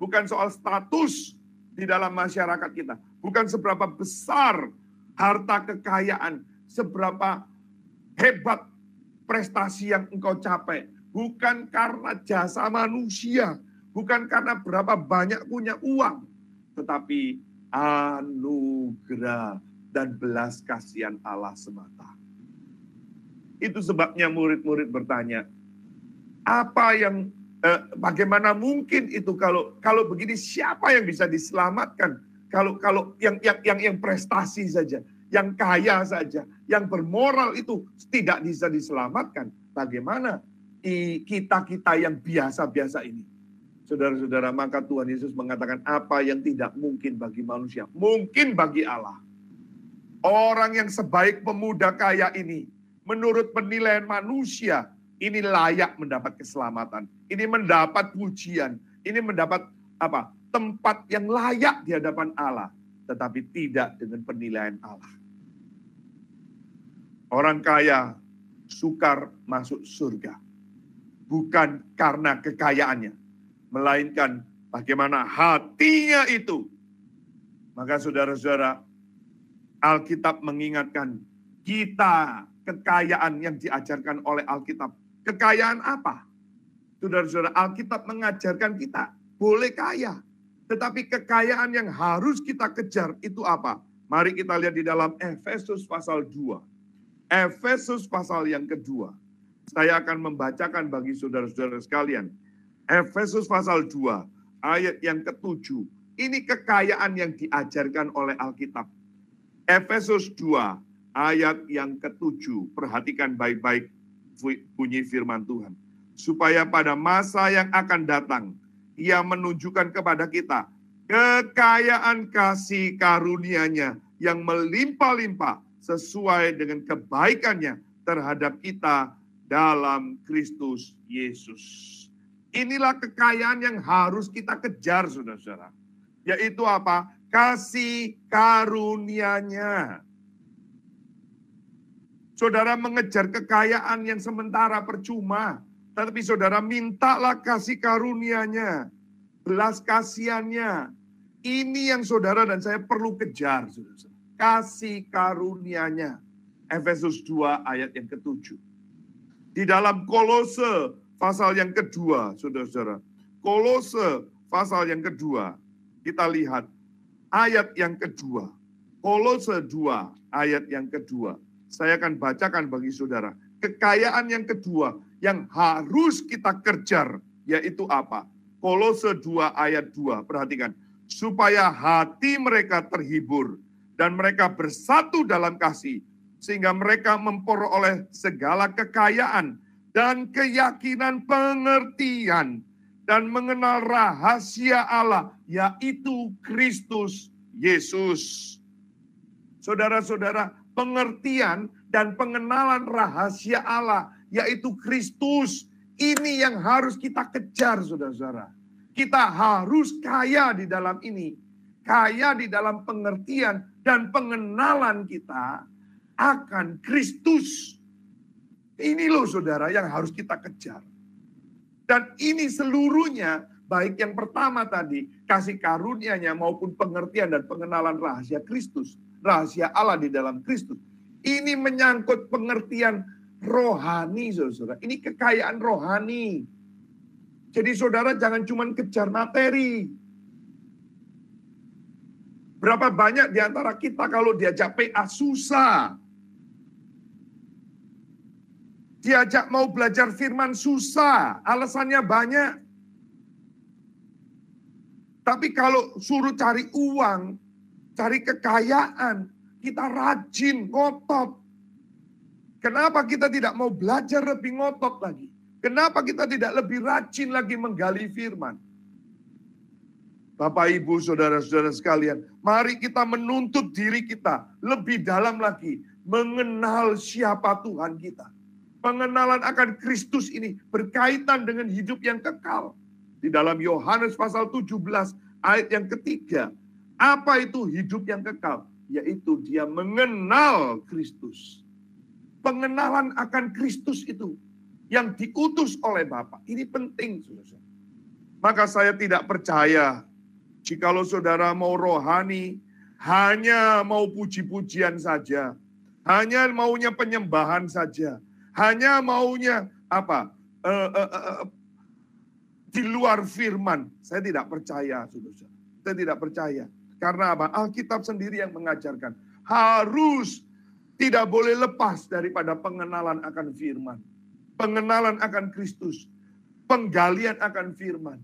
bukan 0.00 0.24
soal 0.28 0.48
status 0.52 1.36
di 1.72 1.88
dalam 1.88 2.12
masyarakat 2.12 2.70
kita, 2.72 2.94
bukan 3.24 3.48
seberapa 3.48 3.88
besar 3.88 4.68
harta 5.16 5.62
kekayaan, 5.68 6.44
seberapa 6.68 7.44
hebat 8.16 8.64
prestasi 9.28 9.92
yang 9.92 10.08
engkau 10.12 10.36
capai, 10.40 10.88
bukan 11.12 11.68
karena 11.68 12.16
jasa 12.24 12.68
manusia, 12.72 13.60
bukan 13.92 14.28
karena 14.28 14.56
berapa 14.60 14.96
banyak 14.96 15.44
punya 15.48 15.76
uang, 15.80 16.24
tetapi 16.76 17.40
anugerah 17.72 19.60
dan 19.92 20.16
belas 20.16 20.64
kasihan 20.64 21.20
Allah 21.24 21.52
semata. 21.56 22.08
Itu 23.62 23.78
sebabnya 23.78 24.26
murid-murid 24.26 24.90
bertanya, 24.90 25.46
apa 26.42 26.98
yang 26.98 27.30
eh, 27.62 27.80
bagaimana 27.94 28.52
mungkin 28.56 29.06
itu 29.12 29.38
kalau 29.38 29.78
kalau 29.78 30.08
begini 30.10 30.34
siapa 30.34 30.90
yang 30.90 31.06
bisa 31.06 31.30
diselamatkan? 31.30 32.18
Kalau 32.52 32.76
kalau 32.76 33.16
yang 33.16 33.40
yang 33.40 33.58
yang 33.64 33.78
yang 33.80 33.96
prestasi 33.96 34.68
saja, 34.68 35.00
yang 35.32 35.56
kaya 35.56 36.04
saja, 36.04 36.44
yang 36.68 36.84
bermoral 36.84 37.56
itu 37.56 37.88
tidak 38.12 38.44
bisa 38.44 38.68
diselamatkan. 38.68 39.48
Bagaimana 39.72 40.44
kita-kita 41.24 41.96
yang 41.96 42.20
biasa-biasa 42.20 43.08
ini? 43.08 43.24
Saudara-saudara, 43.88 44.52
maka 44.52 44.84
Tuhan 44.84 45.08
Yesus 45.08 45.32
mengatakan 45.32 45.80
apa 45.88 46.20
yang 46.20 46.44
tidak 46.44 46.76
mungkin 46.76 47.16
bagi 47.16 47.40
manusia, 47.40 47.88
mungkin 47.96 48.52
bagi 48.52 48.84
Allah. 48.84 49.16
Orang 50.22 50.76
yang 50.76 50.86
sebaik 50.86 51.42
pemuda 51.42 51.96
kaya 51.96 52.30
ini, 52.36 52.68
menurut 53.08 53.50
penilaian 53.56 54.06
manusia, 54.06 54.92
ini 55.18 55.40
layak 55.40 55.96
mendapat 55.98 56.36
keselamatan. 56.36 57.08
Ini 57.26 57.48
mendapat 57.48 58.12
pujian. 58.14 58.78
Ini 59.02 59.18
mendapat 59.18 59.66
apa? 59.98 60.30
Tempat 60.52 61.08
yang 61.08 61.26
layak 61.32 61.88
di 61.88 61.96
hadapan 61.96 62.30
Allah. 62.36 62.68
Tetapi 63.08 63.40
tidak 63.50 63.96
dengan 63.96 64.20
penilaian 64.22 64.76
Allah. 64.84 65.12
Orang 67.32 67.64
kaya 67.64 68.12
sukar 68.68 69.32
masuk 69.48 69.80
surga. 69.88 70.36
Bukan 71.24 71.96
karena 71.96 72.36
kekayaannya. 72.44 73.16
Melainkan 73.72 74.44
bagaimana 74.68 75.24
hatinya 75.24 76.28
itu. 76.28 76.68
Maka 77.72 77.96
saudara-saudara, 77.96 78.84
Alkitab 79.80 80.44
mengingatkan 80.44 81.24
kita 81.64 82.44
kekayaan 82.68 83.40
yang 83.40 83.56
diajarkan 83.56 84.20
oleh 84.28 84.44
Alkitab. 84.44 84.92
Kekayaan 85.24 85.80
apa? 85.80 86.28
Saudara-saudara, 87.00 87.56
Alkitab 87.56 88.04
mengajarkan 88.04 88.76
kita 88.76 89.16
boleh 89.40 89.72
kaya. 89.72 90.20
Tetapi 90.70 91.10
kekayaan 91.10 91.74
yang 91.74 91.88
harus 91.90 92.38
kita 92.42 92.70
kejar 92.70 93.16
itu 93.22 93.42
apa? 93.42 93.82
Mari 94.12 94.36
kita 94.36 94.60
lihat 94.60 94.76
di 94.76 94.84
dalam 94.84 95.16
Efesus 95.18 95.88
pasal 95.88 96.28
2. 96.28 96.60
Efesus 97.32 98.04
pasal 98.04 98.44
yang 98.44 98.68
kedua. 98.68 99.16
Saya 99.72 100.04
akan 100.04 100.32
membacakan 100.32 100.92
bagi 100.92 101.16
saudara-saudara 101.16 101.80
sekalian. 101.80 102.28
Efesus 102.92 103.48
pasal 103.48 103.88
2 103.88 104.26
ayat 104.60 105.00
yang 105.00 105.24
ketujuh. 105.24 105.88
Ini 106.20 106.44
kekayaan 106.44 107.16
yang 107.16 107.32
diajarkan 107.32 108.12
oleh 108.12 108.36
Alkitab. 108.36 108.84
Efesus 109.64 110.28
2 110.36 111.16
ayat 111.16 111.64
yang 111.72 111.96
ketujuh. 111.96 112.68
Perhatikan 112.76 113.32
baik-baik 113.40 113.88
bunyi 114.76 115.00
firman 115.08 115.48
Tuhan. 115.48 115.72
Supaya 116.20 116.68
pada 116.68 116.92
masa 116.92 117.48
yang 117.48 117.72
akan 117.72 118.04
datang, 118.04 118.44
ia 118.96 119.20
menunjukkan 119.24 119.94
kepada 119.94 120.28
kita 120.28 120.68
kekayaan 121.12 122.32
kasih 122.32 122.96
karunia-Nya 122.96 124.00
yang 124.16 124.40
melimpah-limpah 124.46 125.60
sesuai 125.82 126.56
dengan 126.56 126.80
kebaikannya 126.88 127.76
terhadap 128.06 128.56
kita 128.64 129.12
dalam 129.50 130.16
Kristus 130.24 130.96
Yesus. 131.10 131.60
Inilah 132.56 132.96
kekayaan 132.96 133.60
yang 133.60 133.76
harus 133.84 134.32
kita 134.32 134.56
kejar, 134.60 135.08
saudara-saudara. 135.08 135.68
Yaitu 136.24 136.64
apa? 136.64 137.12
Kasih 137.32 138.16
karunia-Nya. 138.32 140.04
Saudara 142.36 142.76
mengejar 142.76 143.28
kekayaan 143.28 144.04
yang 144.08 144.20
sementara 144.20 144.80
percuma. 144.80 145.60
Tetapi 145.92 146.20
saudara 146.24 146.64
mintalah 146.64 147.36
kasih 147.44 147.76
karunia-Nya. 147.76 148.88
Belas 149.44 149.84
kasihannya. 149.84 150.88
Ini 151.42 151.92
yang 151.92 152.02
saudara 152.06 152.48
dan 152.48 152.64
saya 152.64 152.80
perlu 152.80 153.18
kejar. 153.20 153.68
Saudara. 153.68 154.08
Kasih 154.40 155.04
karunia-Nya. 155.12 156.16
Efesus 156.72 157.20
2 157.28 157.68
ayat 157.68 157.92
yang 157.92 158.08
ketujuh. 158.08 158.56
Di 159.52 159.68
dalam 159.68 160.08
kolose 160.08 160.96
pasal 161.20 161.60
yang 161.60 161.76
kedua, 161.76 162.32
saudara-saudara. 162.40 162.96
Kolose 163.44 164.24
pasal 164.48 164.88
yang 164.88 165.04
kedua. 165.04 165.60
Kita 166.00 166.24
lihat 166.32 166.64
ayat 167.36 167.76
yang 167.76 168.00
kedua. 168.00 168.48
Kolose 169.04 169.60
2 169.68 170.32
ayat 170.32 170.64
yang 170.72 170.88
kedua. 170.88 171.36
Saya 171.68 172.00
akan 172.00 172.16
bacakan 172.16 172.72
bagi 172.72 172.88
saudara. 172.88 173.36
Kekayaan 173.60 174.32
yang 174.32 174.48
kedua 174.48 174.96
yang 175.22 175.46
harus 175.54 176.20
kita 176.26 176.58
kejar 176.60 177.22
yaitu 177.46 177.86
apa? 177.86 178.26
Kolose 178.58 179.14
2 179.22 179.54
ayat 179.54 179.94
2. 179.94 180.26
Perhatikan. 180.26 180.74
Supaya 181.06 181.70
hati 181.70 182.36
mereka 182.42 182.82
terhibur 182.90 183.56
dan 183.94 184.18
mereka 184.18 184.50
bersatu 184.50 185.22
dalam 185.22 185.60
kasih 185.60 186.02
sehingga 186.42 186.74
mereka 186.74 187.14
memperoleh 187.14 188.10
segala 188.10 188.66
kekayaan 188.66 189.62
dan 189.94 190.26
keyakinan 190.34 191.22
pengertian 191.28 192.64
dan 193.06 193.28
mengenal 193.28 193.84
rahasia 193.84 194.88
Allah 194.88 195.30
yaitu 195.46 196.32
Kristus 196.42 197.30
Yesus. 197.54 198.56
Saudara-saudara, 199.62 200.50
pengertian 200.74 201.70
dan 201.92 202.18
pengenalan 202.18 202.88
rahasia 202.88 203.62
Allah, 203.62 204.10
yaitu 204.32 204.72
Kristus. 204.80 205.68
Ini 206.00 206.48
yang 206.48 206.56
harus 206.64 206.96
kita 206.96 207.28
kejar, 207.28 207.84
saudara-saudara. 207.84 208.48
Kita 208.96 209.28
harus 209.28 209.92
kaya 210.00 210.56
di 210.56 210.64
dalam 210.64 210.98
ini. 211.04 211.36
Kaya 211.84 212.32
di 212.32 212.48
dalam 212.48 212.82
pengertian 212.88 213.60
dan 213.84 214.08
pengenalan 214.08 215.04
kita 215.04 215.68
akan 216.16 216.80
Kristus. 216.80 217.76
Ini 218.80 219.06
loh 219.12 219.28
saudara 219.28 219.68
yang 219.68 219.86
harus 219.92 220.10
kita 220.10 220.40
kejar. 220.40 220.80
Dan 221.84 222.16
ini 222.18 222.48
seluruhnya, 222.48 223.44
baik 223.68 224.00
yang 224.00 224.16
pertama 224.16 224.64
tadi, 224.64 225.06
kasih 225.28 225.60
karunia-Nya 225.60 226.32
maupun 226.32 226.72
pengertian 226.72 227.30
dan 227.36 227.44
pengenalan 227.44 228.00
rahasia 228.00 228.40
Kristus 228.42 228.96
rahasia 229.22 229.70
Allah 229.72 229.96
di 229.96 230.10
dalam 230.10 230.42
Kristus. 230.42 230.76
Ini 231.22 231.54
menyangkut 231.54 232.28
pengertian 232.28 233.06
rohani, 233.42 234.30
saudara. 234.30 234.78
Ini 234.78 235.02
kekayaan 235.02 235.58
rohani. 235.58 236.46
Jadi 237.52 237.70
saudara 237.76 238.16
jangan 238.16 238.46
cuma 238.48 238.64
kejar 238.72 239.12
materi. 239.12 239.90
Berapa 242.62 242.94
banyak 242.94 243.34
di 243.34 243.42
antara 243.42 243.74
kita 243.74 244.06
kalau 244.06 244.38
diajak 244.38 244.78
PA 244.78 245.04
susah. 245.10 245.98
Diajak 249.02 249.50
mau 249.50 249.66
belajar 249.66 250.14
firman 250.14 250.54
susah, 250.54 251.42
alasannya 251.42 252.00
banyak. 252.06 252.52
Tapi 255.26 255.50
kalau 255.50 255.98
suruh 255.98 256.38
cari 256.38 256.70
uang, 256.70 257.34
cari 257.98 258.22
kekayaan, 258.22 259.26
kita 259.58 259.84
rajin, 259.90 260.70
ngotot. 260.70 261.41
Kenapa 262.62 263.02
kita 263.02 263.26
tidak 263.26 263.58
mau 263.58 263.74
belajar 263.74 264.22
lebih 264.22 264.54
ngotot 264.54 265.02
lagi? 265.02 265.26
Kenapa 265.58 265.98
kita 266.06 266.30
tidak 266.30 266.62
lebih 266.62 266.78
rajin 266.86 267.34
lagi 267.34 267.58
menggali 267.58 268.06
firman? 268.06 268.54
Bapak, 270.38 270.70
Ibu, 270.70 271.02
Saudara-saudara 271.02 271.74
sekalian, 271.74 272.22
mari 272.38 272.78
kita 272.78 273.02
menuntut 273.02 273.74
diri 273.74 274.06
kita 274.06 274.46
lebih 274.62 275.02
dalam 275.02 275.42
lagi. 275.42 275.82
Mengenal 276.02 276.98
siapa 276.98 277.62
Tuhan 277.62 277.98
kita. 277.98 278.26
Pengenalan 278.82 279.42
akan 279.46 279.78
Kristus 279.78 280.26
ini 280.34 280.58
berkaitan 280.74 281.46
dengan 281.46 281.70
hidup 281.70 282.02
yang 282.02 282.18
kekal. 282.18 282.74
Di 283.22 283.30
dalam 283.30 283.62
Yohanes 283.62 284.18
pasal 284.18 284.50
17 284.50 284.82
ayat 285.46 285.70
yang 285.70 285.86
ketiga, 285.86 286.50
apa 286.98 287.38
itu 287.38 287.70
hidup 287.70 288.02
yang 288.10 288.26
kekal? 288.26 288.66
Yaitu 288.90 289.38
dia 289.46 289.62
mengenal 289.62 290.82
Kristus. 290.90 291.61
Pengenalan 292.42 293.14
akan 293.14 293.54
Kristus 293.54 294.02
itu 294.04 294.34
yang 294.90 295.14
diutus 295.14 295.78
oleh 295.80 296.04
Bapa. 296.04 296.42
Ini 296.44 296.68
penting, 296.68 297.22
saudara. 297.24 297.62
Maka 298.42 298.66
saya 298.66 298.92
tidak 298.92 299.30
percaya 299.30 300.02
jikalau 300.66 301.06
saudara 301.06 301.54
mau 301.54 301.78
rohani, 301.78 302.58
hanya 303.02 303.82
mau 303.86 304.10
puji-pujian 304.10 304.98
saja, 304.98 305.54
hanya 306.06 306.50
maunya 306.50 306.90
penyembahan 306.90 307.70
saja, 307.70 308.18
hanya 308.58 308.98
maunya 308.98 309.70
apa? 309.86 310.30
Uh, 310.62 310.90
uh, 310.94 311.10
uh, 311.10 311.46
di 312.70 312.82
luar 312.86 313.26
firman. 313.26 313.90
Saya 314.02 314.22
tidak 314.22 314.50
percaya, 314.50 315.06
saudara. 315.10 315.46
Saya 315.82 315.94
tidak 315.98 316.18
percaya. 316.18 316.64
Karena 317.02 317.34
apa? 317.34 317.50
Alkitab 317.50 318.06
sendiri 318.06 318.38
yang 318.38 318.54
mengajarkan. 318.54 319.18
Harus 319.42 320.46
tidak 321.00 321.26
boleh 321.28 321.56
lepas 321.58 322.06
daripada 322.06 322.54
pengenalan 322.54 323.24
akan 323.26 323.50
firman. 323.56 323.98
Pengenalan 324.54 325.18
akan 325.18 325.50
Kristus. 325.50 326.06
Penggalian 326.70 327.40
akan 327.42 327.74
firman. 327.74 328.18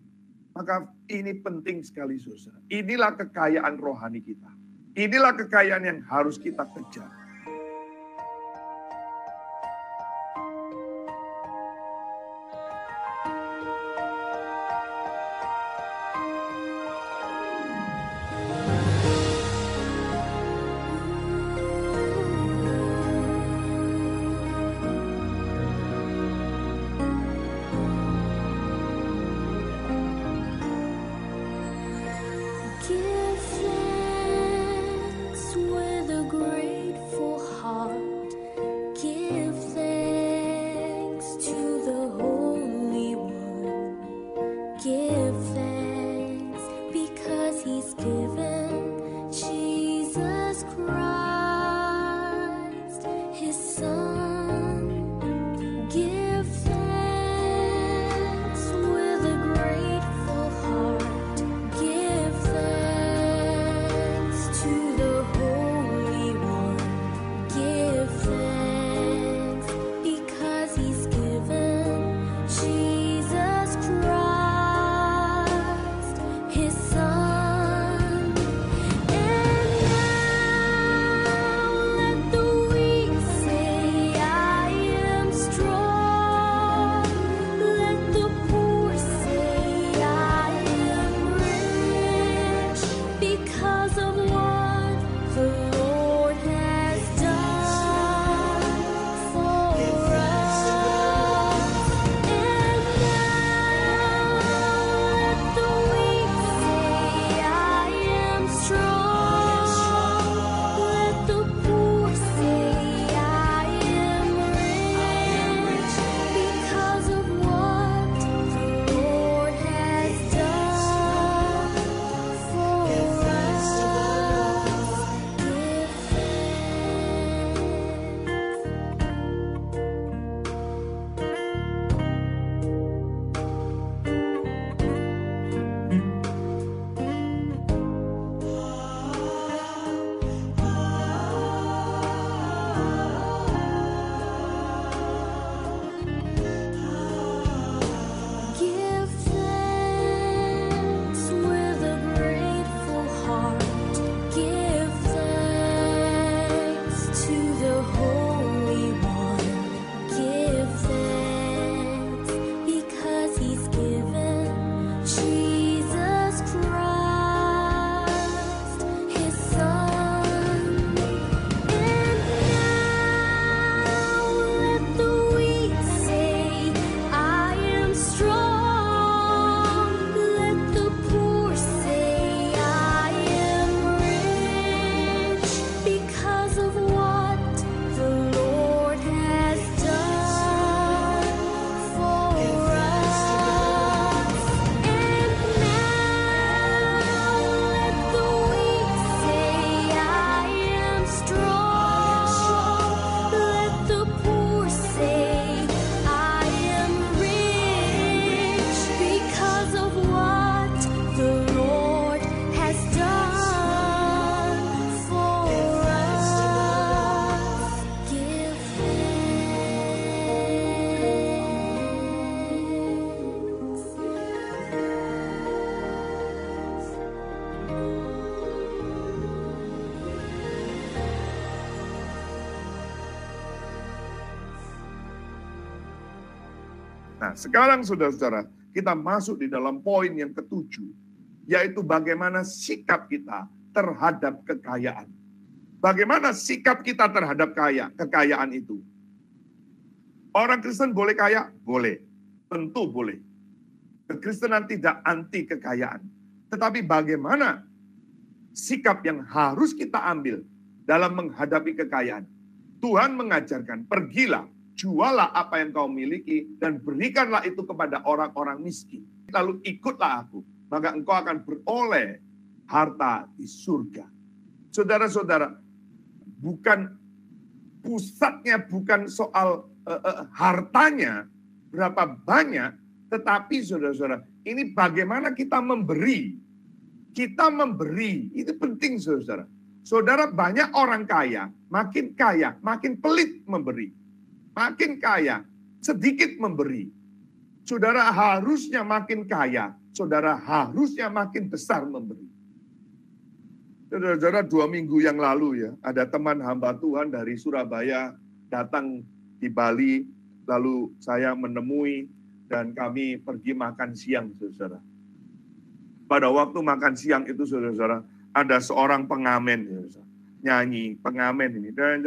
Maka 0.54 0.86
ini 1.10 1.38
penting 1.38 1.82
sekali 1.82 2.18
saudara. 2.18 2.58
Inilah 2.70 3.14
kekayaan 3.14 3.78
rohani 3.78 4.22
kita. 4.22 4.50
Inilah 4.98 5.34
kekayaan 5.34 5.84
yang 5.86 6.00
harus 6.06 6.38
kita 6.38 6.66
kejar. 6.74 7.17
Nah, 237.28 237.36
sekarang 237.36 237.84
saudara-saudara, 237.84 238.48
kita 238.72 238.96
masuk 238.96 239.44
di 239.44 239.52
dalam 239.52 239.84
poin 239.84 240.08
yang 240.16 240.32
ketujuh, 240.32 240.88
yaitu 241.44 241.84
bagaimana 241.84 242.40
sikap 242.40 243.04
kita 243.04 243.44
terhadap 243.76 244.40
kekayaan. 244.48 245.12
Bagaimana 245.76 246.32
sikap 246.32 246.80
kita 246.80 247.04
terhadap 247.12 247.52
kaya, 247.52 247.92
kekayaan 248.00 248.48
itu? 248.56 248.80
Orang 250.32 250.64
Kristen 250.64 250.96
boleh 250.96 251.12
kaya? 251.12 251.52
Boleh. 251.68 252.00
Tentu 252.48 252.88
boleh. 252.88 253.20
Kekristenan 254.08 254.64
tidak 254.64 255.04
anti 255.04 255.44
kekayaan. 255.44 256.00
Tetapi 256.48 256.80
bagaimana 256.80 257.60
sikap 258.56 259.04
yang 259.04 259.20
harus 259.28 259.76
kita 259.76 260.00
ambil 260.00 260.40
dalam 260.88 261.12
menghadapi 261.12 261.76
kekayaan? 261.76 262.24
Tuhan 262.80 263.20
mengajarkan, 263.20 263.84
pergilah, 263.84 264.48
jualah 264.78 265.34
apa 265.34 265.58
yang 265.58 265.74
kau 265.74 265.90
miliki, 265.90 266.46
dan 266.62 266.78
berikanlah 266.78 267.42
itu 267.42 267.66
kepada 267.66 268.06
orang-orang 268.06 268.62
miskin. 268.62 269.02
Lalu 269.34 269.58
ikutlah 269.66 270.22
aku, 270.22 270.46
maka 270.70 270.94
engkau 270.94 271.18
akan 271.18 271.42
beroleh 271.42 272.22
harta 272.70 273.26
di 273.34 273.50
surga. 273.50 274.06
Saudara-saudara, 274.70 275.50
bukan 276.38 276.94
pusatnya 277.82 278.62
bukan 278.62 279.10
soal 279.10 279.66
uh, 279.82 280.00
uh, 280.06 280.30
hartanya, 280.30 281.26
berapa 281.74 282.14
banyak, 282.22 282.78
tetapi 283.10 283.58
saudara-saudara, 283.66 284.22
ini 284.46 284.70
bagaimana 284.70 285.34
kita 285.34 285.58
memberi. 285.58 286.38
Kita 287.10 287.50
memberi, 287.50 288.30
itu 288.30 288.54
penting 288.54 289.02
saudara-saudara. 289.02 289.44
Saudara 289.82 290.24
banyak 290.28 290.70
orang 290.76 291.08
kaya, 291.08 291.48
makin 291.72 292.14
kaya, 292.14 292.54
makin 292.62 293.00
pelit 293.00 293.42
memberi. 293.48 293.90
Makin 294.58 294.98
kaya, 294.98 295.46
sedikit 295.78 296.34
memberi. 296.42 296.90
Saudara 297.62 298.10
harusnya 298.10 298.82
makin 298.82 299.22
kaya, 299.22 299.78
saudara 299.94 300.34
harusnya 300.34 301.06
makin 301.06 301.46
besar 301.46 301.86
memberi. 301.86 302.26
Saudara-saudara 303.86 304.42
dua 304.42 304.66
minggu 304.66 304.98
yang 304.98 305.14
lalu 305.14 305.62
ya, 305.62 305.70
ada 305.86 306.10
teman 306.10 306.42
hamba 306.42 306.74
Tuhan 306.74 307.14
dari 307.14 307.38
Surabaya 307.38 308.18
datang 308.50 309.06
di 309.38 309.46
Bali, 309.46 310.02
lalu 310.50 310.90
saya 310.98 311.38
menemui 311.38 312.10
dan 312.50 312.74
kami 312.74 313.22
pergi 313.22 313.54
makan 313.54 313.94
siang, 313.94 314.34
saudara. 314.34 314.82
Pada 316.08 316.32
waktu 316.34 316.58
makan 316.58 316.98
siang 316.98 317.24
itu, 317.30 317.46
saudara-saudara, 317.46 318.02
ada 318.34 318.58
seorang 318.58 319.06
pengamen, 319.06 319.86
saudara. 319.86 320.08
nyanyi, 320.38 320.94
pengamen 320.98 321.50
ini. 321.62 321.70
Dan, 321.74 322.02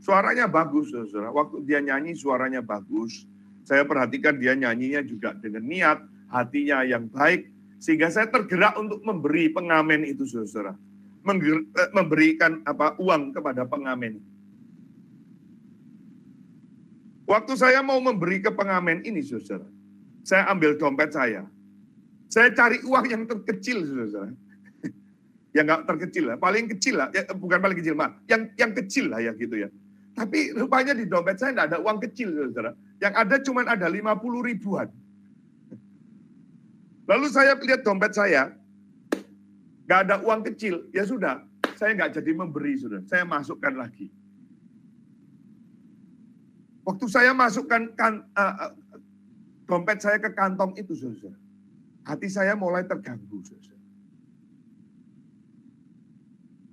suaranya 0.00 0.48
bagus, 0.48 0.90
saudara. 0.90 1.30
Waktu 1.30 1.62
dia 1.68 1.78
nyanyi, 1.84 2.16
suaranya 2.16 2.64
bagus. 2.64 3.28
Saya 3.62 3.84
perhatikan 3.84 4.40
dia 4.40 4.56
nyanyinya 4.56 5.04
juga 5.04 5.36
dengan 5.36 5.62
niat, 5.62 5.98
hatinya 6.32 6.82
yang 6.82 7.06
baik, 7.12 7.46
sehingga 7.78 8.08
saya 8.08 8.26
tergerak 8.32 8.74
untuk 8.80 9.04
memberi 9.04 9.52
pengamen 9.52 10.02
itu, 10.08 10.24
saudara. 10.24 10.74
Eh, 11.20 11.90
memberikan 11.92 12.64
apa 12.64 12.96
uang 12.96 13.36
kepada 13.36 13.68
pengamen. 13.68 14.24
Waktu 17.28 17.52
saya 17.54 17.84
mau 17.84 18.00
memberi 18.00 18.40
ke 18.42 18.50
pengamen 18.50 19.04
ini, 19.04 19.20
saudara, 19.20 19.68
saya 20.24 20.48
ambil 20.50 20.80
dompet 20.80 21.12
saya. 21.12 21.44
Saya 22.26 22.50
cari 22.56 22.80
uang 22.82 23.06
yang 23.06 23.22
terkecil, 23.28 23.84
saudara. 23.84 24.32
yang 25.56 25.68
nggak 25.68 25.84
terkecil 25.86 26.24
lah, 26.32 26.36
paling 26.40 26.66
kecil 26.72 26.98
lah, 26.98 27.12
ya, 27.12 27.22
bukan 27.36 27.60
paling 27.60 27.78
kecil, 27.78 27.94
mah, 27.94 28.16
yang 28.26 28.50
yang 28.56 28.72
kecil 28.72 29.12
lah 29.12 29.20
ya 29.20 29.36
gitu 29.36 29.60
ya. 29.60 29.68
Tapi 30.14 30.52
rupanya 30.52 30.92
di 30.92 31.06
dompet 31.06 31.38
saya 31.38 31.54
nggak 31.54 31.68
ada 31.74 31.78
uang 31.80 31.98
kecil, 32.02 32.34
saudara. 32.34 32.74
Yang 33.00 33.14
ada 33.16 33.36
cuma 33.40 33.60
ada 33.64 33.86
50 33.88 34.48
ribuan. 34.50 34.88
Lalu 37.10 37.26
saya 37.26 37.58
lihat 37.58 37.82
dompet 37.82 38.14
saya, 38.14 38.54
nggak 39.86 40.00
ada 40.06 40.16
uang 40.22 40.46
kecil, 40.46 40.86
ya 40.94 41.02
sudah, 41.02 41.42
saya 41.74 41.96
nggak 41.98 42.22
jadi 42.22 42.30
memberi, 42.36 42.78
saudara. 42.78 43.02
Saya 43.10 43.26
masukkan 43.26 43.74
lagi. 43.74 44.06
Waktu 46.86 47.06
saya 47.10 47.34
masukkan 47.34 47.90
kan, 47.98 48.22
uh, 48.34 48.70
dompet 49.66 49.98
saya 49.98 50.22
ke 50.22 50.30
kantong 50.34 50.78
itu, 50.78 50.94
saudara. 50.94 51.34
Hati 52.06 52.30
saya 52.30 52.54
mulai 52.54 52.86
terganggu, 52.86 53.42
saudara. 53.42 53.78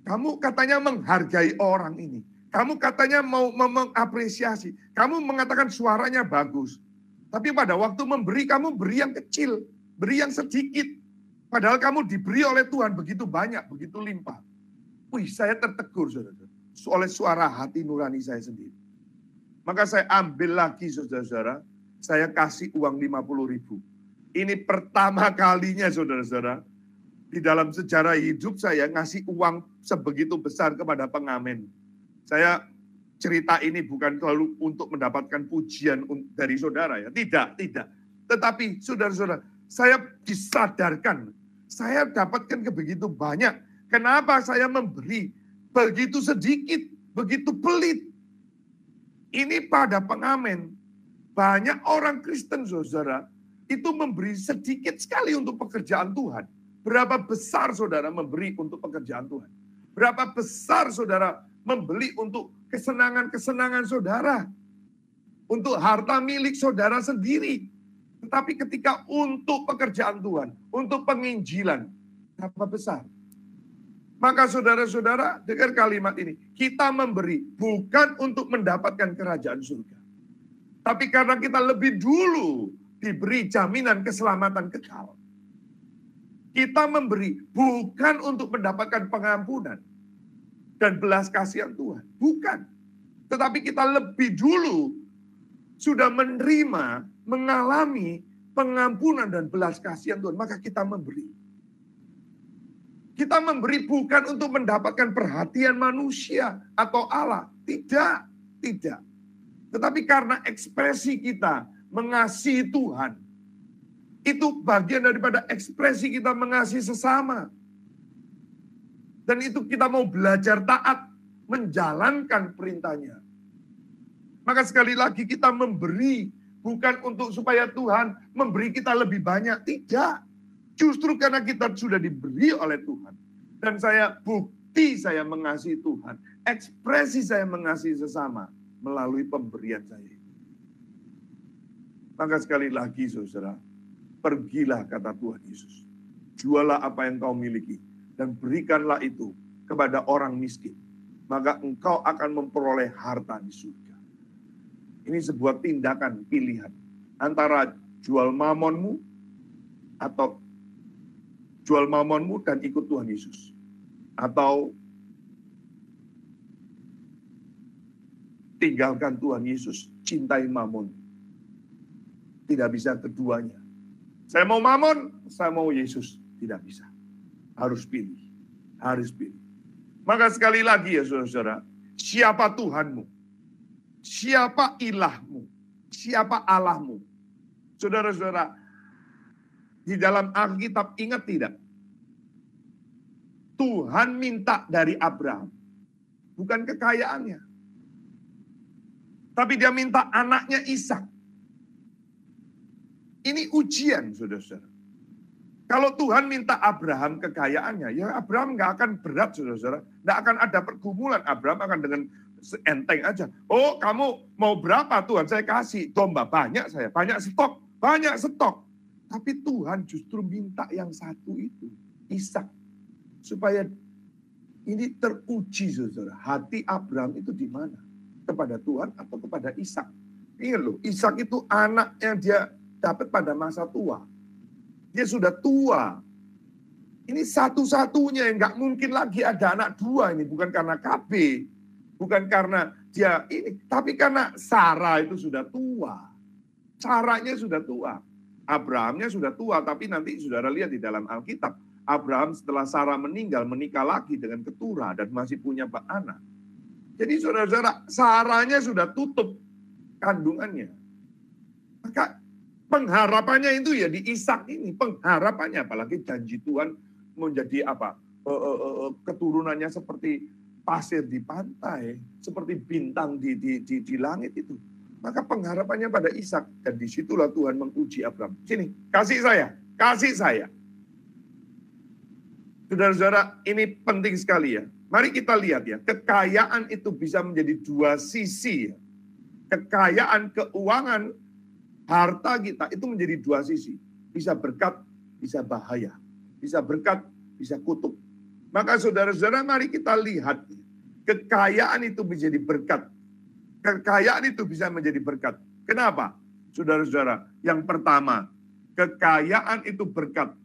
Kamu 0.08 0.40
katanya 0.40 0.80
menghargai 0.80 1.58
orang 1.60 1.98
ini. 2.00 2.22
Kamu 2.48 2.80
katanya 2.80 3.20
mau 3.20 3.52
mengapresiasi. 3.52 4.72
Kamu 4.96 5.20
mengatakan 5.20 5.68
suaranya 5.68 6.24
bagus. 6.24 6.80
Tapi 7.28 7.52
pada 7.52 7.76
waktu 7.76 8.02
memberi, 8.08 8.48
kamu 8.48 8.72
beri 8.72 9.04
yang 9.04 9.12
kecil. 9.12 9.60
Beri 10.00 10.24
yang 10.24 10.32
sedikit. 10.32 10.88
Padahal 11.52 11.76
kamu 11.76 12.08
diberi 12.08 12.44
oleh 12.44 12.64
Tuhan 12.68 12.96
begitu 12.96 13.28
banyak, 13.28 13.68
begitu 13.68 14.00
limpah. 14.00 14.40
Wih, 15.12 15.28
saya 15.28 15.56
tertegur, 15.56 16.08
saudara. 16.08 16.48
Oleh 16.88 17.08
suara 17.08 17.48
hati 17.48 17.84
nurani 17.84 18.20
saya 18.20 18.40
sendiri. 18.40 18.72
Maka 19.64 19.84
saya 19.84 20.08
ambil 20.08 20.56
lagi 20.56 20.88
saudara-saudara, 20.88 21.60
saya 22.00 22.32
kasih 22.32 22.72
uang 22.72 22.96
50 22.96 23.52
ribu. 23.52 23.76
Ini 24.32 24.64
pertama 24.64 25.28
kalinya 25.32 25.88
saudara-saudara, 25.92 26.64
di 27.28 27.40
dalam 27.44 27.72
sejarah 27.76 28.16
hidup 28.16 28.56
saya 28.56 28.88
ngasih 28.88 29.28
uang 29.28 29.60
sebegitu 29.84 30.40
besar 30.40 30.72
kepada 30.72 31.04
pengamen. 31.04 31.68
Saya 32.28 32.60
cerita 33.16 33.56
ini 33.64 33.80
bukan 33.80 34.20
selalu 34.20 34.60
untuk 34.60 34.92
mendapatkan 34.92 35.48
pujian 35.48 36.04
dari 36.36 36.60
saudara 36.60 37.00
ya, 37.00 37.08
tidak, 37.08 37.56
tidak. 37.56 37.88
Tetapi 38.28 38.84
saudara-saudara, 38.84 39.40
saya 39.64 39.96
disadarkan, 40.28 41.32
saya 41.64 42.04
dapatkan 42.04 42.68
begitu 42.68 43.08
banyak. 43.08 43.56
Kenapa 43.88 44.44
saya 44.44 44.68
memberi 44.68 45.32
begitu 45.72 46.20
sedikit, 46.20 46.84
begitu 47.16 47.56
pelit, 47.56 48.04
ini 49.32 49.64
pada 49.64 50.04
pengamen. 50.04 50.76
Banyak 51.32 51.86
orang 51.88 52.20
Kristen, 52.20 52.68
saudara, 52.68 53.24
itu 53.70 53.88
memberi 53.94 54.36
sedikit 54.36 55.00
sekali 55.00 55.32
untuk 55.32 55.56
pekerjaan 55.56 56.12
Tuhan. 56.12 56.44
Berapa 56.84 57.24
besar 57.24 57.72
saudara 57.72 58.12
memberi 58.12 58.52
untuk 58.58 58.82
pekerjaan 58.84 59.24
Tuhan? 59.30 59.48
Berapa 59.96 60.34
besar 60.34 60.90
saudara 60.90 61.47
membeli 61.68 62.16
untuk 62.16 62.48
kesenangan-kesenangan 62.72 63.84
saudara? 63.84 64.48
Untuk 65.48 65.76
harta 65.76 66.20
milik 66.24 66.56
saudara 66.56 67.00
sendiri. 67.04 67.68
Tetapi 68.24 68.56
ketika 68.56 69.04
untuk 69.08 69.68
pekerjaan 69.68 70.24
Tuhan, 70.24 70.56
untuk 70.72 71.04
penginjilan, 71.04 71.88
berapa 72.36 72.64
besar? 72.68 73.04
Maka 74.18 74.50
saudara-saudara, 74.50 75.46
dengar 75.46 75.70
kalimat 75.78 76.16
ini. 76.18 76.34
Kita 76.58 76.90
memberi 76.90 77.38
bukan 77.54 78.18
untuk 78.18 78.50
mendapatkan 78.50 79.14
kerajaan 79.14 79.62
surga. 79.62 79.94
Tapi 80.82 81.06
karena 81.06 81.38
kita 81.38 81.62
lebih 81.62 82.02
dulu 82.02 82.74
diberi 82.98 83.46
jaminan 83.46 84.02
keselamatan 84.02 84.74
kekal. 84.74 85.14
Kita 86.50 86.90
memberi 86.90 87.38
bukan 87.54 88.18
untuk 88.26 88.50
mendapatkan 88.58 89.06
pengampunan 89.06 89.78
dan 90.78 91.02
belas 91.02 91.28
kasihan 91.28 91.74
Tuhan. 91.74 92.06
Bukan. 92.16 92.58
Tetapi 93.28 93.60
kita 93.60 93.84
lebih 93.84 94.38
dulu 94.38 94.94
sudah 95.76 96.08
menerima, 96.08 97.04
mengalami 97.28 98.24
pengampunan 98.56 99.28
dan 99.28 99.50
belas 99.52 99.78
kasihan 99.78 100.18
Tuhan. 100.18 100.38
Maka 100.38 100.56
kita 100.58 100.86
memberi. 100.86 101.28
Kita 103.18 103.42
memberi 103.42 103.82
bukan 103.82 104.38
untuk 104.38 104.54
mendapatkan 104.54 105.10
perhatian 105.10 105.74
manusia 105.74 106.62
atau 106.78 107.10
Allah. 107.10 107.50
Tidak, 107.66 108.14
tidak. 108.62 109.02
Tetapi 109.74 110.00
karena 110.06 110.38
ekspresi 110.46 111.18
kita 111.18 111.66
mengasihi 111.90 112.70
Tuhan. 112.70 113.18
Itu 114.22 114.62
bagian 114.62 115.02
daripada 115.02 115.42
ekspresi 115.50 116.14
kita 116.14 116.30
mengasihi 116.30 116.84
sesama. 116.84 117.50
Dan 119.28 119.44
itu 119.44 119.68
kita 119.68 119.92
mau 119.92 120.08
belajar 120.08 120.64
taat, 120.64 121.04
menjalankan 121.52 122.56
perintahnya. 122.56 123.20
Maka 124.48 124.64
sekali 124.64 124.96
lagi 124.96 125.28
kita 125.28 125.52
memberi 125.52 126.32
bukan 126.64 127.04
untuk 127.04 127.36
supaya 127.36 127.68
Tuhan 127.68 128.16
memberi 128.32 128.72
kita 128.72 128.96
lebih 128.96 129.20
banyak. 129.20 129.68
Tidak. 129.68 130.24
Justru 130.80 131.20
karena 131.20 131.44
kita 131.44 131.76
sudah 131.76 132.00
diberi 132.00 132.56
oleh 132.56 132.80
Tuhan. 132.80 133.12
Dan 133.60 133.76
saya 133.76 134.16
bukti 134.24 134.96
saya 134.96 135.20
mengasihi 135.28 135.76
Tuhan. 135.76 136.16
Ekspresi 136.48 137.20
saya 137.20 137.44
mengasihi 137.44 138.00
sesama 138.00 138.48
melalui 138.80 139.28
pemberian 139.28 139.84
saya. 139.84 140.16
Maka 142.16 142.40
sekali 142.40 142.72
lagi 142.72 143.12
saudara, 143.12 143.60
pergilah 144.24 144.88
kata 144.88 145.12
Tuhan 145.20 145.44
Yesus. 145.44 145.84
Jualah 146.40 146.80
apa 146.80 147.04
yang 147.04 147.20
kau 147.20 147.36
miliki 147.36 147.87
dan 148.18 148.34
berikanlah 148.34 148.98
itu 148.98 149.30
kepada 149.70 150.02
orang 150.10 150.34
miskin. 150.34 150.74
Maka 151.30 151.62
engkau 151.62 152.02
akan 152.02 152.30
memperoleh 152.34 152.90
harta 152.98 153.38
di 153.38 153.54
surga. 153.54 153.96
Ini 155.06 155.18
sebuah 155.22 155.62
tindakan 155.62 156.26
pilihan. 156.26 156.72
antara 157.18 157.74
jual 158.06 158.30
mamonmu 158.30 158.94
atau 159.98 160.38
jual 161.66 161.90
mamonmu 161.90 162.46
dan 162.46 162.62
ikut 162.62 162.86
Tuhan 162.86 163.10
Yesus. 163.10 163.50
Atau 164.14 164.70
tinggalkan 168.62 169.18
Tuhan 169.18 169.42
Yesus, 169.42 169.90
cintai 170.06 170.46
mamon. 170.46 170.94
Tidak 172.46 172.70
bisa 172.70 172.94
keduanya. 173.02 173.58
Saya 174.30 174.46
mau 174.46 174.62
mamon, 174.62 175.26
saya 175.26 175.50
mau 175.50 175.74
Yesus. 175.74 176.22
Tidak 176.38 176.62
bisa. 176.62 176.86
Harus 177.58 177.82
pilih. 177.82 178.22
Harus 178.78 179.10
pilih. 179.10 179.36
Maka 180.06 180.30
sekali 180.30 180.62
lagi 180.64 180.96
ya 180.96 181.04
saudara-saudara, 181.04 181.60
siapa 181.98 182.54
Tuhanmu? 182.54 183.04
Siapa 184.00 184.78
ilahmu? 184.80 185.44
Siapa 185.92 186.46
Allahmu? 186.46 187.02
Saudara-saudara, 187.76 188.54
di 189.84 189.98
dalam 189.98 190.30
Alkitab 190.32 190.96
ingat 190.96 191.22
tidak? 191.26 191.54
Tuhan 193.58 194.14
minta 194.16 194.64
dari 194.70 194.94
Abraham. 194.96 195.50
Bukan 196.38 196.62
kekayaannya. 196.62 197.40
Tapi 199.34 199.54
dia 199.58 199.74
minta 199.74 200.06
anaknya 200.14 200.62
Ishak. 200.62 201.02
Ini 203.26 203.50
ujian, 203.50 204.14
saudara-saudara. 204.14 204.77
Kalau 205.68 205.92
Tuhan 206.00 206.32
minta 206.32 206.56
Abraham 206.64 207.20
kekayaannya, 207.20 207.92
ya 207.92 208.16
Abraham 208.16 208.56
nggak 208.56 208.80
akan 208.80 208.90
berat, 209.04 209.36
saudara-saudara. 209.36 209.84
Nggak 210.00 210.18
akan 210.24 210.36
ada 210.40 210.58
pergumulan. 210.64 211.20
Abraham 211.28 211.60
akan 211.60 211.78
dengan 211.84 212.00
enteng 212.64 213.04
aja. 213.04 213.28
Oh, 213.52 213.76
kamu 213.76 214.32
mau 214.40 214.56
berapa 214.56 215.04
Tuhan? 215.04 215.28
Saya 215.28 215.44
kasih 215.44 215.92
domba 215.92 216.24
banyak 216.24 216.72
saya, 216.72 216.88
banyak 216.88 217.20
stok, 217.20 217.60
banyak 217.84 218.16
stok. 218.16 218.64
Tapi 219.12 219.44
Tuhan 219.44 219.84
justru 219.84 220.24
minta 220.24 220.64
yang 220.72 220.88
satu 220.88 221.36
itu, 221.36 221.68
Ishak, 222.08 222.48
supaya 223.20 223.68
ini 224.64 224.96
teruji, 224.96 225.68
saudara. 225.68 226.16
Hati 226.16 226.64
Abraham 226.64 227.12
itu 227.20 227.36
di 227.36 227.44
mana? 227.44 227.76
Kepada 228.24 228.56
Tuhan 228.56 228.96
atau 228.96 229.20
kepada 229.20 229.52
Ishak? 229.52 229.88
Ingat 230.40 230.60
loh, 230.64 230.80
Ishak 230.80 231.20
itu 231.20 231.44
anak 231.52 232.00
yang 232.00 232.16
dia 232.16 232.48
dapat 232.80 233.12
pada 233.12 233.36
masa 233.36 233.68
tua. 233.68 234.07
Dia 234.92 235.04
sudah 235.04 235.32
tua. 235.32 236.00
Ini 237.08 237.24
satu-satunya 237.24 238.28
yang 238.28 238.36
nggak 238.36 238.54
mungkin 238.60 238.90
lagi 238.92 239.24
ada 239.24 239.56
anak 239.56 239.80
dua 239.80 240.12
ini. 240.12 240.28
Bukan 240.28 240.52
karena 240.52 240.76
KB. 240.76 241.12
Bukan 241.96 242.28
karena 242.28 242.72
dia 242.92 243.24
ini. 243.32 243.56
Tapi 243.64 243.96
karena 243.96 244.36
Sarah 244.36 245.00
itu 245.00 245.16
sudah 245.16 245.44
tua. 245.48 245.96
Caranya 246.76 247.32
sudah 247.34 247.64
tua. 247.64 247.96
Abrahamnya 248.44 249.08
sudah 249.08 249.32
tua. 249.32 249.64
Tapi 249.64 249.88
nanti 249.88 250.20
saudara 250.20 250.52
lihat 250.52 250.68
di 250.72 250.80
dalam 250.80 251.08
Alkitab. 251.08 251.56
Abraham 251.88 252.36
setelah 252.36 252.68
Sarah 252.68 253.00
meninggal 253.00 253.48
menikah 253.48 253.80
lagi 253.80 254.20
dengan 254.20 254.44
keturah 254.44 254.92
dan 254.92 255.08
masih 255.08 255.40
punya 255.40 255.64
anak. 255.88 256.20
Jadi 257.00 257.14
saudara-saudara, 257.16 257.88
Sarahnya 257.88 258.60
sudah 258.60 258.92
tutup 258.92 259.40
kandungannya. 259.96 260.68
Maka 261.80 262.20
pengharapannya 262.68 263.58
itu 263.58 263.74
ya 263.74 263.88
di 263.88 264.04
Ishak 264.04 264.46
ini, 264.52 264.76
pengharapannya 264.76 265.64
apalagi 265.64 266.04
janji 266.04 266.38
Tuhan 266.44 266.76
menjadi 267.16 267.66
apa? 267.66 267.96
E, 268.22 268.32
e, 268.32 268.50
e, 268.52 268.86
keturunannya 269.08 269.68
seperti 269.72 270.28
pasir 270.62 271.08
di 271.08 271.18
pantai, 271.24 271.96
seperti 272.20 272.60
bintang 272.60 273.16
di, 273.16 273.34
di, 273.40 273.64
di, 273.64 273.80
di 273.80 273.96
langit 273.96 274.36
itu. 274.36 274.54
Maka 275.00 275.24
pengharapannya 275.24 275.88
pada 275.88 276.12
Ishak 276.12 276.44
dan 276.60 276.76
di 276.76 276.86
situlah 276.90 277.32
Tuhan 277.32 277.56
menguji 277.56 278.04
Abraham. 278.04 278.36
Sini, 278.44 278.68
kasih 278.92 279.24
saya, 279.24 279.56
kasih 279.80 280.12
saya. 280.12 280.46
Saudara-saudara, 282.68 283.40
ini 283.48 283.80
penting 283.80 284.12
sekali 284.20 284.60
ya. 284.60 284.68
Mari 284.92 285.12
kita 285.12 285.36
lihat 285.40 285.64
ya, 285.64 285.80
kekayaan 285.80 286.68
itu 286.68 286.92
bisa 286.92 287.24
menjadi 287.24 287.56
dua 287.64 287.96
sisi 287.96 288.72
ya. 288.72 288.76
Kekayaan 289.48 290.36
keuangan, 290.36 291.16
harta 291.88 292.36
kita 292.36 292.68
itu 292.68 292.84
menjadi 292.84 293.16
dua 293.18 293.40
sisi. 293.40 293.80
Bisa 294.12 294.36
berkat, 294.36 294.76
bisa 295.18 295.40
bahaya. 295.40 295.96
Bisa 296.38 296.60
berkat, 296.60 297.02
bisa 297.40 297.56
kutuk. 297.64 297.96
Maka 298.52 298.76
saudara-saudara 298.76 299.40
mari 299.42 299.72
kita 299.72 299.96
lihat. 299.96 300.44
Kekayaan 301.08 301.88
itu 301.88 302.04
menjadi 302.04 302.36
berkat. 302.36 302.84
Kekayaan 303.64 304.28
itu 304.28 304.44
bisa 304.44 304.68
menjadi 304.68 305.00
berkat. 305.00 305.40
Kenapa? 305.64 306.12
Saudara-saudara, 306.52 307.24
yang 307.40 307.64
pertama, 307.64 308.28
kekayaan 308.76 309.64
itu 309.64 309.88
berkat 309.88 310.36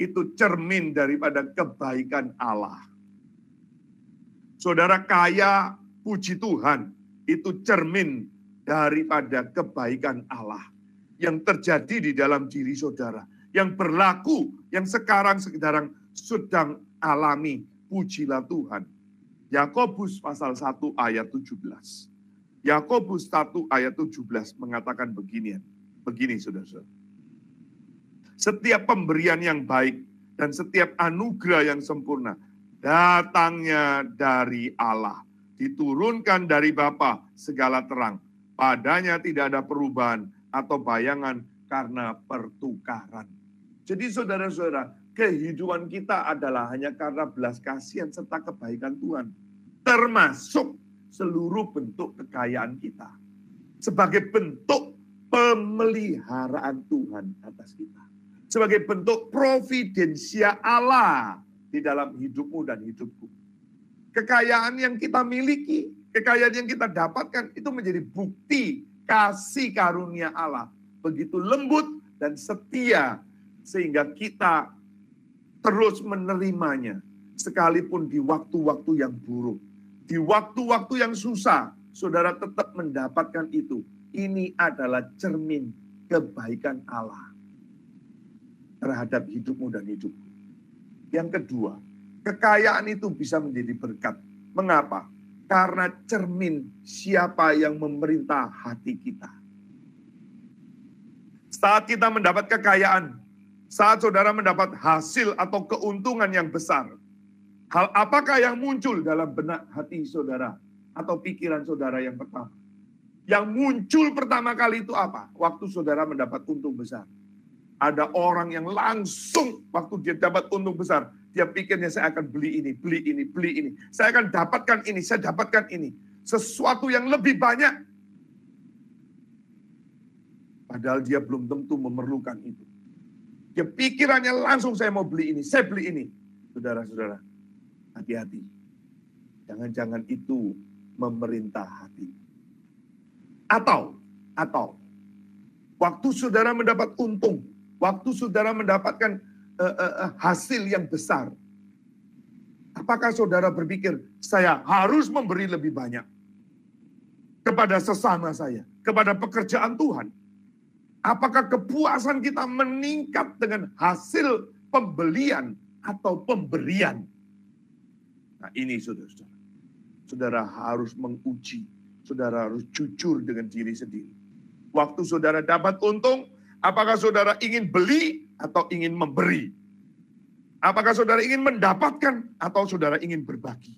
itu 0.00 0.32
cermin 0.36 0.96
daripada 0.96 1.44
kebaikan 1.52 2.32
Allah. 2.40 2.80
Saudara 4.56 5.04
kaya, 5.04 5.76
puji 6.00 6.40
Tuhan, 6.40 6.92
itu 7.28 7.60
cermin 7.60 8.28
daripada 8.64 9.44
kebaikan 9.52 10.24
Allah 10.32 10.75
yang 11.16 11.40
terjadi 11.42 12.10
di 12.10 12.12
dalam 12.12 12.48
diri 12.48 12.76
saudara, 12.76 13.24
yang 13.52 13.72
berlaku, 13.76 14.52
yang 14.72 14.84
sekarang 14.84 15.40
sedang 15.40 15.92
sedang 16.12 16.80
alami. 17.00 17.64
Pujilah 17.86 18.42
Tuhan. 18.50 18.82
Yakobus 19.54 20.18
pasal 20.18 20.58
1 20.58 20.98
ayat 20.98 21.30
17. 21.30 21.54
Yakobus 22.66 23.30
1 23.30 23.70
ayat 23.70 23.94
17 23.94 24.26
mengatakan 24.58 25.14
begini, 25.14 25.54
begini 26.02 26.34
saudara-saudara. 26.42 26.90
Setiap 28.34 28.90
pemberian 28.90 29.38
yang 29.38 29.62
baik 29.62 30.02
dan 30.34 30.50
setiap 30.50 30.92
anugerah 30.98 31.72
yang 31.72 31.80
sempurna 31.80 32.34
datangnya 32.82 34.02
dari 34.02 34.74
Allah, 34.76 35.22
diturunkan 35.56 36.50
dari 36.50 36.74
Bapa 36.74 37.22
segala 37.38 37.86
terang. 37.86 38.18
Padanya 38.58 39.22
tidak 39.22 39.54
ada 39.54 39.62
perubahan 39.62 40.26
atau 40.56 40.80
bayangan 40.80 41.44
karena 41.68 42.16
pertukaran. 42.24 43.28
Jadi 43.84 44.08
saudara-saudara, 44.08 44.96
kehidupan 45.12 45.92
kita 45.92 46.32
adalah 46.32 46.72
hanya 46.72 46.96
karena 46.96 47.28
belas 47.28 47.60
kasihan 47.60 48.08
serta 48.08 48.40
kebaikan 48.40 48.96
Tuhan. 48.96 49.36
Termasuk 49.84 50.80
seluruh 51.12 51.68
bentuk 51.76 52.16
kekayaan 52.16 52.80
kita. 52.80 53.12
Sebagai 53.76 54.32
bentuk 54.32 54.96
pemeliharaan 55.28 56.88
Tuhan 56.88 57.36
atas 57.44 57.76
kita 57.76 58.06
sebagai 58.46 58.86
bentuk 58.86 59.28
providensia 59.28 60.56
Allah 60.62 61.42
di 61.68 61.82
dalam 61.82 62.14
hidupmu 62.16 62.64
dan 62.64 62.80
hidupku. 62.82 63.28
Kekayaan 64.16 64.80
yang 64.80 64.94
kita 64.96 65.20
miliki, 65.20 65.92
kekayaan 66.14 66.64
yang 66.64 66.68
kita 66.70 66.88
dapatkan 66.88 67.52
itu 67.52 67.68
menjadi 67.68 68.00
bukti 68.00 68.86
kasih 69.06 69.72
karunia 69.72 70.34
Allah. 70.34 70.68
Begitu 71.00 71.38
lembut 71.38 71.86
dan 72.18 72.34
setia 72.34 73.22
sehingga 73.62 74.10
kita 74.12 74.70
terus 75.62 76.02
menerimanya 76.02 77.02
sekalipun 77.38 78.10
di 78.10 78.18
waktu-waktu 78.18 79.06
yang 79.06 79.14
buruk. 79.14 79.58
Di 80.06 80.18
waktu-waktu 80.18 81.02
yang 81.02 81.14
susah, 81.14 81.74
saudara 81.90 82.34
tetap 82.34 82.74
mendapatkan 82.74 83.50
itu. 83.50 83.82
Ini 84.14 84.54
adalah 84.54 85.06
cermin 85.18 85.74
kebaikan 86.06 86.80
Allah 86.86 87.34
terhadap 88.78 89.26
hidupmu 89.26 89.66
dan 89.74 89.84
hidupku. 89.84 90.28
Yang 91.10 91.42
kedua, 91.42 91.76
kekayaan 92.22 92.86
itu 92.86 93.10
bisa 93.10 93.42
menjadi 93.42 93.74
berkat. 93.74 94.14
Mengapa? 94.54 95.10
Karena 95.46 95.90
cermin 96.10 96.66
siapa 96.82 97.54
yang 97.54 97.78
memerintah 97.78 98.50
hati 98.50 98.98
kita. 98.98 99.30
Saat 101.54 101.86
kita 101.86 102.10
mendapat 102.10 102.50
kekayaan, 102.50 103.16
saat 103.70 104.02
saudara 104.02 104.34
mendapat 104.34 104.74
hasil 104.74 105.38
atau 105.38 105.62
keuntungan 105.64 106.28
yang 106.28 106.50
besar, 106.50 106.90
hal 107.70 107.86
apakah 107.94 108.42
yang 108.42 108.58
muncul 108.58 109.00
dalam 109.06 109.32
benak 109.32 109.64
hati 109.70 110.02
saudara 110.02 110.58
atau 110.98 111.22
pikiran 111.22 111.62
saudara 111.62 112.02
yang 112.02 112.18
pertama? 112.18 112.50
Yang 113.26 113.44
muncul 113.46 114.06
pertama 114.14 114.54
kali 114.58 114.82
itu 114.82 114.94
apa? 114.94 115.30
Waktu 115.34 115.70
saudara 115.70 116.02
mendapat 116.02 116.42
untung 116.50 116.74
besar 116.74 117.06
ada 117.76 118.08
orang 118.16 118.56
yang 118.56 118.66
langsung 118.66 119.64
waktu 119.68 119.94
dia 120.00 120.14
dapat 120.16 120.48
untung 120.48 120.76
besar, 120.76 121.12
dia 121.36 121.44
pikirnya 121.44 121.92
saya 121.92 122.08
akan 122.08 122.32
beli 122.32 122.64
ini, 122.64 122.72
beli 122.72 123.04
ini, 123.04 123.28
beli 123.28 123.50
ini. 123.60 123.70
Saya 123.92 124.08
akan 124.16 124.32
dapatkan 124.32 124.88
ini, 124.88 125.04
saya 125.04 125.28
dapatkan 125.28 125.68
ini. 125.68 125.92
Sesuatu 126.24 126.88
yang 126.88 127.12
lebih 127.12 127.36
banyak. 127.36 127.84
Padahal 130.64 131.04
dia 131.04 131.20
belum 131.20 131.44
tentu 131.44 131.76
memerlukan 131.76 132.40
itu. 132.40 132.64
Dia 133.52 133.68
pikirannya 133.68 134.32
langsung 134.32 134.72
saya 134.72 134.88
mau 134.88 135.04
beli 135.04 135.36
ini, 135.36 135.44
saya 135.44 135.68
beli 135.68 135.92
ini. 135.92 136.04
Saudara-saudara, 136.56 137.20
hati-hati. 138.00 138.40
Jangan-jangan 139.44 140.08
itu 140.08 140.56
memerintah 140.96 141.68
hati. 141.84 142.08
Atau, 143.52 144.00
atau 144.32 144.80
Waktu 145.76 146.08
saudara 146.16 146.56
mendapat 146.56 146.96
untung, 146.96 147.44
waktu 147.76 148.08
saudara 148.16 148.56
mendapatkan 148.56 149.20
uh, 149.60 149.74
uh, 149.76 150.12
hasil 150.20 150.68
yang 150.68 150.84
besar, 150.88 151.32
apakah 152.76 153.10
saudara 153.12 153.48
berpikir 153.48 153.96
saya 154.20 154.60
harus 154.64 155.08
memberi 155.08 155.48
lebih 155.48 155.72
banyak 155.72 156.04
kepada 157.46 157.80
sesama 157.80 158.32
saya, 158.36 158.64
kepada 158.84 159.16
pekerjaan 159.16 159.78
Tuhan? 159.78 160.12
Apakah 161.06 161.46
kepuasan 161.46 162.18
kita 162.18 162.42
meningkat 162.50 163.38
dengan 163.38 163.70
hasil 163.78 164.50
pembelian 164.74 165.54
atau 165.86 166.26
pemberian? 166.26 167.06
Nah, 168.42 168.50
ini 168.58 168.82
saudara-saudara. 168.82 169.38
Saudara 170.06 170.42
harus 170.42 170.98
menguji, 170.98 171.62
saudara 172.02 172.50
harus 172.50 172.66
jujur 172.74 173.22
dengan 173.22 173.46
diri 173.46 173.70
sendiri. 173.70 174.10
Waktu 174.74 175.06
saudara 175.06 175.46
dapat 175.46 175.78
untung, 175.78 176.26
apakah 176.58 176.98
saudara 176.98 177.38
ingin 177.38 177.70
beli 177.70 178.25
atau 178.36 178.68
ingin 178.72 178.92
memberi? 178.92 179.52
Apakah 180.60 180.96
saudara 180.96 181.20
ingin 181.20 181.44
mendapatkan 181.44 182.24
atau 182.40 182.62
saudara 182.64 182.96
ingin 183.00 183.24
berbagi? 183.24 183.76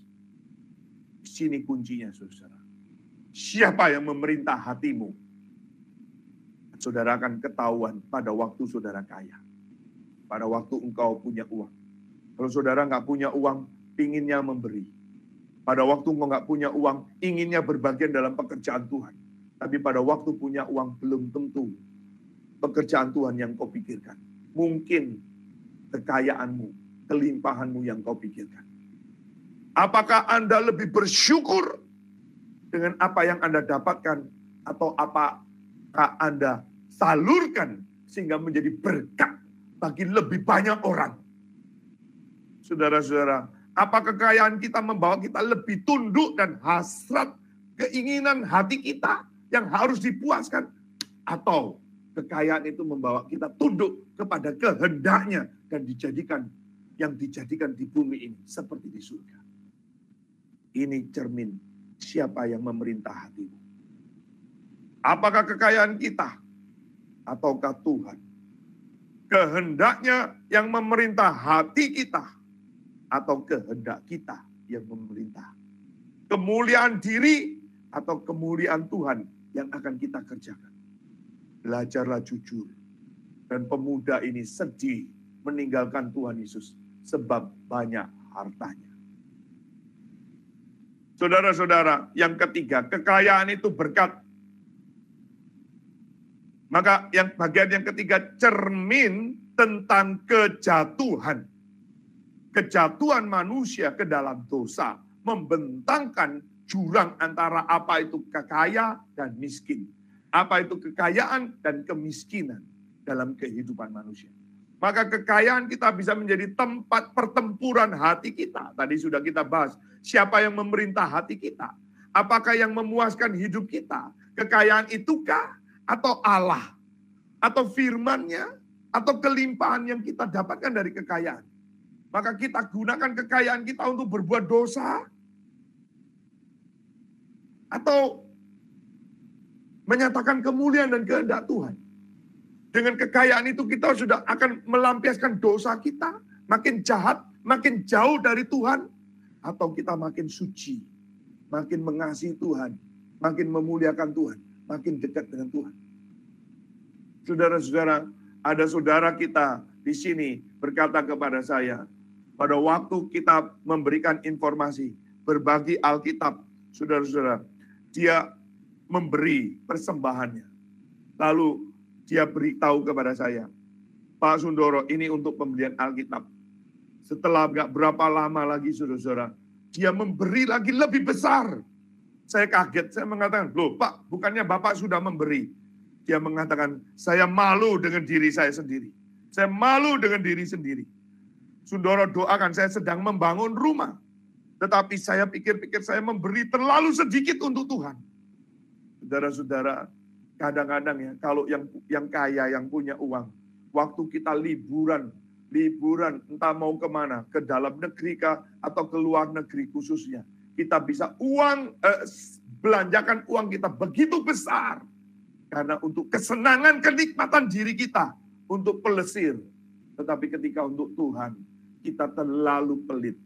Sini 1.27 1.63
kuncinya, 1.67 2.11
saudara. 2.15 2.59
Siapa 3.35 3.93
yang 3.93 4.07
memerintah 4.09 4.57
hatimu? 4.57 5.15
Saudara 6.79 7.19
akan 7.19 7.43
ketahuan 7.43 7.99
pada 8.07 8.31
waktu 8.31 8.63
saudara 8.71 9.03
kaya. 9.03 9.37
Pada 10.31 10.47
waktu 10.47 10.79
engkau 10.79 11.19
punya 11.19 11.43
uang. 11.51 11.75
Kalau 12.39 12.51
saudara 12.51 12.87
nggak 12.87 13.03
punya 13.03 13.35
uang, 13.35 13.67
pinginnya 13.99 14.39
memberi. 14.39 14.87
Pada 15.67 15.83
waktu 15.83 16.07
engkau 16.15 16.31
nggak 16.31 16.47
punya 16.47 16.71
uang, 16.71 17.19
inginnya 17.19 17.61
berbagian 17.61 18.15
dalam 18.15 18.39
pekerjaan 18.39 18.87
Tuhan. 18.87 19.15
Tapi 19.59 19.77
pada 19.83 19.99
waktu 19.99 20.31
punya 20.39 20.63
uang 20.71 21.03
belum 21.03 21.35
tentu 21.35 21.75
pekerjaan 22.63 23.11
Tuhan 23.11 23.35
yang 23.39 23.51
kau 23.59 23.71
pikirkan. 23.71 24.19
Mungkin 24.59 25.23
kekayaanmu, 25.95 26.69
kelimpahanmu 27.07 27.87
yang 27.87 28.03
kau 28.03 28.19
pikirkan. 28.19 28.67
Apakah 29.79 30.27
Anda 30.27 30.59
lebih 30.59 30.91
bersyukur 30.91 31.79
dengan 32.75 32.99
apa 32.99 33.23
yang 33.23 33.39
Anda 33.39 33.63
dapatkan 33.63 34.27
atau 34.67 34.99
apakah 34.99 36.11
Anda 36.19 36.67
salurkan 36.91 37.87
sehingga 38.11 38.43
menjadi 38.43 38.75
berkat 38.75 39.39
bagi 39.79 40.11
lebih 40.11 40.43
banyak 40.43 40.83
orang? 40.83 41.15
Saudara-saudara, 42.67 43.47
apa 43.79 43.99
kekayaan 44.11 44.59
kita 44.59 44.83
membawa 44.83 45.23
kita 45.23 45.39
lebih 45.39 45.87
tunduk 45.87 46.35
dan 46.35 46.59
hasrat 46.59 47.31
keinginan 47.79 48.43
hati 48.43 48.83
kita 48.83 49.23
yang 49.55 49.71
harus 49.71 50.03
dipuaskan? 50.03 50.67
Atau 51.23 51.79
kekayaan 52.19 52.67
itu 52.67 52.83
membawa 52.83 53.23
kita 53.31 53.47
tunduk 53.55 54.08
kepada 54.19 54.51
kehendaknya 54.59 55.47
dan 55.71 55.87
dijadikan 55.87 56.51
yang 56.99 57.15
dijadikan 57.15 57.71
di 57.79 57.87
bumi 57.87 58.27
ini 58.27 58.39
seperti 58.43 58.91
di 58.91 58.99
surga. 58.99 59.39
Ini 60.75 60.99
cermin 61.15 61.55
siapa 62.03 62.51
yang 62.51 62.67
memerintah 62.67 63.15
hatimu. 63.15 63.57
Apakah 65.07 65.47
kekayaan 65.47 65.95
kita 66.03 66.35
ataukah 67.23 67.79
Tuhan? 67.87 68.19
Kehendaknya 69.31 70.35
yang 70.51 70.67
memerintah 70.73 71.31
hati 71.31 71.95
kita 71.95 72.27
atau 73.07 73.47
kehendak 73.47 74.03
kita 74.11 74.43
yang 74.67 74.83
memerintah. 74.89 75.55
Kemuliaan 76.27 76.99
diri 76.99 77.57
atau 77.95 78.21
kemuliaan 78.21 78.91
Tuhan 78.91 79.25
yang 79.57 79.69
akan 79.73 79.95
kita 79.97 80.21
kerjakan. 80.27 80.73
Belajarlah 81.65 82.21
jujur. 82.25 82.78
Dan 83.49 83.65
pemuda 83.65 84.21
ini 84.21 84.45
sedih 84.45 85.09
meninggalkan 85.43 86.13
Tuhan 86.13 86.37
Yesus 86.37 86.77
sebab 87.09 87.49
banyak 87.65 88.05
hartanya. 88.37 88.93
Saudara-saudara, 91.17 92.13
yang 92.15 92.39
ketiga, 92.39 92.87
kekayaan 92.87 93.51
itu 93.51 93.73
berkat. 93.73 94.15
Maka 96.69 97.09
yang 97.17 97.33
bagian 97.35 97.81
yang 97.81 97.85
ketiga 97.89 98.37
cermin 98.37 99.41
tentang 99.57 100.21
kejatuhan 100.29 101.49
kejatuhan 102.59 103.29
manusia 103.29 103.95
ke 103.95 104.03
dalam 104.03 104.43
dosa 104.51 104.99
membentangkan 105.23 106.43
jurang 106.67 107.15
antara 107.23 107.63
apa 107.71 108.03
itu 108.03 108.25
kekaya 108.29 108.99
dan 109.15 109.39
miskin. 109.39 109.89
Apa 110.29 110.61
itu 110.67 110.77
kekayaan 110.77 111.57
dan 111.65 111.87
kemiskinan 111.89 112.61
dalam 113.09 113.33
kehidupan 113.33 113.89
manusia. 113.89 114.29
Maka 114.79 115.09
kekayaan 115.09 115.67
kita 115.67 115.91
bisa 115.97 116.13
menjadi 116.15 116.55
tempat 116.55 117.11
pertempuran 117.17 117.91
hati 117.97 118.31
kita. 118.31 118.77
Tadi 118.77 118.95
sudah 119.01 119.19
kita 119.19 119.43
bahas, 119.43 119.75
siapa 120.05 120.45
yang 120.45 120.55
memerintah 120.55 121.09
hati 121.09 121.35
kita? 121.35 121.73
Apakah 122.15 122.55
yang 122.55 122.71
memuaskan 122.77 123.35
hidup 123.35 123.67
kita? 123.67 124.13
Kekayaan 124.39 124.87
itukah 124.95 125.59
atau 125.83 126.23
Allah? 126.23 126.77
Atau 127.43 127.67
firmannya? 127.73 128.61
Atau 128.95 129.19
kelimpahan 129.19 129.85
yang 129.89 130.01
kita 130.01 130.31
dapatkan 130.31 130.71
dari 130.71 130.95
kekayaan? 130.95 131.43
Maka 132.15 132.39
kita 132.39 132.71
gunakan 132.71 133.11
kekayaan 133.19 133.67
kita 133.67 133.83
untuk 133.83 134.15
berbuat 134.15 134.47
dosa. 134.47 135.03
Atau 137.69 138.25
menyatakan 139.91 140.39
kemuliaan 140.39 140.95
dan 140.95 141.03
kehendak 141.03 141.51
Tuhan. 141.51 141.88
Dengan 142.69 143.01
kekayaan 143.01 143.49
itu 143.49 143.65
kita 143.65 143.97
sudah 143.97 144.25
akan 144.29 144.65
melampiaskan 144.69 145.41
dosa 145.41 145.77
kita. 145.81 146.21
Makin 146.49 146.85
jahat, 146.85 147.21
makin 147.45 147.85
jauh 147.85 148.21
dari 148.21 148.45
Tuhan. 148.45 148.89
Atau 149.41 149.73
kita 149.73 149.97
makin 149.97 150.29
suci. 150.29 150.85
Makin 151.49 151.81
mengasihi 151.81 152.37
Tuhan. 152.37 152.77
Makin 153.25 153.49
memuliakan 153.49 154.13
Tuhan. 154.13 154.39
Makin 154.69 155.01
dekat 155.01 155.33
dengan 155.33 155.49
Tuhan. 155.49 155.75
Saudara-saudara, 157.25 158.09
ada 158.45 158.65
saudara 158.65 159.13
kita 159.17 159.65
di 159.85 159.93
sini 159.93 160.41
berkata 160.61 161.05
kepada 161.05 161.41
saya, 161.45 161.85
pada 162.41 162.57
waktu 162.57 163.09
kita 163.13 163.53
memberikan 163.65 164.21
informasi, 164.25 164.97
berbagi 165.29 165.77
Alkitab, 165.85 166.41
saudara-saudara, 166.73 167.45
dia 167.93 168.33
memberi 168.89 169.61
persembahannya. 169.69 170.49
Lalu 171.21 171.68
dia 172.09 172.25
beritahu 172.25 172.81
kepada 172.83 173.13
saya, 173.13 173.45
Pak 174.17 174.41
Sundoro, 174.41 174.89
ini 174.89 175.13
untuk 175.13 175.37
pembelian 175.37 175.77
Alkitab. 175.77 176.25
Setelah 177.05 177.53
nggak 177.53 177.69
berapa 177.71 178.05
lama 178.09 178.57
lagi, 178.57 178.73
saudara-saudara, 178.73 179.37
dia 179.71 179.93
memberi 179.93 180.49
lagi 180.49 180.73
lebih 180.73 181.05
besar. 181.05 181.61
Saya 182.25 182.49
kaget, 182.49 182.97
saya 182.97 183.05
mengatakan, 183.05 183.53
loh 183.53 183.77
Pak, 183.77 184.09
bukannya 184.09 184.45
Bapak 184.45 184.77
sudah 184.77 185.01
memberi. 185.01 185.53
Dia 186.09 186.17
mengatakan, 186.17 186.81
saya 186.97 187.29
malu 187.29 187.77
dengan 187.77 188.05
diri 188.05 188.33
saya 188.33 188.53
sendiri. 188.53 188.89
Saya 189.29 189.49
malu 189.49 190.01
dengan 190.01 190.25
diri 190.25 190.45
sendiri 190.49 190.85
Sundoro 191.69 192.09
doakan 192.09 192.57
saya 192.57 192.73
sedang 192.73 193.05
membangun 193.05 193.53
rumah. 193.53 193.93
Tetapi 194.57 194.97
saya 194.97 195.29
pikir-pikir 195.29 195.85
saya 195.85 196.01
memberi 196.01 196.49
terlalu 196.49 196.97
sedikit 196.97 197.37
untuk 197.45 197.69
Tuhan. 197.69 197.93
Saudara-saudara, 199.05 199.85
kadang-kadang 200.39 200.97
ya 201.03 201.13
kalau 201.19 201.45
yang 201.51 201.67
yang 201.91 202.07
kaya, 202.07 202.55
yang 202.55 202.71
punya 202.71 202.95
uang, 202.97 203.29
waktu 203.75 204.03
kita 204.09 204.33
liburan, 204.39 205.11
liburan 205.51 206.23
entah 206.31 206.55
mau 206.55 206.79
ke 206.79 206.89
mana, 206.89 207.27
ke 207.29 207.43
dalam 207.43 207.77
negeri 207.77 208.15
kah 208.17 208.47
atau 208.63 208.87
ke 208.87 208.97
luar 208.97 209.29
negeri 209.35 209.67
khususnya, 209.69 210.23
kita 210.55 210.79
bisa 210.81 211.13
uang 211.19 211.75
eh, 211.83 212.03
belanjakan 212.63 213.27
uang 213.27 213.47
kita 213.51 213.69
begitu 213.69 214.23
besar 214.23 214.81
karena 215.51 215.81
untuk 215.83 216.13
kesenangan 216.13 216.79
kenikmatan 216.79 217.51
diri 217.51 217.75
kita 217.75 218.15
untuk 218.47 218.81
pelesir. 218.81 219.37
Tetapi 219.99 220.31
ketika 220.31 220.63
untuk 220.63 220.95
Tuhan, 220.95 221.35
kita 221.83 222.15
terlalu 222.15 222.87
pelit. 222.87 223.17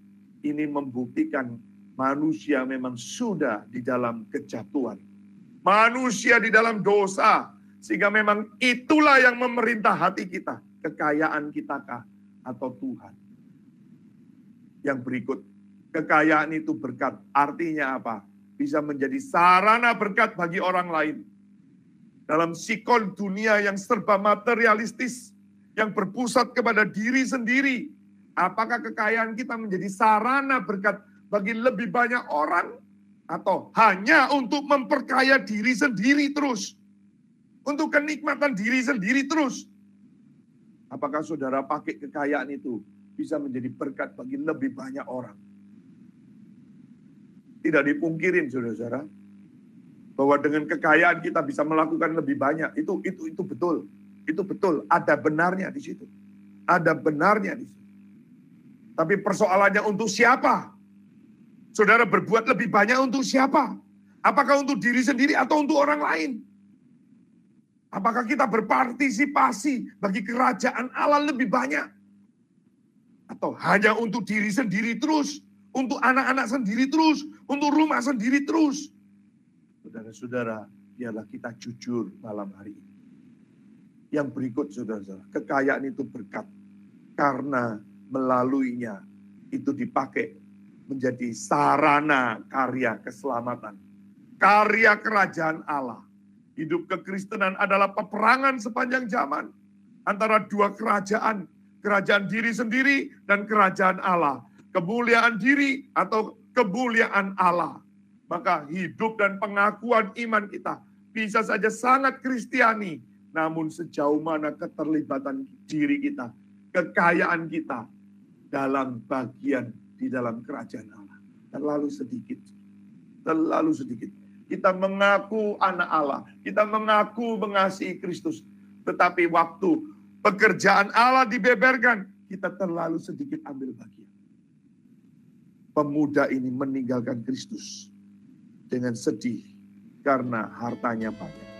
Ini 0.42 0.64
membuktikan 0.66 1.54
manusia 1.94 2.64
memang 2.64 2.96
sudah 2.96 3.68
di 3.68 3.84
dalam 3.84 4.24
kejatuhan. 4.32 4.98
Manusia 5.62 6.42
di 6.42 6.50
dalam 6.50 6.82
dosa. 6.82 7.50
Sehingga 7.82 8.10
memang 8.10 8.46
itulah 8.62 9.18
yang 9.18 9.38
memerintah 9.38 9.94
hati 9.94 10.26
kita. 10.26 10.62
Kekayaan 10.82 11.50
kita 11.50 11.82
kah 11.82 12.02
atau 12.42 12.74
Tuhan. 12.78 13.14
Yang 14.82 14.98
berikut. 15.02 15.38
Kekayaan 15.94 16.50
itu 16.54 16.74
berkat. 16.74 17.18
Artinya 17.34 17.98
apa? 17.98 18.22
Bisa 18.58 18.82
menjadi 18.82 19.18
sarana 19.18 19.94
berkat 19.94 20.34
bagi 20.34 20.58
orang 20.58 20.88
lain. 20.90 21.16
Dalam 22.26 22.54
sikon 22.54 23.14
dunia 23.14 23.62
yang 23.62 23.78
serba 23.78 24.18
materialistis. 24.18 25.34
Yang 25.72 25.96
berpusat 25.96 26.52
kepada 26.52 26.84
diri 26.84 27.24
sendiri 27.24 27.90
Apakah 28.32 28.80
kekayaan 28.80 29.36
kita 29.36 29.60
menjadi 29.60 29.88
sarana 29.92 30.64
berkat 30.64 31.00
bagi 31.28 31.52
lebih 31.52 31.92
banyak 31.92 32.24
orang? 32.32 32.80
Atau 33.32 33.72
hanya 33.80 34.28
untuk 34.28 34.68
memperkaya 34.68 35.40
diri 35.40 35.72
sendiri 35.72 36.36
terus? 36.36 36.76
untuk 37.66 37.94
kenikmatan 37.94 38.52
diri 38.54 38.82
sendiri 38.82 39.26
terus. 39.26 39.66
Apakah 40.92 41.24
saudara 41.24 41.64
pakai 41.64 41.96
kekayaan 41.96 42.52
itu 42.52 42.84
bisa 43.16 43.40
menjadi 43.40 43.72
berkat 43.72 44.12
bagi 44.12 44.36
lebih 44.36 44.76
banyak 44.76 45.06
orang? 45.08 45.38
Tidak 47.62 47.82
dipungkirin 47.86 48.50
saudara-saudara 48.50 49.06
bahwa 50.18 50.36
dengan 50.42 50.68
kekayaan 50.68 51.22
kita 51.24 51.40
bisa 51.40 51.62
melakukan 51.64 52.12
lebih 52.12 52.36
banyak. 52.36 52.76
Itu 52.76 53.00
itu 53.06 53.30
itu 53.30 53.42
betul. 53.46 53.88
Itu 54.22 54.46
betul, 54.46 54.86
ada 54.86 55.18
benarnya 55.18 55.72
di 55.72 55.80
situ. 55.82 56.06
Ada 56.68 56.94
benarnya 56.94 57.58
di 57.58 57.66
situ. 57.66 57.84
Tapi 58.92 59.18
persoalannya 59.18 59.82
untuk 59.82 60.06
siapa? 60.06 60.71
Saudara 61.72 62.04
berbuat 62.04 62.44
lebih 62.52 62.68
banyak 62.68 63.00
untuk 63.00 63.24
siapa? 63.24 63.72
Apakah 64.20 64.60
untuk 64.60 64.78
diri 64.78 65.00
sendiri 65.00 65.32
atau 65.32 65.64
untuk 65.64 65.80
orang 65.80 66.04
lain? 66.04 66.30
Apakah 67.92 68.24
kita 68.28 68.44
berpartisipasi 68.48 70.00
bagi 70.00 70.20
kerajaan 70.24 70.92
Allah 70.92 71.24
lebih 71.28 71.48
banyak? 71.48 71.88
Atau 73.28 73.56
hanya 73.56 73.96
untuk 73.96 74.28
diri 74.28 74.52
sendiri 74.52 75.00
terus? 75.00 75.40
Untuk 75.72 75.96
anak-anak 76.04 76.52
sendiri 76.52 76.88
terus? 76.92 77.24
Untuk 77.48 77.72
rumah 77.72 78.04
sendiri 78.04 78.44
terus? 78.44 78.92
Saudara-saudara, 79.80 80.68
biarlah 81.00 81.24
kita 81.32 81.56
jujur 81.56 82.12
malam 82.20 82.52
hari 82.56 82.76
ini. 82.76 82.92
Yang 84.12 84.28
berikut 84.36 84.66
saudara-saudara, 84.76 85.24
kekayaan 85.32 85.88
itu 85.88 86.04
berkat. 86.04 86.44
Karena 87.16 87.80
melaluinya 88.12 89.00
itu 89.52 89.72
dipakai 89.72 90.41
menjadi 90.92 91.32
sarana 91.32 92.44
karya 92.52 93.00
keselamatan. 93.00 93.80
Karya 94.36 95.00
kerajaan 95.00 95.64
Allah. 95.64 96.04
Hidup 96.52 96.84
kekristenan 96.92 97.56
adalah 97.56 97.96
peperangan 97.96 98.60
sepanjang 98.60 99.08
zaman. 99.08 99.48
Antara 100.04 100.44
dua 100.44 100.76
kerajaan. 100.76 101.48
Kerajaan 101.80 102.28
diri 102.28 102.52
sendiri 102.52 102.96
dan 103.24 103.48
kerajaan 103.48 103.98
Allah. 104.04 104.44
Kemuliaan 104.76 105.40
diri 105.40 105.88
atau 105.96 106.36
kemuliaan 106.52 107.34
Allah. 107.40 107.80
Maka 108.28 108.68
hidup 108.68 109.16
dan 109.16 109.40
pengakuan 109.40 110.12
iman 110.14 110.44
kita 110.46 110.78
bisa 111.12 111.40
saja 111.44 111.68
sangat 111.72 112.20
kristiani. 112.20 113.00
Namun 113.32 113.72
sejauh 113.72 114.20
mana 114.20 114.52
keterlibatan 114.52 115.48
diri 115.64 116.04
kita, 116.04 116.32
kekayaan 116.76 117.48
kita 117.48 117.88
dalam 118.52 119.00
bagian 119.08 119.72
di 120.02 120.10
dalam 120.10 120.42
kerajaan 120.42 120.90
Allah. 120.90 121.18
Terlalu 121.54 121.88
sedikit. 121.94 122.42
Terlalu 123.22 123.70
sedikit. 123.70 124.10
Kita 124.50 124.74
mengaku 124.74 125.54
anak 125.62 125.86
Allah. 125.86 126.20
Kita 126.42 126.66
mengaku 126.66 127.38
mengasihi 127.38 128.02
Kristus. 128.02 128.42
Tetapi 128.82 129.30
waktu 129.30 129.70
pekerjaan 130.26 130.90
Allah 130.90 131.22
dibeberkan, 131.30 132.10
kita 132.26 132.50
terlalu 132.58 132.98
sedikit 132.98 133.38
ambil 133.46 133.70
bagian. 133.78 134.10
Pemuda 135.72 136.26
ini 136.28 136.50
meninggalkan 136.50 137.22
Kristus 137.22 137.88
dengan 138.66 138.98
sedih 138.98 139.40
karena 140.02 140.50
hartanya 140.58 141.14
banyak. 141.14 141.51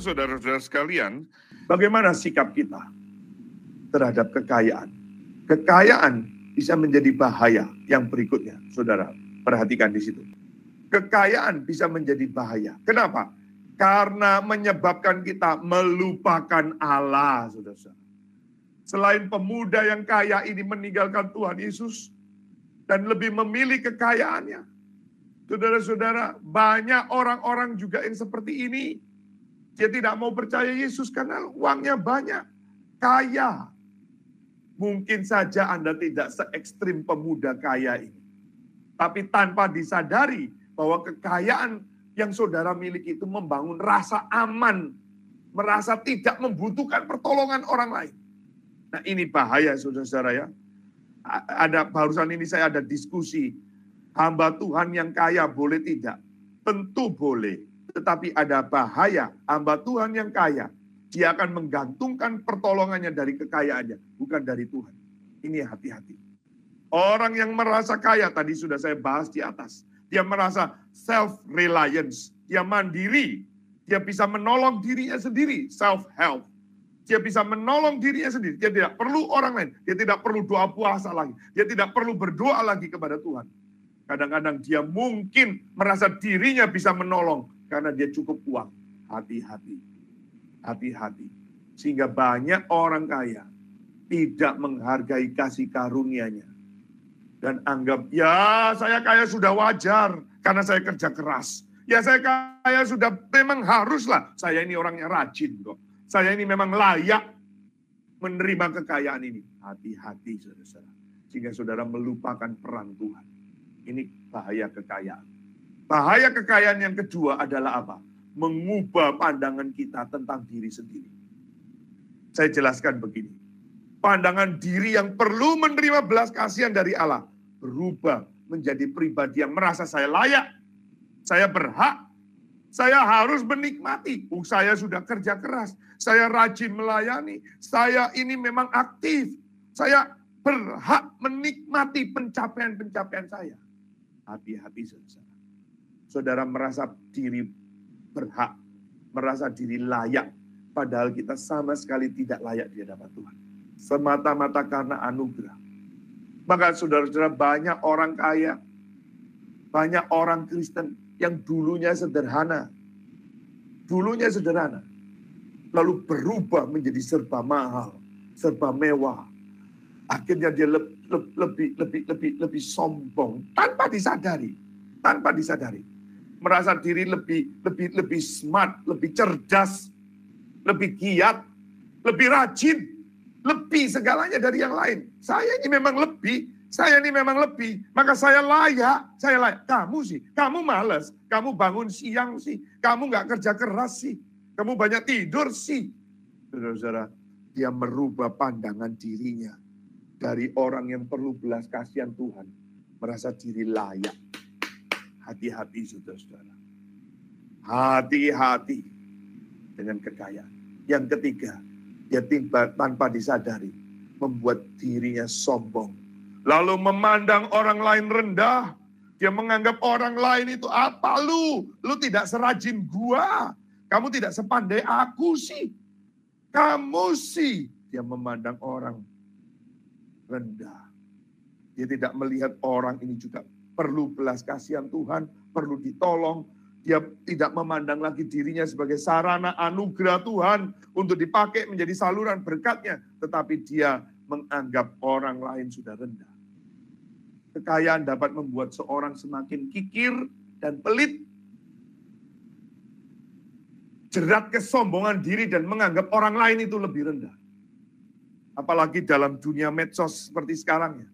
Saudara-saudara 0.00 0.56
sekalian, 0.56 1.28
bagaimana 1.68 2.16
sikap 2.16 2.56
kita 2.56 2.80
terhadap 3.92 4.32
kekayaan? 4.32 4.88
Kekayaan 5.44 6.24
bisa 6.56 6.72
menjadi 6.72 7.12
bahaya 7.12 7.68
yang 7.84 8.08
berikutnya, 8.08 8.56
saudara. 8.72 9.12
Perhatikan 9.44 9.92
di 9.92 10.00
situ. 10.00 10.24
Kekayaan 10.88 11.68
bisa 11.68 11.84
menjadi 11.84 12.24
bahaya. 12.32 12.80
Kenapa? 12.88 13.28
Karena 13.76 14.40
menyebabkan 14.40 15.20
kita 15.20 15.60
melupakan 15.60 16.72
Allah, 16.80 17.52
saudara. 17.52 17.92
Selain 18.88 19.28
pemuda 19.30 19.84
yang 19.86 20.02
kaya 20.02 20.42
ini 20.48 20.64
meninggalkan 20.64 21.30
Tuhan 21.30 21.60
Yesus 21.60 22.10
dan 22.90 23.06
lebih 23.06 23.30
memilih 23.30 23.84
kekayaannya. 23.86 24.66
Saudara-saudara, 25.46 26.40
banyak 26.42 27.10
orang-orang 27.10 27.78
juga 27.78 28.02
yang 28.02 28.18
seperti 28.18 28.66
ini. 28.66 28.98
Dia 29.80 29.88
tidak 29.88 30.12
mau 30.20 30.28
percaya 30.36 30.76
Yesus 30.76 31.08
karena 31.08 31.40
uangnya 31.56 31.96
banyak, 31.96 32.44
kaya. 33.00 33.72
Mungkin 34.76 35.24
saja 35.24 35.72
Anda 35.72 35.96
tidak 35.96 36.36
se 36.36 36.44
ekstrim 36.52 37.00
pemuda 37.00 37.56
kaya 37.56 37.96
ini. 37.96 38.20
Tapi 39.00 39.32
tanpa 39.32 39.72
disadari 39.72 40.52
bahwa 40.76 41.00
kekayaan 41.00 41.80
yang 42.12 42.28
saudara 42.36 42.76
miliki 42.76 43.16
itu 43.16 43.24
membangun 43.24 43.80
rasa 43.80 44.28
aman, 44.28 44.92
merasa 45.56 45.96
tidak 45.96 46.36
membutuhkan 46.36 47.08
pertolongan 47.08 47.64
orang 47.64 47.88
lain. 47.88 48.14
Nah 48.92 49.00
ini 49.08 49.24
bahaya 49.24 49.72
saudara-saudara 49.80 50.44
ya. 50.44 50.46
Ada 51.48 51.88
barusan 51.88 52.36
ini 52.36 52.44
saya 52.44 52.68
ada 52.68 52.84
diskusi 52.84 53.56
hamba 54.12 54.52
Tuhan 54.60 54.92
yang 54.92 55.16
kaya 55.16 55.48
boleh 55.48 55.80
tidak? 55.80 56.20
Tentu 56.68 57.08
boleh. 57.08 57.69
Tetapi 57.90 58.32
ada 58.38 58.62
bahaya 58.62 59.34
hamba 59.46 59.78
Tuhan 59.82 60.14
yang 60.14 60.30
kaya. 60.30 60.70
Dia 61.10 61.34
akan 61.34 61.50
menggantungkan 61.58 62.46
pertolongannya 62.46 63.10
dari 63.10 63.34
kekayaannya, 63.34 63.98
bukan 64.14 64.42
dari 64.46 64.62
Tuhan. 64.70 64.94
Ini 65.42 65.66
hati-hati. 65.66 66.14
Orang 66.90 67.34
yang 67.34 67.50
merasa 67.54 67.98
kaya, 67.98 68.30
tadi 68.30 68.54
sudah 68.54 68.78
saya 68.78 68.94
bahas 68.94 69.26
di 69.26 69.42
atas. 69.42 69.82
Dia 70.06 70.22
merasa 70.22 70.74
self-reliance. 70.94 72.30
Dia 72.46 72.62
mandiri. 72.62 73.42
Dia 73.90 73.98
bisa 73.98 74.22
menolong 74.26 74.78
dirinya 74.82 75.18
sendiri, 75.18 75.66
self-help. 75.66 76.46
Dia 77.10 77.18
bisa 77.18 77.42
menolong 77.42 77.98
dirinya 77.98 78.30
sendiri. 78.30 78.54
Dia 78.54 78.70
tidak 78.70 78.94
perlu 78.94 79.26
orang 79.34 79.52
lain. 79.58 79.70
Dia 79.82 79.98
tidak 79.98 80.22
perlu 80.22 80.46
doa 80.46 80.70
puasa 80.70 81.10
lagi. 81.10 81.34
Dia 81.58 81.66
tidak 81.66 81.90
perlu 81.90 82.14
berdoa 82.14 82.62
lagi 82.62 82.86
kepada 82.86 83.18
Tuhan. 83.18 83.50
Kadang-kadang 84.06 84.62
dia 84.62 84.82
mungkin 84.82 85.62
merasa 85.74 86.06
dirinya 86.06 86.70
bisa 86.70 86.94
menolong 86.94 87.50
karena 87.70 87.94
dia 87.94 88.10
cukup 88.10 88.42
uang. 88.44 88.70
Hati-hati. 89.06 89.78
Hati-hati. 90.66 91.26
Sehingga 91.78 92.10
banyak 92.10 92.66
orang 92.68 93.06
kaya 93.06 93.46
tidak 94.10 94.58
menghargai 94.58 95.30
kasih 95.32 95.70
karunia-Nya. 95.70 96.50
Dan 97.40 97.64
anggap, 97.64 98.10
ya 98.12 98.74
saya 98.76 99.00
kaya 99.00 99.24
sudah 99.24 99.54
wajar 99.56 100.20
karena 100.44 100.60
saya 100.60 100.84
kerja 100.84 101.08
keras. 101.14 101.64
Ya 101.88 102.04
saya 102.04 102.20
kaya 102.20 102.84
sudah 102.84 103.16
memang 103.32 103.64
haruslah. 103.64 104.34
Saya 104.36 104.66
ini 104.66 104.76
orangnya 104.76 105.08
rajin 105.08 105.56
kok. 105.64 105.78
Saya 106.10 106.34
ini 106.34 106.44
memang 106.44 106.74
layak 106.74 107.22
menerima 108.20 108.82
kekayaan 108.82 109.22
ini. 109.24 109.40
Hati-hati 109.62 110.32
saudara-saudara. 110.42 110.92
Sehingga 111.30 111.50
saudara 111.54 111.86
melupakan 111.86 112.50
peran 112.60 112.92
Tuhan. 112.98 113.24
Ini 113.88 114.28
bahaya 114.28 114.68
kekayaan. 114.68 115.29
Bahaya 115.90 116.30
kekayaan 116.30 116.78
yang 116.78 116.94
kedua 116.94 117.42
adalah 117.42 117.82
apa? 117.82 117.98
Mengubah 118.38 119.18
pandangan 119.18 119.74
kita 119.74 120.06
tentang 120.06 120.46
diri 120.46 120.70
sendiri. 120.70 121.10
Saya 122.30 122.46
jelaskan 122.46 123.02
begini. 123.02 123.34
Pandangan 123.98 124.62
diri 124.62 124.94
yang 124.94 125.18
perlu 125.18 125.58
menerima 125.58 126.06
belas 126.06 126.30
kasihan 126.30 126.70
dari 126.70 126.94
Allah 126.94 127.26
berubah 127.58 128.22
menjadi 128.46 128.86
pribadi 128.86 129.42
yang 129.42 129.50
merasa 129.50 129.82
saya 129.82 130.06
layak, 130.06 130.46
saya 131.26 131.50
berhak, 131.50 132.06
saya 132.70 133.02
harus 133.02 133.42
menikmati. 133.42 134.30
Oh, 134.30 134.46
saya 134.46 134.78
sudah 134.78 135.02
kerja 135.02 135.42
keras, 135.42 135.74
saya 135.98 136.30
rajin 136.30 136.70
melayani, 136.70 137.42
saya 137.58 138.14
ini 138.14 138.38
memang 138.38 138.70
aktif, 138.70 139.34
saya 139.74 140.14
berhak 140.46 141.18
menikmati 141.18 142.14
pencapaian-pencapaian 142.14 143.26
saya. 143.26 143.58
Hati-hati 144.24 144.82
saudara. 144.86 145.29
Saudara 146.10 146.42
merasa 146.42 146.90
diri 147.14 147.46
berhak, 148.10 148.58
merasa 149.14 149.46
diri 149.46 149.78
layak, 149.78 150.34
padahal 150.74 151.14
kita 151.14 151.38
sama 151.38 151.78
sekali 151.78 152.10
tidak 152.10 152.42
layak 152.42 152.66
di 152.74 152.82
hadapan 152.82 153.10
Tuhan. 153.14 153.36
Semata-mata 153.78 154.66
karena 154.66 154.98
anugerah. 155.06 155.54
Maka 156.50 156.74
saudara-saudara 156.74 157.30
banyak 157.30 157.78
orang 157.86 158.18
kaya, 158.18 158.58
banyak 159.70 160.02
orang 160.10 160.50
Kristen 160.50 160.98
yang 161.22 161.38
dulunya 161.46 161.94
sederhana. 161.94 162.66
Dulunya 163.86 164.26
sederhana. 164.26 164.82
Lalu 165.70 166.02
berubah 166.10 166.66
menjadi 166.66 166.98
serba 166.98 167.38
mahal, 167.38 167.94
serba 168.34 168.74
mewah. 168.74 169.30
Akhirnya 170.10 170.50
dia 170.50 170.66
lebih, 170.66 170.98
lebih, 171.38 171.68
lebih, 171.78 172.00
lebih, 172.10 172.30
lebih 172.42 172.62
sombong 172.62 173.54
tanpa 173.54 173.86
disadari, 173.86 174.58
tanpa 174.98 175.30
disadari. 175.30 175.99
Merasa 176.40 176.72
diri 176.80 177.04
lebih, 177.04 177.60
lebih, 177.60 178.00
lebih 178.00 178.20
smart, 178.24 178.80
lebih 178.88 179.12
cerdas, 179.12 179.92
lebih 180.64 180.96
giat, 180.96 181.44
lebih 182.00 182.26
rajin, 182.32 182.78
lebih 183.44 183.84
segalanya 183.92 184.40
dari 184.40 184.64
yang 184.64 184.72
lain. 184.72 185.08
Saya 185.20 185.60
ini 185.60 185.68
memang 185.68 186.00
lebih, 186.00 186.48
saya 186.72 186.96
ini 186.96 187.12
memang 187.12 187.36
lebih, 187.44 187.84
maka 187.92 188.16
saya 188.16 188.40
layak, 188.40 189.20
saya 189.20 189.36
layak. 189.36 189.68
Kamu 189.68 190.00
sih, 190.00 190.24
kamu 190.32 190.64
males, 190.64 191.12
kamu 191.28 191.52
bangun 191.52 191.92
siang 191.92 192.40
sih, 192.40 192.60
kamu 192.80 193.12
nggak 193.12 193.36
kerja 193.36 193.52
keras 193.56 194.00
sih, 194.00 194.16
kamu 194.56 194.80
banyak 194.80 195.02
tidur 195.04 195.52
sih. 195.52 195.92
Saudara-saudara, 196.48 197.12
dia 197.52 197.68
merubah 197.68 198.32
pandangan 198.32 198.96
dirinya 198.96 199.52
dari 200.20 200.52
orang 200.56 200.92
yang 200.92 201.04
perlu 201.04 201.36
belas 201.36 201.68
kasihan 201.68 202.12
Tuhan, 202.16 202.46
merasa 203.00 203.32
diri 203.34 203.68
layak. 203.68 204.29
Hati-hati 205.30 205.86
saudara-saudara. 205.86 206.54
Hati-hati 207.62 208.82
dengan 209.78 210.02
kekayaan. 210.02 210.50
Yang 210.90 211.14
ketiga, 211.14 211.54
dia 212.10 212.18
tiba 212.18 212.74
tanpa 212.74 213.06
disadari 213.06 213.70
membuat 214.18 214.66
dirinya 214.74 215.30
sombong. 215.30 215.94
Lalu 216.42 216.74
memandang 216.82 217.46
orang 217.54 217.78
lain 217.78 218.06
rendah. 218.10 218.74
Dia 219.22 219.30
menganggap 219.30 219.78
orang 219.86 220.18
lain 220.18 220.58
itu 220.58 220.66
apa 220.66 221.22
lu? 221.22 221.70
Lu 221.86 221.94
tidak 222.02 222.26
serajin 222.26 222.82
gua. 222.90 223.54
Kamu 223.86 224.10
tidak 224.10 224.34
sepandai 224.34 224.82
aku 224.82 225.38
sih. 225.38 225.70
Kamu 226.50 227.14
sih. 227.14 227.70
Dia 227.94 228.02
memandang 228.02 228.58
orang 228.58 228.98
rendah. 230.26 230.90
Dia 231.78 231.86
tidak 231.86 232.18
melihat 232.18 232.58
orang 232.66 232.98
ini 232.98 233.14
juga 233.14 233.46
perlu 233.80 234.12
belas 234.12 234.44
kasihan 234.44 234.84
Tuhan, 234.92 235.24
perlu 235.56 235.80
ditolong. 235.80 236.44
Dia 236.84 237.00
tidak 237.24 237.56
memandang 237.56 238.04
lagi 238.04 238.28
dirinya 238.28 238.64
sebagai 238.68 239.00
sarana 239.00 239.56
anugerah 239.56 240.20
Tuhan 240.20 240.60
untuk 240.92 241.16
dipakai 241.16 241.64
menjadi 241.64 241.96
saluran 241.96 242.44
berkatnya. 242.44 243.00
Tetapi 243.24 243.64
dia 243.64 244.04
menganggap 244.28 245.00
orang 245.00 245.40
lain 245.40 245.72
sudah 245.72 245.96
rendah. 245.96 246.28
Kekayaan 247.56 248.04
dapat 248.04 248.36
membuat 248.36 248.76
seorang 248.76 249.16
semakin 249.16 249.72
kikir 249.72 250.12
dan 250.60 250.84
pelit. 250.84 251.24
Jerat 254.12 254.52
kesombongan 254.52 255.24
diri 255.24 255.48
dan 255.48 255.64
menganggap 255.64 256.12
orang 256.12 256.36
lain 256.36 256.68
itu 256.68 256.76
lebih 256.76 257.12
rendah. 257.12 257.32
Apalagi 258.56 259.04
dalam 259.04 259.40
dunia 259.40 259.72
medsos 259.72 260.28
seperti 260.28 260.56
sekarang 260.58 261.00
ya. 261.00 261.08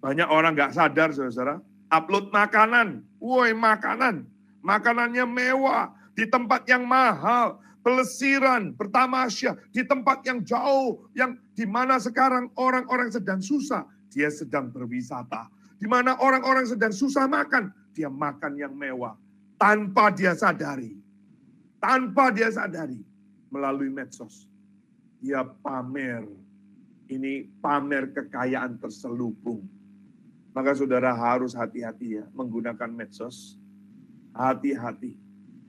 Banyak 0.00 0.28
orang 0.28 0.54
nggak 0.54 0.76
sadar 0.76 1.10
saudara, 1.10 1.58
upload 1.90 2.30
makanan, 2.30 3.02
woi 3.18 3.56
makanan, 3.56 4.28
makanannya 4.60 5.24
mewah, 5.24 5.90
di 6.16 6.24
tempat 6.28 6.64
yang 6.68 6.88
mahal, 6.88 7.60
pelesiran, 7.86 8.74
bertamasya, 8.74 9.54
di 9.70 9.86
tempat 9.86 10.26
yang 10.26 10.42
jauh, 10.42 11.06
yang 11.14 11.38
di 11.54 11.62
mana 11.62 12.02
sekarang 12.02 12.50
orang-orang 12.58 13.14
sedang 13.14 13.38
susah, 13.38 13.86
dia 14.10 14.26
sedang 14.32 14.74
berwisata. 14.74 15.46
Di 15.76 15.84
mana 15.84 16.16
orang-orang 16.18 16.64
sedang 16.66 16.90
susah 16.90 17.28
makan, 17.28 17.68
dia 17.92 18.08
makan 18.08 18.56
yang 18.56 18.72
mewah. 18.72 19.14
Tanpa 19.60 20.08
dia 20.12 20.32
sadari. 20.32 20.96
Tanpa 21.80 22.32
dia 22.32 22.48
sadari. 22.48 23.00
Melalui 23.52 23.92
medsos. 23.92 24.48
Dia 25.20 25.44
pamer. 25.44 26.24
Ini 27.12 27.60
pamer 27.60 28.10
kekayaan 28.12 28.80
terselubung. 28.80 29.75
Maka 30.56 30.72
saudara 30.72 31.12
harus 31.12 31.52
hati-hati 31.52 32.16
ya 32.16 32.24
menggunakan 32.32 32.88
medsos. 32.88 33.60
Hati-hati. 34.32 35.12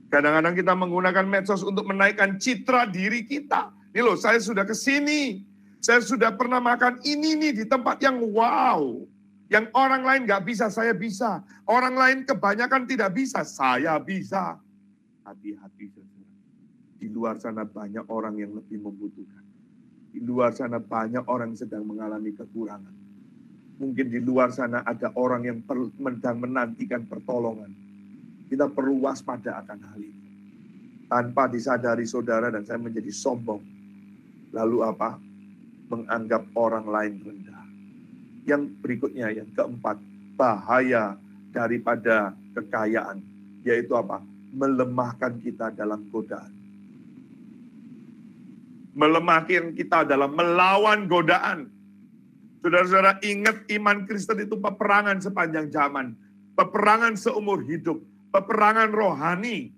Kadang-kadang 0.07 0.55
kita 0.55 0.71
menggunakan 0.71 1.27
medsos 1.27 1.59
untuk 1.59 1.83
menaikkan 1.91 2.39
citra 2.39 2.87
diri 2.87 3.27
kita. 3.27 3.75
Ini 3.91 3.99
loh, 3.99 4.15
saya 4.15 4.39
sudah 4.39 4.63
ke 4.63 4.71
sini. 4.71 5.43
Saya 5.83 5.99
sudah 5.99 6.31
pernah 6.39 6.63
makan 6.63 7.03
ini 7.03 7.35
nih 7.35 7.51
di 7.51 7.65
tempat 7.67 7.99
yang 7.99 8.23
wow. 8.31 9.03
Yang 9.51 9.75
orang 9.75 10.07
lain 10.07 10.21
nggak 10.23 10.47
bisa, 10.47 10.71
saya 10.71 10.95
bisa. 10.95 11.43
Orang 11.67 11.99
lain 11.99 12.23
kebanyakan 12.23 12.87
tidak 12.87 13.11
bisa, 13.11 13.43
saya 13.43 13.99
bisa. 13.99 14.55
Hati-hati 15.27 15.91
saudara. 15.91 16.31
Di 16.95 17.11
luar 17.11 17.35
sana 17.43 17.67
banyak 17.67 18.07
orang 18.07 18.39
yang 18.39 18.55
lebih 18.55 18.79
membutuhkan. 18.79 19.43
Di 20.15 20.23
luar 20.23 20.55
sana 20.55 20.79
banyak 20.79 21.27
orang 21.27 21.51
sedang 21.59 21.83
mengalami 21.83 22.31
kekurangan. 22.31 23.06
Mungkin 23.77 24.09
di 24.09 24.17
luar 24.17 24.49
sana 24.49 24.81
ada 24.81 25.13
orang 25.13 25.45
yang 25.45 25.57
sedang 25.61 26.37
menantikan 26.41 27.05
pertolongan. 27.05 27.69
Kita 28.49 28.65
perlu 28.73 29.05
waspada 29.05 29.61
akan 29.61 29.79
hal 29.93 30.01
ini. 30.01 30.25
Tanpa 31.05 31.45
disadari 31.45 32.09
saudara 32.09 32.49
dan 32.49 32.65
saya 32.65 32.81
menjadi 32.81 33.13
sombong. 33.13 33.61
Lalu 34.49 34.81
apa? 34.81 35.21
Menganggap 35.93 36.49
orang 36.57 36.89
lain 36.89 37.13
rendah. 37.21 37.65
Yang 38.49 38.61
berikutnya, 38.81 39.29
yang 39.29 39.49
keempat, 39.53 40.01
bahaya 40.33 41.13
daripada 41.53 42.33
kekayaan. 42.57 43.21
Yaitu 43.61 43.93
apa? 43.93 44.25
Melemahkan 44.57 45.37
kita 45.37 45.69
dalam 45.69 46.07
godaan. 46.09 46.49
Melemahkan 48.97 49.77
kita 49.77 50.01
dalam 50.01 50.33
melawan 50.33 51.05
godaan. 51.05 51.76
Saudara-saudara 52.61 53.21
ingat 53.21 53.69
iman 53.69 54.03
Kristen 54.09 54.41
itu 54.41 54.57
peperangan 54.57 55.21
sepanjang 55.21 55.69
zaman. 55.69 56.17
Peperangan 56.57 57.13
seumur 57.13 57.61
hidup. 57.63 58.01
Peperangan 58.33 58.89
rohani. 58.89 59.71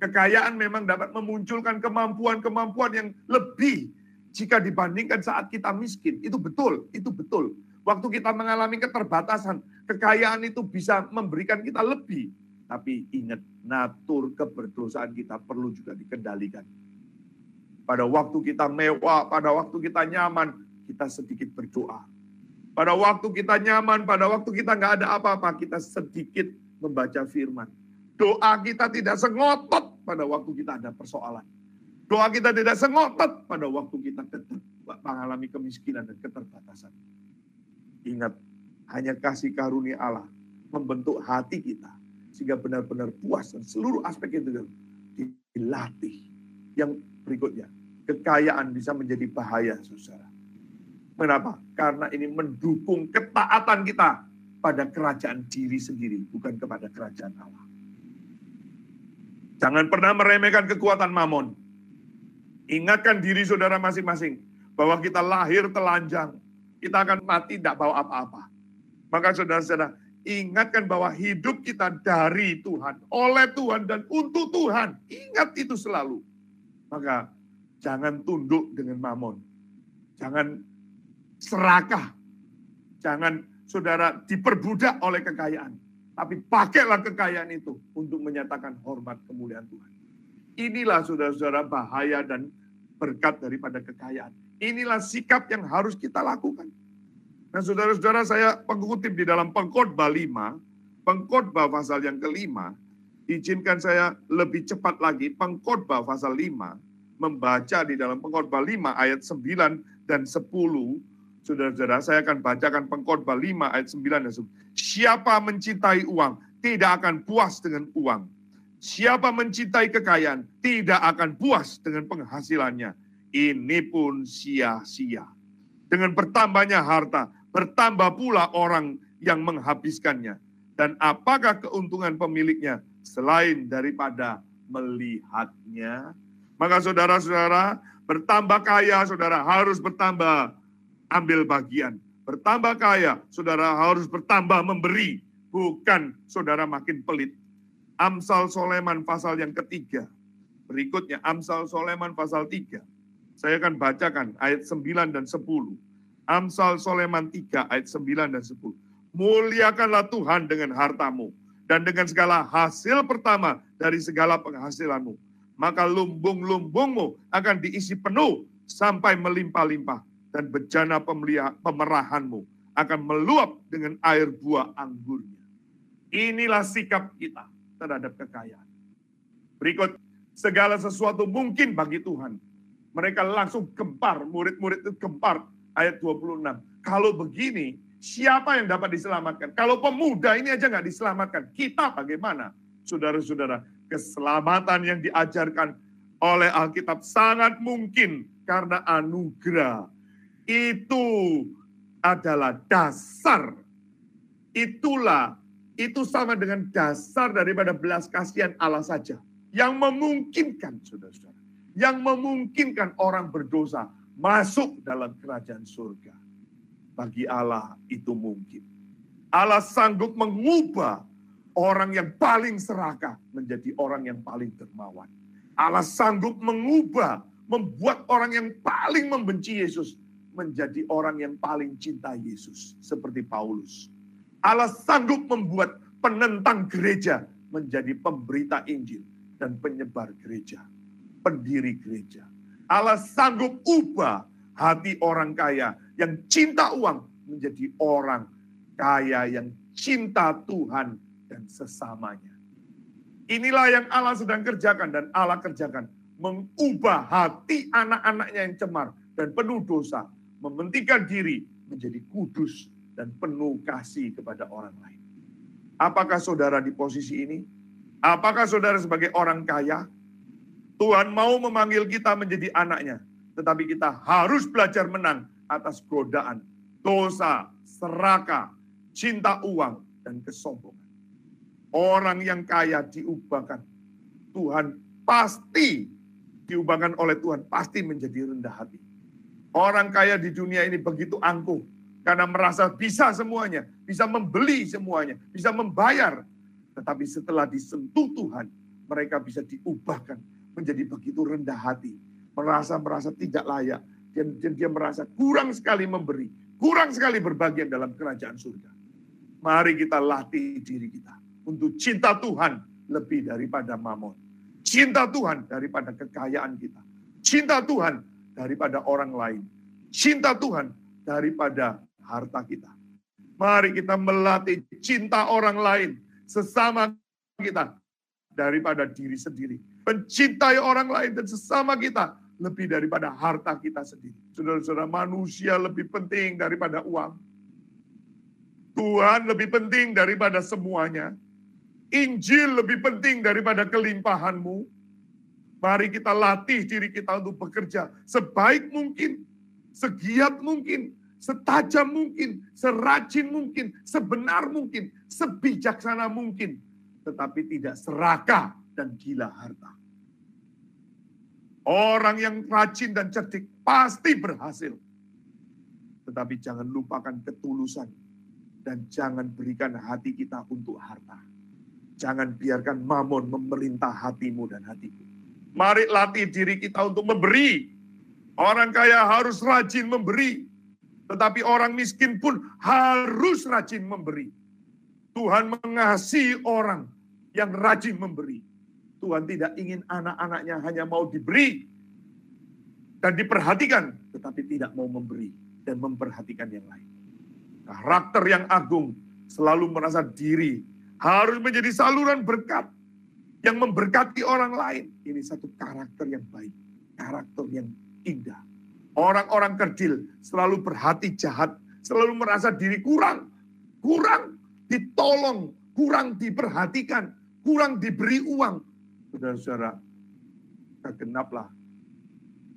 Kekayaan 0.00 0.56
memang 0.56 0.88
dapat 0.88 1.12
memunculkan 1.12 1.82
kemampuan-kemampuan 1.82 2.92
yang 2.96 3.08
lebih 3.28 3.92
jika 4.32 4.62
dibandingkan 4.62 5.20
saat 5.20 5.50
kita 5.52 5.74
miskin. 5.74 6.22
Itu 6.24 6.40
betul, 6.40 6.88
itu 6.94 7.10
betul. 7.12 7.52
Waktu 7.84 8.20
kita 8.20 8.30
mengalami 8.32 8.78
keterbatasan, 8.78 9.60
kekayaan 9.90 10.46
itu 10.46 10.62
bisa 10.64 11.04
memberikan 11.10 11.60
kita 11.60 11.82
lebih. 11.82 12.30
Tapi 12.70 13.10
ingat, 13.10 13.42
natur 13.66 14.30
keberdosaan 14.38 15.10
kita 15.12 15.42
perlu 15.42 15.74
juga 15.74 15.92
dikendalikan. 15.98 16.62
Pada 17.82 18.06
waktu 18.06 18.54
kita 18.54 18.70
mewah, 18.70 19.26
pada 19.26 19.50
waktu 19.50 19.90
kita 19.90 20.06
nyaman, 20.06 20.54
kita 20.86 21.10
sedikit 21.10 21.50
berdoa. 21.50 22.06
Pada 22.70 22.94
waktu 22.94 23.26
kita 23.34 23.58
nyaman, 23.58 24.06
pada 24.06 24.30
waktu 24.30 24.50
kita 24.62 24.78
nggak 24.78 24.92
ada 25.02 25.06
apa-apa, 25.18 25.58
kita 25.58 25.82
sedikit 25.82 26.46
membaca 26.78 27.26
firman. 27.26 27.68
Doa 28.14 28.52
kita 28.62 28.92
tidak 28.92 29.16
sengotot 29.16 30.00
pada 30.04 30.24
waktu 30.28 30.50
kita 30.62 30.76
ada 30.78 30.90
persoalan. 30.94 31.44
Doa 32.06 32.26
kita 32.30 32.54
tidak 32.54 32.76
sengotot 32.78 33.46
pada 33.46 33.66
waktu 33.66 33.96
kita 34.10 34.22
mengalami 34.86 35.46
kemiskinan 35.46 36.06
dan 36.06 36.18
keterbatasan. 36.18 36.92
Ingat, 38.06 38.34
hanya 38.90 39.14
kasih 39.18 39.54
karunia 39.54 39.98
Allah 40.00 40.26
membentuk 40.70 41.22
hati 41.26 41.62
kita 41.62 41.90
sehingga 42.30 42.54
benar-benar 42.58 43.10
puas 43.18 43.50
dan 43.52 43.66
seluruh 43.66 44.02
aspek 44.06 44.38
itu 44.38 44.64
dilatih. 45.54 46.30
Yang 46.78 47.02
berikutnya, 47.26 47.66
kekayaan 48.06 48.70
bisa 48.70 48.94
menjadi 48.94 49.26
bahaya, 49.30 49.76
saudara. 49.82 50.29
Kenapa? 51.20 51.60
Karena 51.76 52.08
ini 52.16 52.32
mendukung 52.32 53.12
ketaatan 53.12 53.84
kita 53.84 54.24
pada 54.64 54.88
kerajaan 54.88 55.44
diri 55.52 55.76
sendiri, 55.76 56.16
bukan 56.32 56.56
kepada 56.56 56.88
kerajaan 56.88 57.36
Allah. 57.36 57.64
Jangan 59.60 59.92
pernah 59.92 60.16
meremehkan 60.16 60.64
kekuatan 60.64 61.12
mamon. 61.12 61.52
Ingatkan 62.72 63.20
diri 63.20 63.44
saudara 63.44 63.76
masing-masing 63.76 64.40
bahwa 64.72 64.96
kita 65.04 65.20
lahir 65.20 65.68
telanjang, 65.68 66.40
kita 66.80 67.04
akan 67.04 67.20
mati 67.20 67.60
tidak 67.60 67.76
bawa 67.76 68.00
apa-apa. 68.00 68.48
Maka 69.12 69.36
saudara-saudara, 69.36 69.92
ingatkan 70.24 70.88
bahwa 70.88 71.12
hidup 71.12 71.60
kita 71.60 72.00
dari 72.00 72.64
Tuhan, 72.64 72.96
oleh 73.12 73.52
Tuhan, 73.52 73.84
dan 73.84 74.08
untuk 74.08 74.48
Tuhan. 74.56 74.96
Ingat 75.12 75.52
itu 75.60 75.76
selalu. 75.76 76.24
Maka 76.88 77.28
jangan 77.84 78.24
tunduk 78.24 78.72
dengan 78.72 78.96
mamon. 78.96 79.36
Jangan 80.16 80.69
serakah. 81.40 82.12
Jangan 83.00 83.40
saudara 83.64 84.20
diperbudak 84.28 85.00
oleh 85.00 85.24
kekayaan. 85.24 85.72
Tapi 86.12 86.44
pakailah 86.52 87.00
kekayaan 87.00 87.48
itu 87.48 87.80
untuk 87.96 88.20
menyatakan 88.20 88.76
hormat 88.84 89.16
kemuliaan 89.24 89.64
Tuhan. 89.72 89.90
Inilah 90.60 91.00
saudara-saudara 91.00 91.64
bahaya 91.64 92.20
dan 92.20 92.52
berkat 93.00 93.40
daripada 93.40 93.80
kekayaan. 93.80 94.28
Inilah 94.60 95.00
sikap 95.00 95.48
yang 95.48 95.64
harus 95.64 95.96
kita 95.96 96.20
lakukan. 96.20 96.68
Nah 97.50 97.62
saudara-saudara 97.64 98.20
saya 98.28 98.60
mengutip 98.68 99.16
di 99.16 99.24
dalam 99.24 99.56
pengkhotbah 99.56 100.12
5, 100.12 101.08
pengkhotbah 101.08 101.72
pasal 101.72 102.04
yang 102.04 102.20
kelima, 102.20 102.76
izinkan 103.24 103.80
saya 103.80 104.12
lebih 104.28 104.68
cepat 104.68 105.00
lagi 105.00 105.32
pengkhotbah 105.32 106.04
pasal 106.04 106.36
5, 106.36 106.76
membaca 107.16 107.78
di 107.88 107.96
dalam 107.96 108.20
pengkhotbah 108.20 108.60
5 108.60 108.92
ayat 108.92 109.24
9 109.24 109.80
dan 110.04 110.28
10, 110.28 110.36
saudara-saudara 111.44 111.98
saya 112.04 112.18
akan 112.24 112.44
bacakan 112.44 112.84
pengkhotbah 112.86 113.36
5 113.36 113.74
ayat 113.74 113.88
9 113.88 114.26
dan 114.26 114.32
10. 114.32 114.44
Siapa 114.76 115.34
mencintai 115.40 116.04
uang 116.06 116.38
tidak 116.60 117.00
akan 117.00 117.24
puas 117.24 117.58
dengan 117.60 117.88
uang. 117.96 118.28
Siapa 118.80 119.28
mencintai 119.28 119.92
kekayaan 119.92 120.48
tidak 120.64 121.00
akan 121.00 121.36
puas 121.36 121.80
dengan 121.80 122.08
penghasilannya. 122.08 122.96
Ini 123.30 123.78
pun 123.92 124.24
sia-sia. 124.24 125.28
Dengan 125.90 126.16
bertambahnya 126.16 126.80
harta, 126.80 127.28
bertambah 127.52 128.16
pula 128.16 128.48
orang 128.56 128.96
yang 129.20 129.44
menghabiskannya. 129.44 130.40
Dan 130.80 130.96
apakah 130.96 131.60
keuntungan 131.60 132.16
pemiliknya 132.16 132.80
selain 133.04 133.68
daripada 133.68 134.40
melihatnya? 134.72 136.16
Maka 136.56 136.80
saudara-saudara, 136.80 137.80
bertambah 138.08 138.64
kaya, 138.64 139.04
saudara 139.04 139.44
harus 139.44 139.76
bertambah 139.76 140.56
ambil 141.10 141.42
bagian. 141.44 141.98
Bertambah 142.24 142.78
kaya, 142.78 143.18
saudara 143.28 143.74
harus 143.74 144.06
bertambah 144.06 144.62
memberi. 144.62 145.20
Bukan 145.50 146.14
saudara 146.30 146.62
makin 146.62 147.02
pelit. 147.02 147.34
Amsal 147.98 148.46
Soleman 148.46 149.02
pasal 149.02 149.42
yang 149.42 149.50
ketiga. 149.50 150.06
Berikutnya 150.70 151.18
Amsal 151.26 151.66
Soleman 151.66 152.14
pasal 152.14 152.46
3. 152.46 152.78
Saya 153.34 153.58
akan 153.58 153.74
bacakan 153.74 154.38
ayat 154.38 154.62
9 154.62 155.10
dan 155.10 155.26
10. 155.26 155.42
Amsal 156.30 156.78
Soleman 156.78 157.34
3 157.34 157.66
ayat 157.66 157.90
9 157.90 158.30
dan 158.30 158.44
10. 158.46 158.54
Muliakanlah 159.10 160.06
Tuhan 160.06 160.46
dengan 160.46 160.70
hartamu 160.70 161.34
dan 161.66 161.82
dengan 161.82 162.06
segala 162.06 162.46
hasil 162.46 163.02
pertama 163.10 163.58
dari 163.74 163.98
segala 163.98 164.38
penghasilanmu. 164.38 165.18
Maka 165.58 165.82
lumbung-lumbungmu 165.90 167.18
akan 167.34 167.56
diisi 167.58 167.98
penuh 167.98 168.46
sampai 168.70 169.18
melimpah-limpah 169.18 169.98
dan 170.30 170.50
bejana 170.50 171.02
pemerahanmu 171.62 172.40
akan 172.74 173.00
meluap 173.02 173.58
dengan 173.68 173.98
air 174.02 174.30
buah 174.30 174.72
anggurnya. 174.78 175.42
Inilah 176.10 176.62
sikap 176.66 177.14
kita 177.18 177.46
terhadap 177.78 178.14
kekayaan. 178.18 178.66
Berikut, 179.60 179.94
segala 180.34 180.80
sesuatu 180.80 181.28
mungkin 181.28 181.76
bagi 181.76 182.00
Tuhan. 182.00 182.40
Mereka 182.90 183.22
langsung 183.22 183.70
gempar, 183.76 184.24
murid-murid 184.26 184.82
itu 184.82 184.92
gempar. 184.98 185.46
Ayat 185.78 186.02
26. 186.02 186.42
Kalau 186.82 187.14
begini, 187.14 187.78
siapa 188.02 188.58
yang 188.58 188.66
dapat 188.66 188.96
diselamatkan? 188.98 189.54
Kalau 189.54 189.78
pemuda 189.78 190.34
ini 190.34 190.50
aja 190.50 190.66
nggak 190.66 190.86
diselamatkan, 190.88 191.42
kita 191.54 191.94
bagaimana? 191.94 192.50
Saudara-saudara, 192.82 193.62
keselamatan 193.86 194.80
yang 194.82 194.98
diajarkan 194.98 195.78
oleh 196.18 196.50
Alkitab 196.50 197.06
sangat 197.06 197.62
mungkin 197.62 198.26
karena 198.48 198.82
anugerah. 198.82 199.86
Itu 200.50 201.06
adalah 202.02 202.58
dasar. 202.66 203.54
Itulah 204.50 205.38
itu 205.78 206.02
sama 206.02 206.34
dengan 206.34 206.66
dasar 206.74 207.30
daripada 207.30 207.70
belas 207.70 208.10
kasihan 208.10 208.58
Allah 208.58 208.82
saja. 208.82 209.14
Yang 209.54 209.72
memungkinkan, 209.78 210.82
saudara-saudara. 210.82 211.38
Yang 211.78 211.96
memungkinkan 212.02 212.98
orang 212.98 213.30
berdosa 213.30 213.86
masuk 214.18 214.82
dalam 214.82 215.14
kerajaan 215.22 215.62
surga. 215.62 216.18
Bagi 216.98 217.30
Allah 217.30 217.78
itu 217.86 218.10
mungkin. 218.10 218.66
Allah 219.30 219.62
sanggup 219.62 220.18
mengubah 220.18 221.06
orang 221.54 221.94
yang 221.94 222.10
paling 222.18 222.58
serakah 222.58 223.14
menjadi 223.30 223.70
orang 223.78 224.10
yang 224.10 224.18
paling 224.18 224.50
dermawan. 224.58 225.06
Allah 225.54 225.86
sanggup 225.86 226.42
mengubah, 226.42 227.22
membuat 227.46 228.02
orang 228.10 228.34
yang 228.34 228.48
paling 228.66 229.06
membenci 229.06 229.62
Yesus 229.62 229.94
menjadi 230.34 230.86
orang 230.88 231.20
yang 231.20 231.34
paling 231.38 231.76
cinta 231.76 232.14
Yesus. 232.14 232.78
Seperti 232.80 233.22
Paulus. 233.26 233.90
Allah 234.40 234.70
sanggup 234.72 235.28
membuat 235.28 235.76
penentang 236.00 236.70
gereja 236.70 237.28
menjadi 237.52 237.92
pemberita 237.98 238.64
Injil. 238.66 239.04
dan 239.40 239.56
penyebar 239.56 240.12
gereja, 240.20 240.60
pendiri 241.24 241.80
gereja. 241.80 242.28
Allah 242.68 243.00
sanggup 243.00 243.64
ubah 243.64 244.28
hati 244.52 245.00
orang 245.00 245.32
kaya 245.32 245.72
yang 245.96 246.20
cinta 246.28 246.76
uang 246.76 247.08
menjadi 247.24 247.72
orang 247.80 248.28
kaya 248.76 249.32
yang 249.32 249.48
cinta 249.72 250.36
Tuhan 250.44 251.00
dan 251.32 251.42
sesamanya. 251.48 252.36
Inilah 253.32 253.66
yang 253.72 253.86
Allah 253.88 254.12
sedang 254.12 254.44
kerjakan 254.44 254.92
dan 254.92 255.04
Allah 255.16 255.40
kerjakan. 255.40 255.88
Mengubah 256.20 257.08
hati 257.08 257.72
anak-anaknya 257.72 258.40
yang 258.44 258.56
cemar 258.60 258.92
dan 259.16 259.32
penuh 259.32 259.64
dosa. 259.64 260.04
Mementingkan 260.40 261.04
diri 261.04 261.44
menjadi 261.68 262.00
kudus 262.10 262.72
dan 262.96 263.12
penuh 263.20 263.60
kasih 263.64 264.12
kepada 264.16 264.48
orang 264.48 264.74
lain. 264.80 265.00
Apakah 265.80 266.20
saudara 266.20 266.60
di 266.60 266.72
posisi 266.72 267.24
ini? 267.24 267.38
Apakah 268.00 268.48
saudara 268.48 268.76
sebagai 268.80 269.12
orang 269.12 269.44
kaya? 269.44 269.84
Tuhan 270.80 271.12
mau 271.12 271.36
memanggil 271.36 271.84
kita 271.84 272.16
menjadi 272.16 272.48
anaknya. 272.56 273.00
Tetapi 273.36 273.68
kita 273.68 274.00
harus 274.04 274.48
belajar 274.48 274.88
menang 274.88 275.28
atas 275.48 275.84
godaan, 275.88 276.40
dosa, 276.80 277.48
serakah, 277.64 278.52
cinta 278.96 279.40
uang, 279.44 279.80
dan 280.04 280.24
kesombongan. 280.24 280.80
Orang 281.70 282.24
yang 282.24 282.42
kaya 282.48 282.82
diubahkan. 282.82 283.62
Tuhan 284.32 284.80
pasti 285.04 285.86
diubahkan 286.50 286.98
oleh 286.98 287.16
Tuhan, 287.20 287.46
pasti 287.46 287.84
menjadi 287.84 288.26
rendah 288.26 288.54
hati. 288.56 288.89
Orang 289.50 289.90
kaya 289.90 290.14
di 290.14 290.30
dunia 290.30 290.62
ini 290.62 290.78
begitu 290.78 291.18
angkuh, 291.18 291.58
karena 292.06 292.24
merasa 292.24 292.70
bisa 292.70 293.10
semuanya, 293.10 293.66
bisa 293.82 294.06
membeli 294.06 294.62
semuanya, 294.66 295.18
bisa 295.34 295.50
membayar. 295.50 296.22
Tetapi 296.78 297.04
setelah 297.04 297.50
disentuh 297.50 298.06
Tuhan, 298.14 298.46
mereka 298.86 299.18
bisa 299.18 299.42
diubahkan 299.42 300.18
menjadi 300.54 300.86
begitu 300.86 301.26
rendah 301.26 301.58
hati, 301.58 301.98
merasa-merasa 302.34 303.10
tidak 303.14 303.42
layak, 303.42 303.82
dan, 304.14 304.38
dan 304.38 304.52
dia 304.54 304.70
merasa 304.70 305.02
kurang 305.18 305.50
sekali 305.50 305.86
memberi, 305.86 306.30
kurang 306.58 306.94
sekali 306.94 307.18
berbagian 307.18 307.70
dalam 307.70 307.94
kerajaan 307.94 308.38
surga. 308.38 308.70
Mari 309.40 309.72
kita 309.78 309.98
latih 309.98 310.60
diri 310.60 310.88
kita 310.92 311.14
untuk 311.48 311.74
cinta 311.80 312.14
Tuhan 312.18 312.60
lebih 312.90 313.30
daripada 313.30 313.74
mamon. 313.74 314.14
Cinta 314.60 315.08
Tuhan 315.08 315.48
daripada 315.48 315.90
kekayaan 315.96 316.54
kita. 316.60 316.82
Cinta 317.24 317.64
Tuhan 317.64 318.04
daripada 318.34 318.82
orang 318.86 319.12
lain. 319.12 319.42
Cinta 319.90 320.34
Tuhan 320.34 320.70
daripada 321.02 321.82
harta 322.04 322.40
kita. 322.46 322.70
Mari 323.40 323.72
kita 323.72 323.96
melatih 323.96 324.60
cinta 324.84 325.32
orang 325.32 325.56
lain 325.56 325.90
sesama 326.28 326.92
kita 327.40 327.72
daripada 328.30 328.84
diri 328.84 329.16
sendiri. 329.16 329.56
Mencintai 329.82 330.60
orang 330.60 330.92
lain 330.92 331.10
dan 331.16 331.26
sesama 331.26 331.74
kita 331.74 332.14
lebih 332.40 332.68
daripada 332.68 333.12
harta 333.12 333.56
kita 333.56 333.84
sendiri. 333.84 334.16
Saudara-saudara, 334.32 334.88
manusia 334.88 335.60
lebih 335.60 335.88
penting 335.92 336.40
daripada 336.40 336.80
uang. 336.80 337.16
Tuhan 338.72 339.28
lebih 339.28 339.52
penting 339.52 339.92
daripada 339.92 340.40
semuanya. 340.40 341.12
Injil 341.92 342.56
lebih 342.56 342.80
penting 342.80 343.20
daripada 343.20 343.68
kelimpahanmu. 343.68 344.64
Mari 345.60 345.92
kita 345.92 346.16
latih 346.16 346.64
diri 346.64 346.88
kita 346.88 347.20
untuk 347.20 347.36
bekerja 347.36 347.92
sebaik 348.08 348.72
mungkin, 348.72 349.28
segiat 349.76 350.40
mungkin, 350.40 350.96
setajam 351.20 351.92
mungkin, 351.92 352.48
serajin 352.56 353.28
mungkin, 353.28 353.76
sebenar 353.84 354.48
mungkin, 354.48 354.88
sebijaksana 355.12 356.08
mungkin, 356.08 356.56
tetapi 357.04 357.44
tidak 357.44 357.76
serakah 357.76 358.56
dan 358.72 358.96
gila 358.96 359.28
harta. 359.28 359.70
Orang 361.68 362.16
yang 362.16 362.48
rajin 362.48 362.96
dan 362.96 363.12
cerdik 363.12 363.44
pasti 363.60 364.16
berhasil. 364.16 364.72
Tetapi 366.08 366.34
jangan 366.40 366.64
lupakan 366.64 367.20
ketulusan 367.20 367.86
dan 368.64 368.88
jangan 368.88 369.28
berikan 369.28 369.76
hati 369.76 370.16
kita 370.16 370.40
untuk 370.48 370.80
harta. 370.80 371.20
Jangan 372.00 372.32
biarkan 372.32 372.80
mamon 372.80 373.28
memerintah 373.28 373.92
hatimu 373.92 374.48
dan 374.48 374.64
hatiku. 374.64 375.09
Mari 375.54 375.90
latih 375.90 376.30
diri 376.30 376.58
kita 376.62 376.86
untuk 376.86 377.06
memberi. 377.06 377.70
Orang 378.38 378.70
kaya 378.70 379.04
harus 379.04 379.42
rajin 379.42 379.90
memberi. 379.90 380.46
Tetapi 381.10 381.42
orang 381.42 381.74
miskin 381.74 382.22
pun 382.22 382.38
harus 382.62 383.42
rajin 383.44 383.82
memberi. 383.82 384.30
Tuhan 385.10 385.50
mengasihi 385.50 386.38
orang 386.46 386.86
yang 387.34 387.50
rajin 387.50 387.98
memberi. 387.98 388.38
Tuhan 389.02 389.26
tidak 389.26 389.58
ingin 389.58 389.82
anak-anaknya 389.90 390.56
hanya 390.62 390.84
mau 390.86 391.08
diberi 391.08 391.66
dan 393.00 393.16
diperhatikan, 393.16 393.96
tetapi 394.12 394.44
tidak 394.46 394.70
mau 394.76 394.86
memberi 394.86 395.32
dan 395.64 395.80
memperhatikan 395.80 396.52
yang 396.52 396.64
lain. 396.68 396.86
Karakter 397.64 398.22
yang 398.28 398.44
agung 398.46 398.94
selalu 399.26 399.72
merasa 399.72 400.04
diri 400.04 400.62
harus 401.00 401.40
menjadi 401.40 401.72
saluran 401.72 402.22
berkat 402.22 402.68
yang 403.40 403.56
memberkati 403.56 404.20
orang 404.24 404.52
lain. 404.52 404.84
Ini 405.04 405.20
satu 405.24 405.48
karakter 405.56 406.08
yang 406.08 406.24
baik, 406.28 406.52
karakter 406.96 407.44
yang 407.52 407.68
indah. 408.04 408.40
Orang-orang 408.98 409.56
kerdil 409.56 410.04
selalu 410.20 410.60
berhati 410.60 411.14
jahat, 411.16 411.56
selalu 411.86 412.20
merasa 412.20 412.52
diri 412.52 412.82
kurang, 412.84 413.32
kurang 413.80 414.36
ditolong, 414.68 415.56
kurang 415.72 416.20
diperhatikan, 416.20 417.14
kurang 417.46 417.80
diberi 417.80 418.20
uang. 418.20 418.60
Saudara-saudara, 419.10 419.78
kegenaplah 420.84 421.48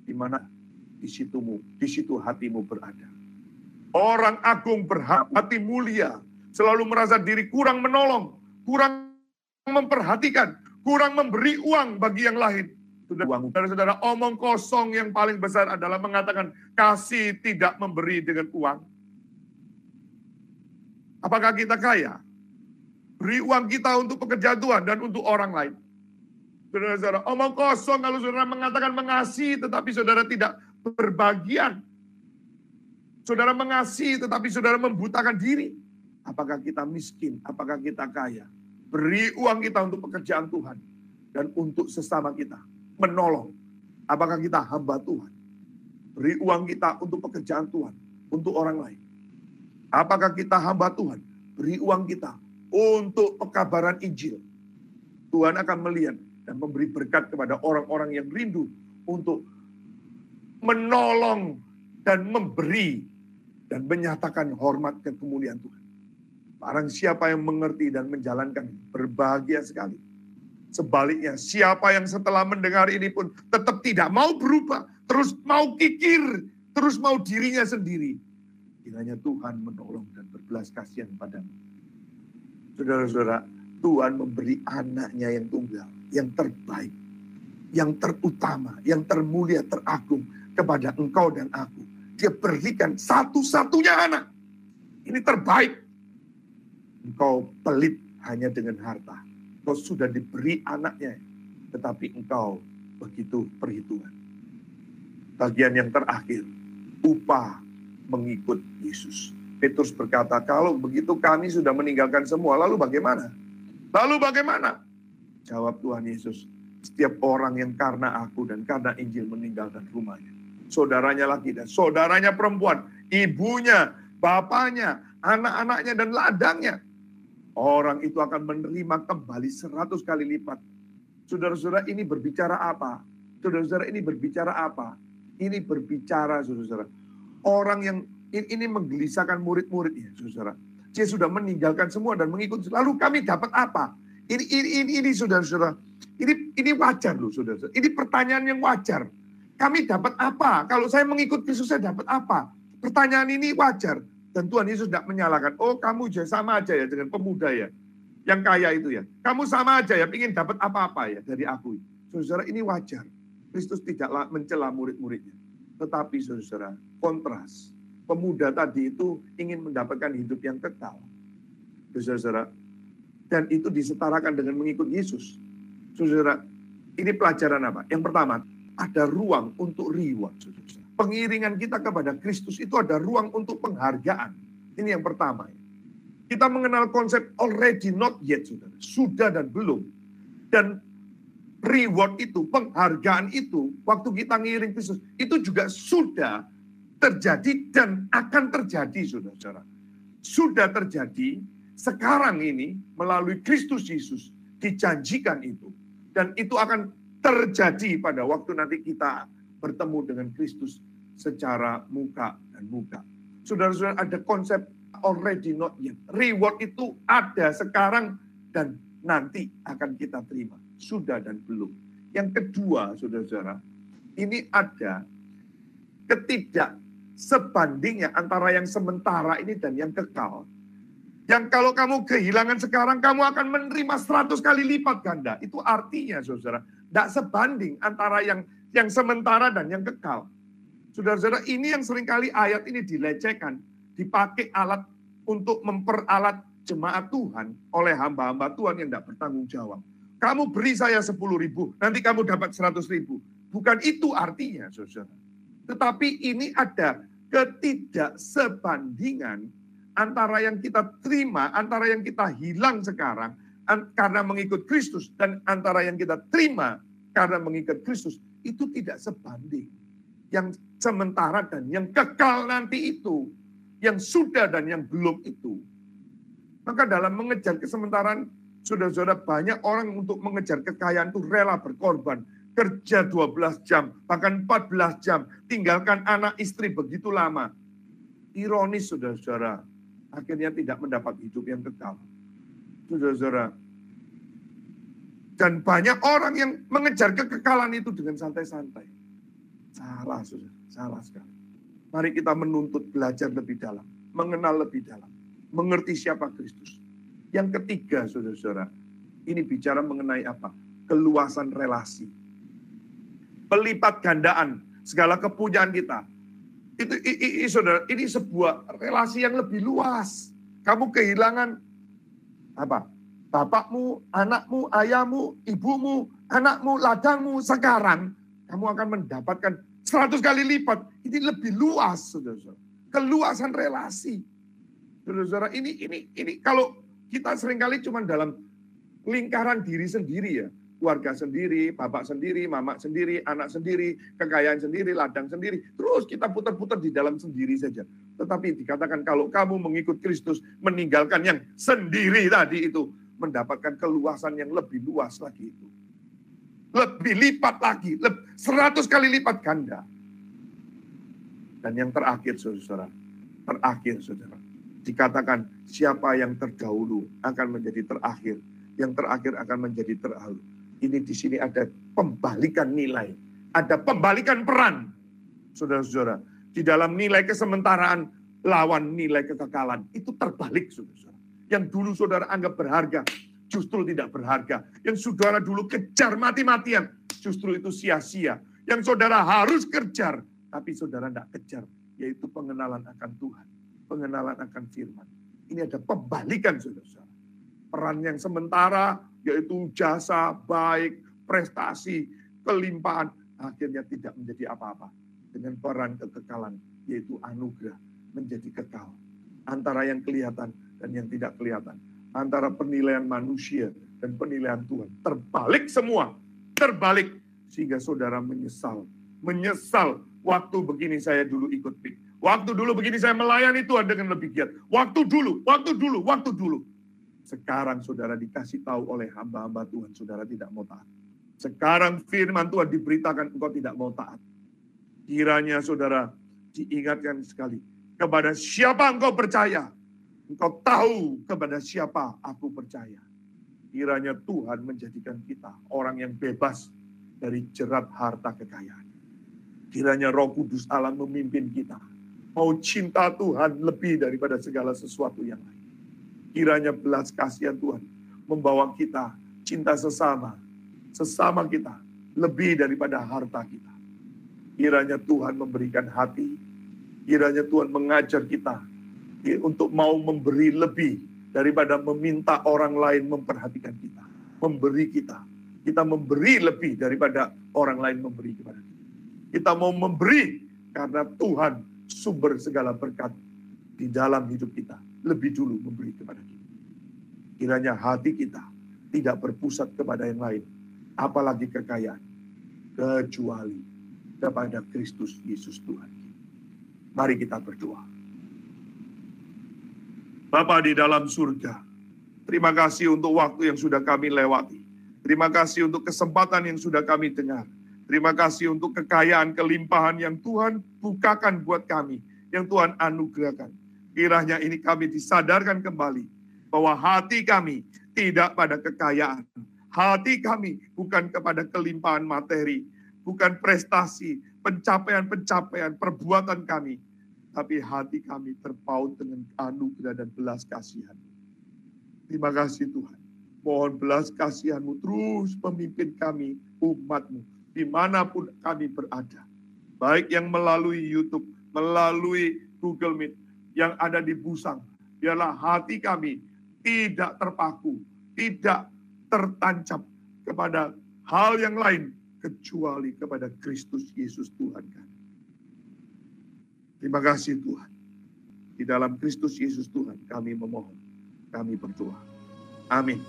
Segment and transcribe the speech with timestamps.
[0.04, 0.42] di mana
[1.00, 3.08] di situmu, di situ hatimu berada.
[3.94, 6.18] Orang agung berhati mulia,
[6.50, 8.36] selalu merasa diri kurang menolong,
[8.66, 9.14] kurang
[9.70, 12.68] memperhatikan, kurang memberi uang bagi yang lain.
[13.08, 18.78] Saudara-saudara, omong kosong yang paling besar adalah mengatakan kasih tidak memberi dengan uang.
[21.24, 22.20] Apakah kita kaya?
[23.16, 25.74] Beri uang kita untuk pekerjaan Tuhan dan untuk orang lain.
[26.68, 31.80] Saudara-saudara, omong kosong kalau saudara mengatakan mengasihi tetapi saudara tidak berbagian.
[33.24, 35.72] Saudara mengasihi tetapi saudara membutakan diri.
[36.24, 37.40] Apakah kita miskin?
[37.44, 38.48] Apakah kita kaya?
[38.94, 40.78] Beri uang kita untuk pekerjaan Tuhan.
[41.34, 42.62] Dan untuk sesama kita.
[43.02, 43.50] Menolong.
[44.06, 45.34] Apakah kita hamba Tuhan?
[46.14, 47.90] Beri uang kita untuk pekerjaan Tuhan.
[48.30, 49.00] Untuk orang lain.
[49.90, 51.18] Apakah kita hamba Tuhan?
[51.58, 52.38] Beri uang kita
[52.70, 54.38] untuk pekabaran Injil.
[55.34, 56.14] Tuhan akan melihat
[56.46, 58.70] dan memberi berkat kepada orang-orang yang rindu
[59.10, 59.42] untuk
[60.62, 61.58] menolong
[62.06, 63.02] dan memberi
[63.66, 65.83] dan menyatakan hormat dan kemuliaan Tuhan.
[66.64, 70.00] Barang siapa yang mengerti dan menjalankan berbahagia sekali.
[70.72, 76.96] Sebaliknya, siapa yang setelah mendengar ini pun tetap tidak mau berubah, terus mau kikir, terus
[76.96, 78.16] mau dirinya sendiri.
[78.80, 81.52] Kiranya Tuhan menolong dan berbelas kasihan padamu.
[82.80, 83.44] Saudara-saudara,
[83.84, 86.94] Tuhan memberi anaknya yang tunggal, yang terbaik,
[87.76, 90.24] yang terutama, yang termulia, teragung
[90.56, 91.84] kepada engkau dan aku.
[92.16, 94.32] Dia berikan satu-satunya anak.
[95.04, 95.83] Ini terbaik.
[97.04, 99.20] Engkau pelit hanya dengan harta.
[99.62, 101.20] Engkau sudah diberi anaknya,
[101.76, 102.58] tetapi engkau
[102.98, 104.12] begitu perhitungan.
[105.36, 106.46] Bagian yang terakhir,
[107.04, 107.60] upah
[108.08, 109.34] mengikut Yesus.
[109.60, 113.32] Petrus berkata, kalau begitu kami sudah meninggalkan semua, lalu bagaimana?
[113.92, 114.80] Lalu bagaimana?
[115.44, 116.48] Jawab Tuhan Yesus,
[116.84, 120.28] Setiap orang yang karena aku dan karena Injil meninggalkan rumahnya.
[120.68, 126.74] Saudaranya laki dan saudaranya perempuan, ibunya, bapaknya, anak-anaknya dan ladangnya.
[127.54, 130.58] Orang itu akan menerima kembali seratus kali lipat.
[131.30, 132.98] Saudara-saudara ini berbicara apa?
[133.38, 134.98] Saudara-saudara ini berbicara apa?
[135.38, 136.86] Ini berbicara saudara-saudara.
[137.46, 137.98] Orang yang
[138.34, 140.58] ini, menggelisahkan murid-muridnya saudara.
[140.90, 142.66] Dia sudah meninggalkan semua dan mengikut.
[142.70, 143.94] Lalu kami dapat apa?
[144.26, 145.78] Ini ini ini, ini saudara-saudara.
[146.18, 147.74] Ini ini wajar loh saudara-saudara.
[147.78, 149.06] Ini pertanyaan yang wajar.
[149.54, 150.66] Kami dapat apa?
[150.66, 152.50] Kalau saya mengikut Yesus saya dapat apa?
[152.82, 154.02] Pertanyaan ini wajar.
[154.34, 155.54] Dan Tuhan Yesus tidak menyalahkan.
[155.62, 157.70] Oh kamu sama aja ya dengan pemuda ya.
[158.26, 159.02] Yang kaya itu ya.
[159.22, 161.78] Kamu sama aja ya ingin dapat apa-apa ya dari aku.
[162.10, 163.06] Saudara ini wajar.
[163.54, 165.30] Kristus tidaklah mencela murid-muridnya.
[165.78, 167.70] Tetapi saudara, kontras.
[168.04, 170.98] Pemuda tadi itu ingin mendapatkan hidup yang kekal.
[171.94, 172.50] Saudara,
[173.30, 175.38] dan itu disetarakan dengan mengikut Yesus.
[175.94, 176.42] Saudara,
[176.98, 177.86] ini pelajaran apa?
[177.86, 178.42] Yang pertama,
[178.74, 180.34] ada ruang untuk reward.
[180.94, 184.30] Pengiringan kita kepada Kristus itu ada ruang untuk penghargaan.
[184.78, 185.50] Ini yang pertama.
[186.30, 188.74] Kita mengenal konsep already not yet, saudara.
[188.78, 189.84] Sudah dan belum.
[190.48, 190.78] Dan
[191.60, 196.46] reward itu, penghargaan itu, waktu kita ngiring Kristus, itu juga sudah
[197.02, 199.62] terjadi dan akan terjadi, saudara-saudara.
[200.24, 201.42] Sudah terjadi,
[201.76, 205.68] sekarang ini melalui Kristus Yesus dijanjikan itu.
[206.14, 206.88] Dan itu akan
[207.20, 209.28] terjadi pada waktu nanti kita
[209.64, 210.76] bertemu dengan Kristus
[211.16, 213.00] secara muka dan muka.
[213.48, 214.60] Saudara-saudara ada konsep
[215.00, 215.96] already not yet.
[216.12, 218.20] Reward itu ada sekarang
[218.52, 221.72] dan nanti akan kita terima sudah dan belum.
[222.12, 223.58] Yang kedua, saudara-saudara,
[224.20, 225.02] ini ada
[226.06, 226.76] ketidak
[227.16, 230.46] sebandingnya antara yang sementara ini dan yang kekal.
[231.24, 235.40] Yang kalau kamu kehilangan sekarang, kamu akan menerima 100 kali lipat ganda.
[235.40, 240.26] Itu artinya, saudara, tidak sebanding antara yang yang sementara dan yang kekal.
[240.90, 243.62] Saudara-saudara, ini yang sering kali ayat ini dilecehkan,
[243.94, 244.82] dipakai alat
[245.24, 249.78] untuk memperalat jemaat Tuhan oleh hamba-hamba Tuhan yang tidak bertanggung jawab.
[250.18, 253.22] Kamu beri saya 10 ribu, nanti kamu dapat 100 ribu.
[253.54, 255.06] Bukan itu artinya, saudara.
[255.70, 256.98] Tetapi ini ada
[257.30, 259.46] ketidaksebandingan
[259.94, 263.34] antara yang kita terima, antara yang kita hilang sekarang
[263.94, 266.78] karena mengikut Kristus, dan antara yang kita terima
[267.14, 269.72] karena mengikut Kristus, itu tidak sebanding.
[270.28, 273.32] Yang sementara dan yang kekal nanti itu,
[273.80, 275.58] yang sudah dan yang belum itu.
[276.64, 278.28] Maka dalam mengejar kesementaraan
[278.64, 282.24] Saudara-saudara banyak orang untuk mengejar kekayaan itu rela berkorban.
[282.56, 285.28] Kerja 12 jam, bahkan 14 jam.
[285.52, 287.52] Tinggalkan anak istri begitu lama.
[288.32, 289.60] Ironis saudara-saudara.
[290.16, 292.00] Akhirnya tidak mendapat hidup yang kekal.
[292.88, 293.52] Saudara-saudara.
[295.34, 298.86] Dan banyak orang yang mengejar kekekalan itu dengan santai-santai.
[299.74, 300.54] Salah, saudara.
[300.70, 301.32] Salah sekali.
[301.90, 303.86] Mari kita menuntut belajar lebih dalam.
[304.14, 305.10] Mengenal lebih dalam.
[305.50, 306.84] Mengerti siapa Kristus
[307.34, 308.70] yang ketiga, saudara-saudara,
[309.26, 310.54] ini bicara mengenai apa?
[310.86, 312.06] Keluasan relasi.
[313.50, 316.06] Pelipat gandaan segala kepunyaan kita.
[316.78, 320.30] Itu, ini, saudara, ini sebuah relasi yang lebih luas.
[320.62, 321.58] Kamu kehilangan
[322.54, 322.86] apa?
[323.34, 327.42] Bapakmu, anakmu, ayahmu, ibumu, anakmu, ladangmu.
[327.42, 328.14] Sekarang
[328.46, 330.86] kamu akan mendapatkan 100 kali lipat.
[331.02, 332.54] Ini lebih luas, saudara-saudara.
[332.94, 334.22] Keluasan relasi.
[335.02, 336.78] Saudara-saudara, ini ini ini kalau
[337.10, 338.38] kita sering kali cuma dalam
[339.02, 340.48] lingkaran diri sendiri ya.
[340.78, 345.58] Keluarga sendiri, bapak sendiri, mama sendiri, anak sendiri, kekayaan sendiri, ladang sendiri.
[345.74, 347.82] Terus kita putar-putar di dalam sendiri saja.
[348.14, 354.82] Tetapi dikatakan kalau kamu mengikut Kristus, meninggalkan yang sendiri tadi itu, mendapatkan keluasan yang lebih
[354.82, 355.66] luas lagi itu.
[356.74, 357.94] Lebih lipat lagi,
[358.34, 359.86] seratus kali lipat ganda.
[361.62, 362.90] Dan yang terakhir, saudara,
[363.46, 364.36] terakhir, saudara,
[364.84, 368.36] dikatakan siapa yang terdahulu akan menjadi terakhir,
[368.76, 370.42] yang terakhir akan menjadi terdahulu.
[370.82, 371.64] Ini di sini ada
[371.94, 373.14] pembalikan nilai,
[373.54, 374.90] ada pembalikan peran.
[375.54, 376.18] Saudara-saudara,
[376.50, 378.10] di dalam nilai kesementaraan
[378.44, 381.13] lawan nilai kekekalan itu terbalik, saudara-saudara.
[381.48, 383.00] Yang dulu saudara anggap berharga,
[383.48, 384.64] justru tidak berharga.
[384.80, 386.88] Yang saudara dulu kejar mati-matian,
[387.20, 388.40] justru itu sia-sia.
[388.64, 391.64] Yang saudara harus kejar, tapi saudara tidak kejar,
[392.00, 393.46] yaitu pengenalan akan Tuhan
[393.86, 395.06] pengenalan akan firman.
[395.52, 397.12] Ini ada pembalikan saudara-saudara.
[397.70, 402.10] Peran yang sementara yaitu jasa, baik, prestasi,
[402.44, 403.08] kelimpahan
[403.40, 404.88] akhirnya tidak menjadi apa-apa.
[405.34, 406.54] Dengan peran kekekalan
[406.86, 407.76] yaitu anugerah
[408.14, 408.94] menjadi kekal.
[409.44, 410.54] Antara yang kelihatan
[410.84, 411.80] dan yang tidak kelihatan.
[412.12, 413.72] Antara penilaian manusia
[414.04, 414.92] dan penilaian Tuhan.
[415.00, 416.12] Terbalik semua.
[416.54, 417.18] terbalik
[417.50, 418.86] sehingga saudara menyesal.
[419.18, 422.22] Menyesal waktu begini saya dulu ikut PIK.
[422.22, 424.54] Waktu dulu begini saya melayani Tuhan dengan lebih giat.
[424.70, 426.62] Waktu dulu, waktu dulu, waktu dulu.
[427.26, 430.86] Sekarang saudara dikasih tahu oleh hamba-hamba Tuhan, saudara tidak mau taat.
[431.34, 434.22] Sekarang firman Tuhan diberitakan engkau tidak mau taat.
[435.10, 436.14] Kiranya saudara
[436.54, 437.58] diingatkan sekali.
[437.98, 439.74] Kepada siapa engkau percaya?
[440.24, 443.00] Engkau tahu kepada siapa aku percaya.
[443.68, 446.70] Kiranya Tuhan menjadikan kita orang yang bebas
[447.20, 448.86] dari jerat harta kekayaan.
[449.68, 451.76] Kiranya roh kudus Allah memimpin kita.
[452.34, 455.62] Mau cinta Tuhan lebih daripada segala sesuatu yang lain.
[456.34, 457.82] Kiranya belas kasihan Tuhan
[458.26, 459.14] membawa kita
[459.44, 460.34] cinta sesama,
[460.94, 461.74] sesama kita
[462.16, 463.74] lebih daripada harta kita.
[464.54, 466.38] Kiranya Tuhan memberikan hati,
[467.06, 468.62] kiranya Tuhan mengajar kita
[469.40, 471.00] untuk mau memberi lebih
[471.32, 474.04] daripada meminta orang lain memperhatikan kita,
[474.38, 475.18] memberi kita.
[475.64, 478.82] Kita memberi lebih daripada orang lain memberi kepada kita.
[479.32, 480.44] Kita mau memberi
[480.76, 483.10] karena Tuhan sumber segala berkat
[483.74, 484.76] di dalam hidup kita
[485.08, 486.48] lebih dulu memberi kepada kita.
[487.40, 488.44] Kiranya hati kita
[488.92, 490.44] tidak berpusat kepada yang lain,
[490.94, 491.98] apalagi kekayaan,
[492.76, 493.58] kecuali
[494.20, 495.90] kepada Kristus Yesus Tuhan.
[496.94, 497.93] Mari kita berdoa.
[500.34, 501.62] Bapa di dalam surga,
[502.26, 504.66] terima kasih untuk waktu yang sudah kami lewati.
[505.06, 507.46] Terima kasih untuk kesempatan yang sudah kami dengar.
[507.86, 512.02] Terima kasih untuk kekayaan, kelimpahan yang Tuhan bukakan buat kami,
[512.34, 513.46] yang Tuhan anugerahkan.
[513.94, 516.10] Kiranya ini kami disadarkan kembali
[516.50, 517.62] bahwa hati kami
[517.94, 519.22] tidak pada kekayaan.
[519.70, 522.66] Hati kami bukan kepada kelimpahan materi,
[523.06, 526.82] bukan prestasi, pencapaian-pencapaian, perbuatan kami.
[527.34, 530.94] Tapi hati kami terpaut dengan anugerah dan belas kasihan.
[532.06, 533.00] Terima kasih Tuhan.
[533.42, 537.20] Mohon belas kasihanmu terus memimpin kami, umatmu,
[537.52, 539.26] di mana pun kami berada.
[539.76, 543.12] Baik yang melalui YouTube, melalui Google Meet,
[543.58, 544.62] yang ada di Busang.
[545.02, 546.22] Biarlah hati kami
[546.64, 547.82] tidak terpaku,
[548.16, 548.70] tidak
[549.12, 549.82] tertancap
[550.24, 550.72] kepada
[551.04, 551.92] hal yang lain
[552.24, 554.93] kecuali kepada Kristus Yesus Tuhan kami.
[556.84, 557.70] Terima kasih Tuhan.
[558.60, 560.76] Di dalam Kristus Yesus Tuhan kami memohon,
[561.32, 561.96] kami berdoa.
[562.68, 563.00] Amin.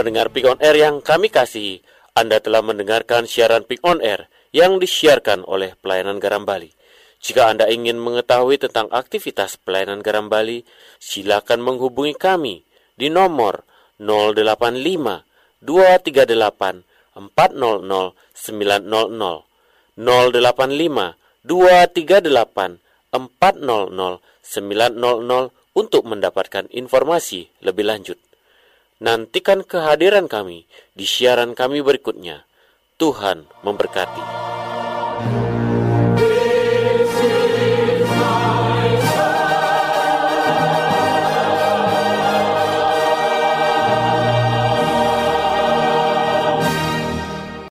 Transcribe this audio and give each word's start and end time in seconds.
Pendengar 0.00 0.32
Pick 0.32 0.48
on 0.48 0.56
Air 0.64 0.80
yang 0.80 1.04
kami 1.04 1.28
kasihi, 1.28 1.84
Anda 2.16 2.40
telah 2.40 2.64
mendengarkan 2.64 3.28
siaran 3.28 3.68
Pick 3.68 3.84
on 3.84 4.00
Air 4.00 4.32
yang 4.48 4.80
disiarkan 4.80 5.44
oleh 5.44 5.76
Pelayanan 5.76 6.16
Garam 6.16 6.48
Bali. 6.48 6.72
Jika 7.20 7.52
Anda 7.52 7.68
ingin 7.68 8.00
mengetahui 8.00 8.56
tentang 8.56 8.88
aktivitas 8.96 9.60
Pelayanan 9.60 10.00
Garam 10.00 10.32
Bali, 10.32 10.64
silakan 10.96 11.60
menghubungi 11.60 12.16
kami 12.16 12.64
di 12.96 13.12
nomor 13.12 13.68
085 14.00 15.68
238 15.68 15.68
400 15.68 16.80
900 17.20 20.00
085 20.00 21.44
238 21.44 23.12
400 23.12 24.48
900 24.48 25.76
untuk 25.76 26.02
mendapatkan 26.08 26.64
informasi 26.72 27.52
lebih 27.60 27.84
lanjut. 27.84 28.29
Nantikan 29.00 29.64
kehadiran 29.64 30.28
kami 30.28 30.68
di 30.92 31.08
siaran 31.08 31.56
kami 31.56 31.80
berikutnya. 31.80 32.44
Tuhan 33.00 33.48
memberkati. 33.64 34.49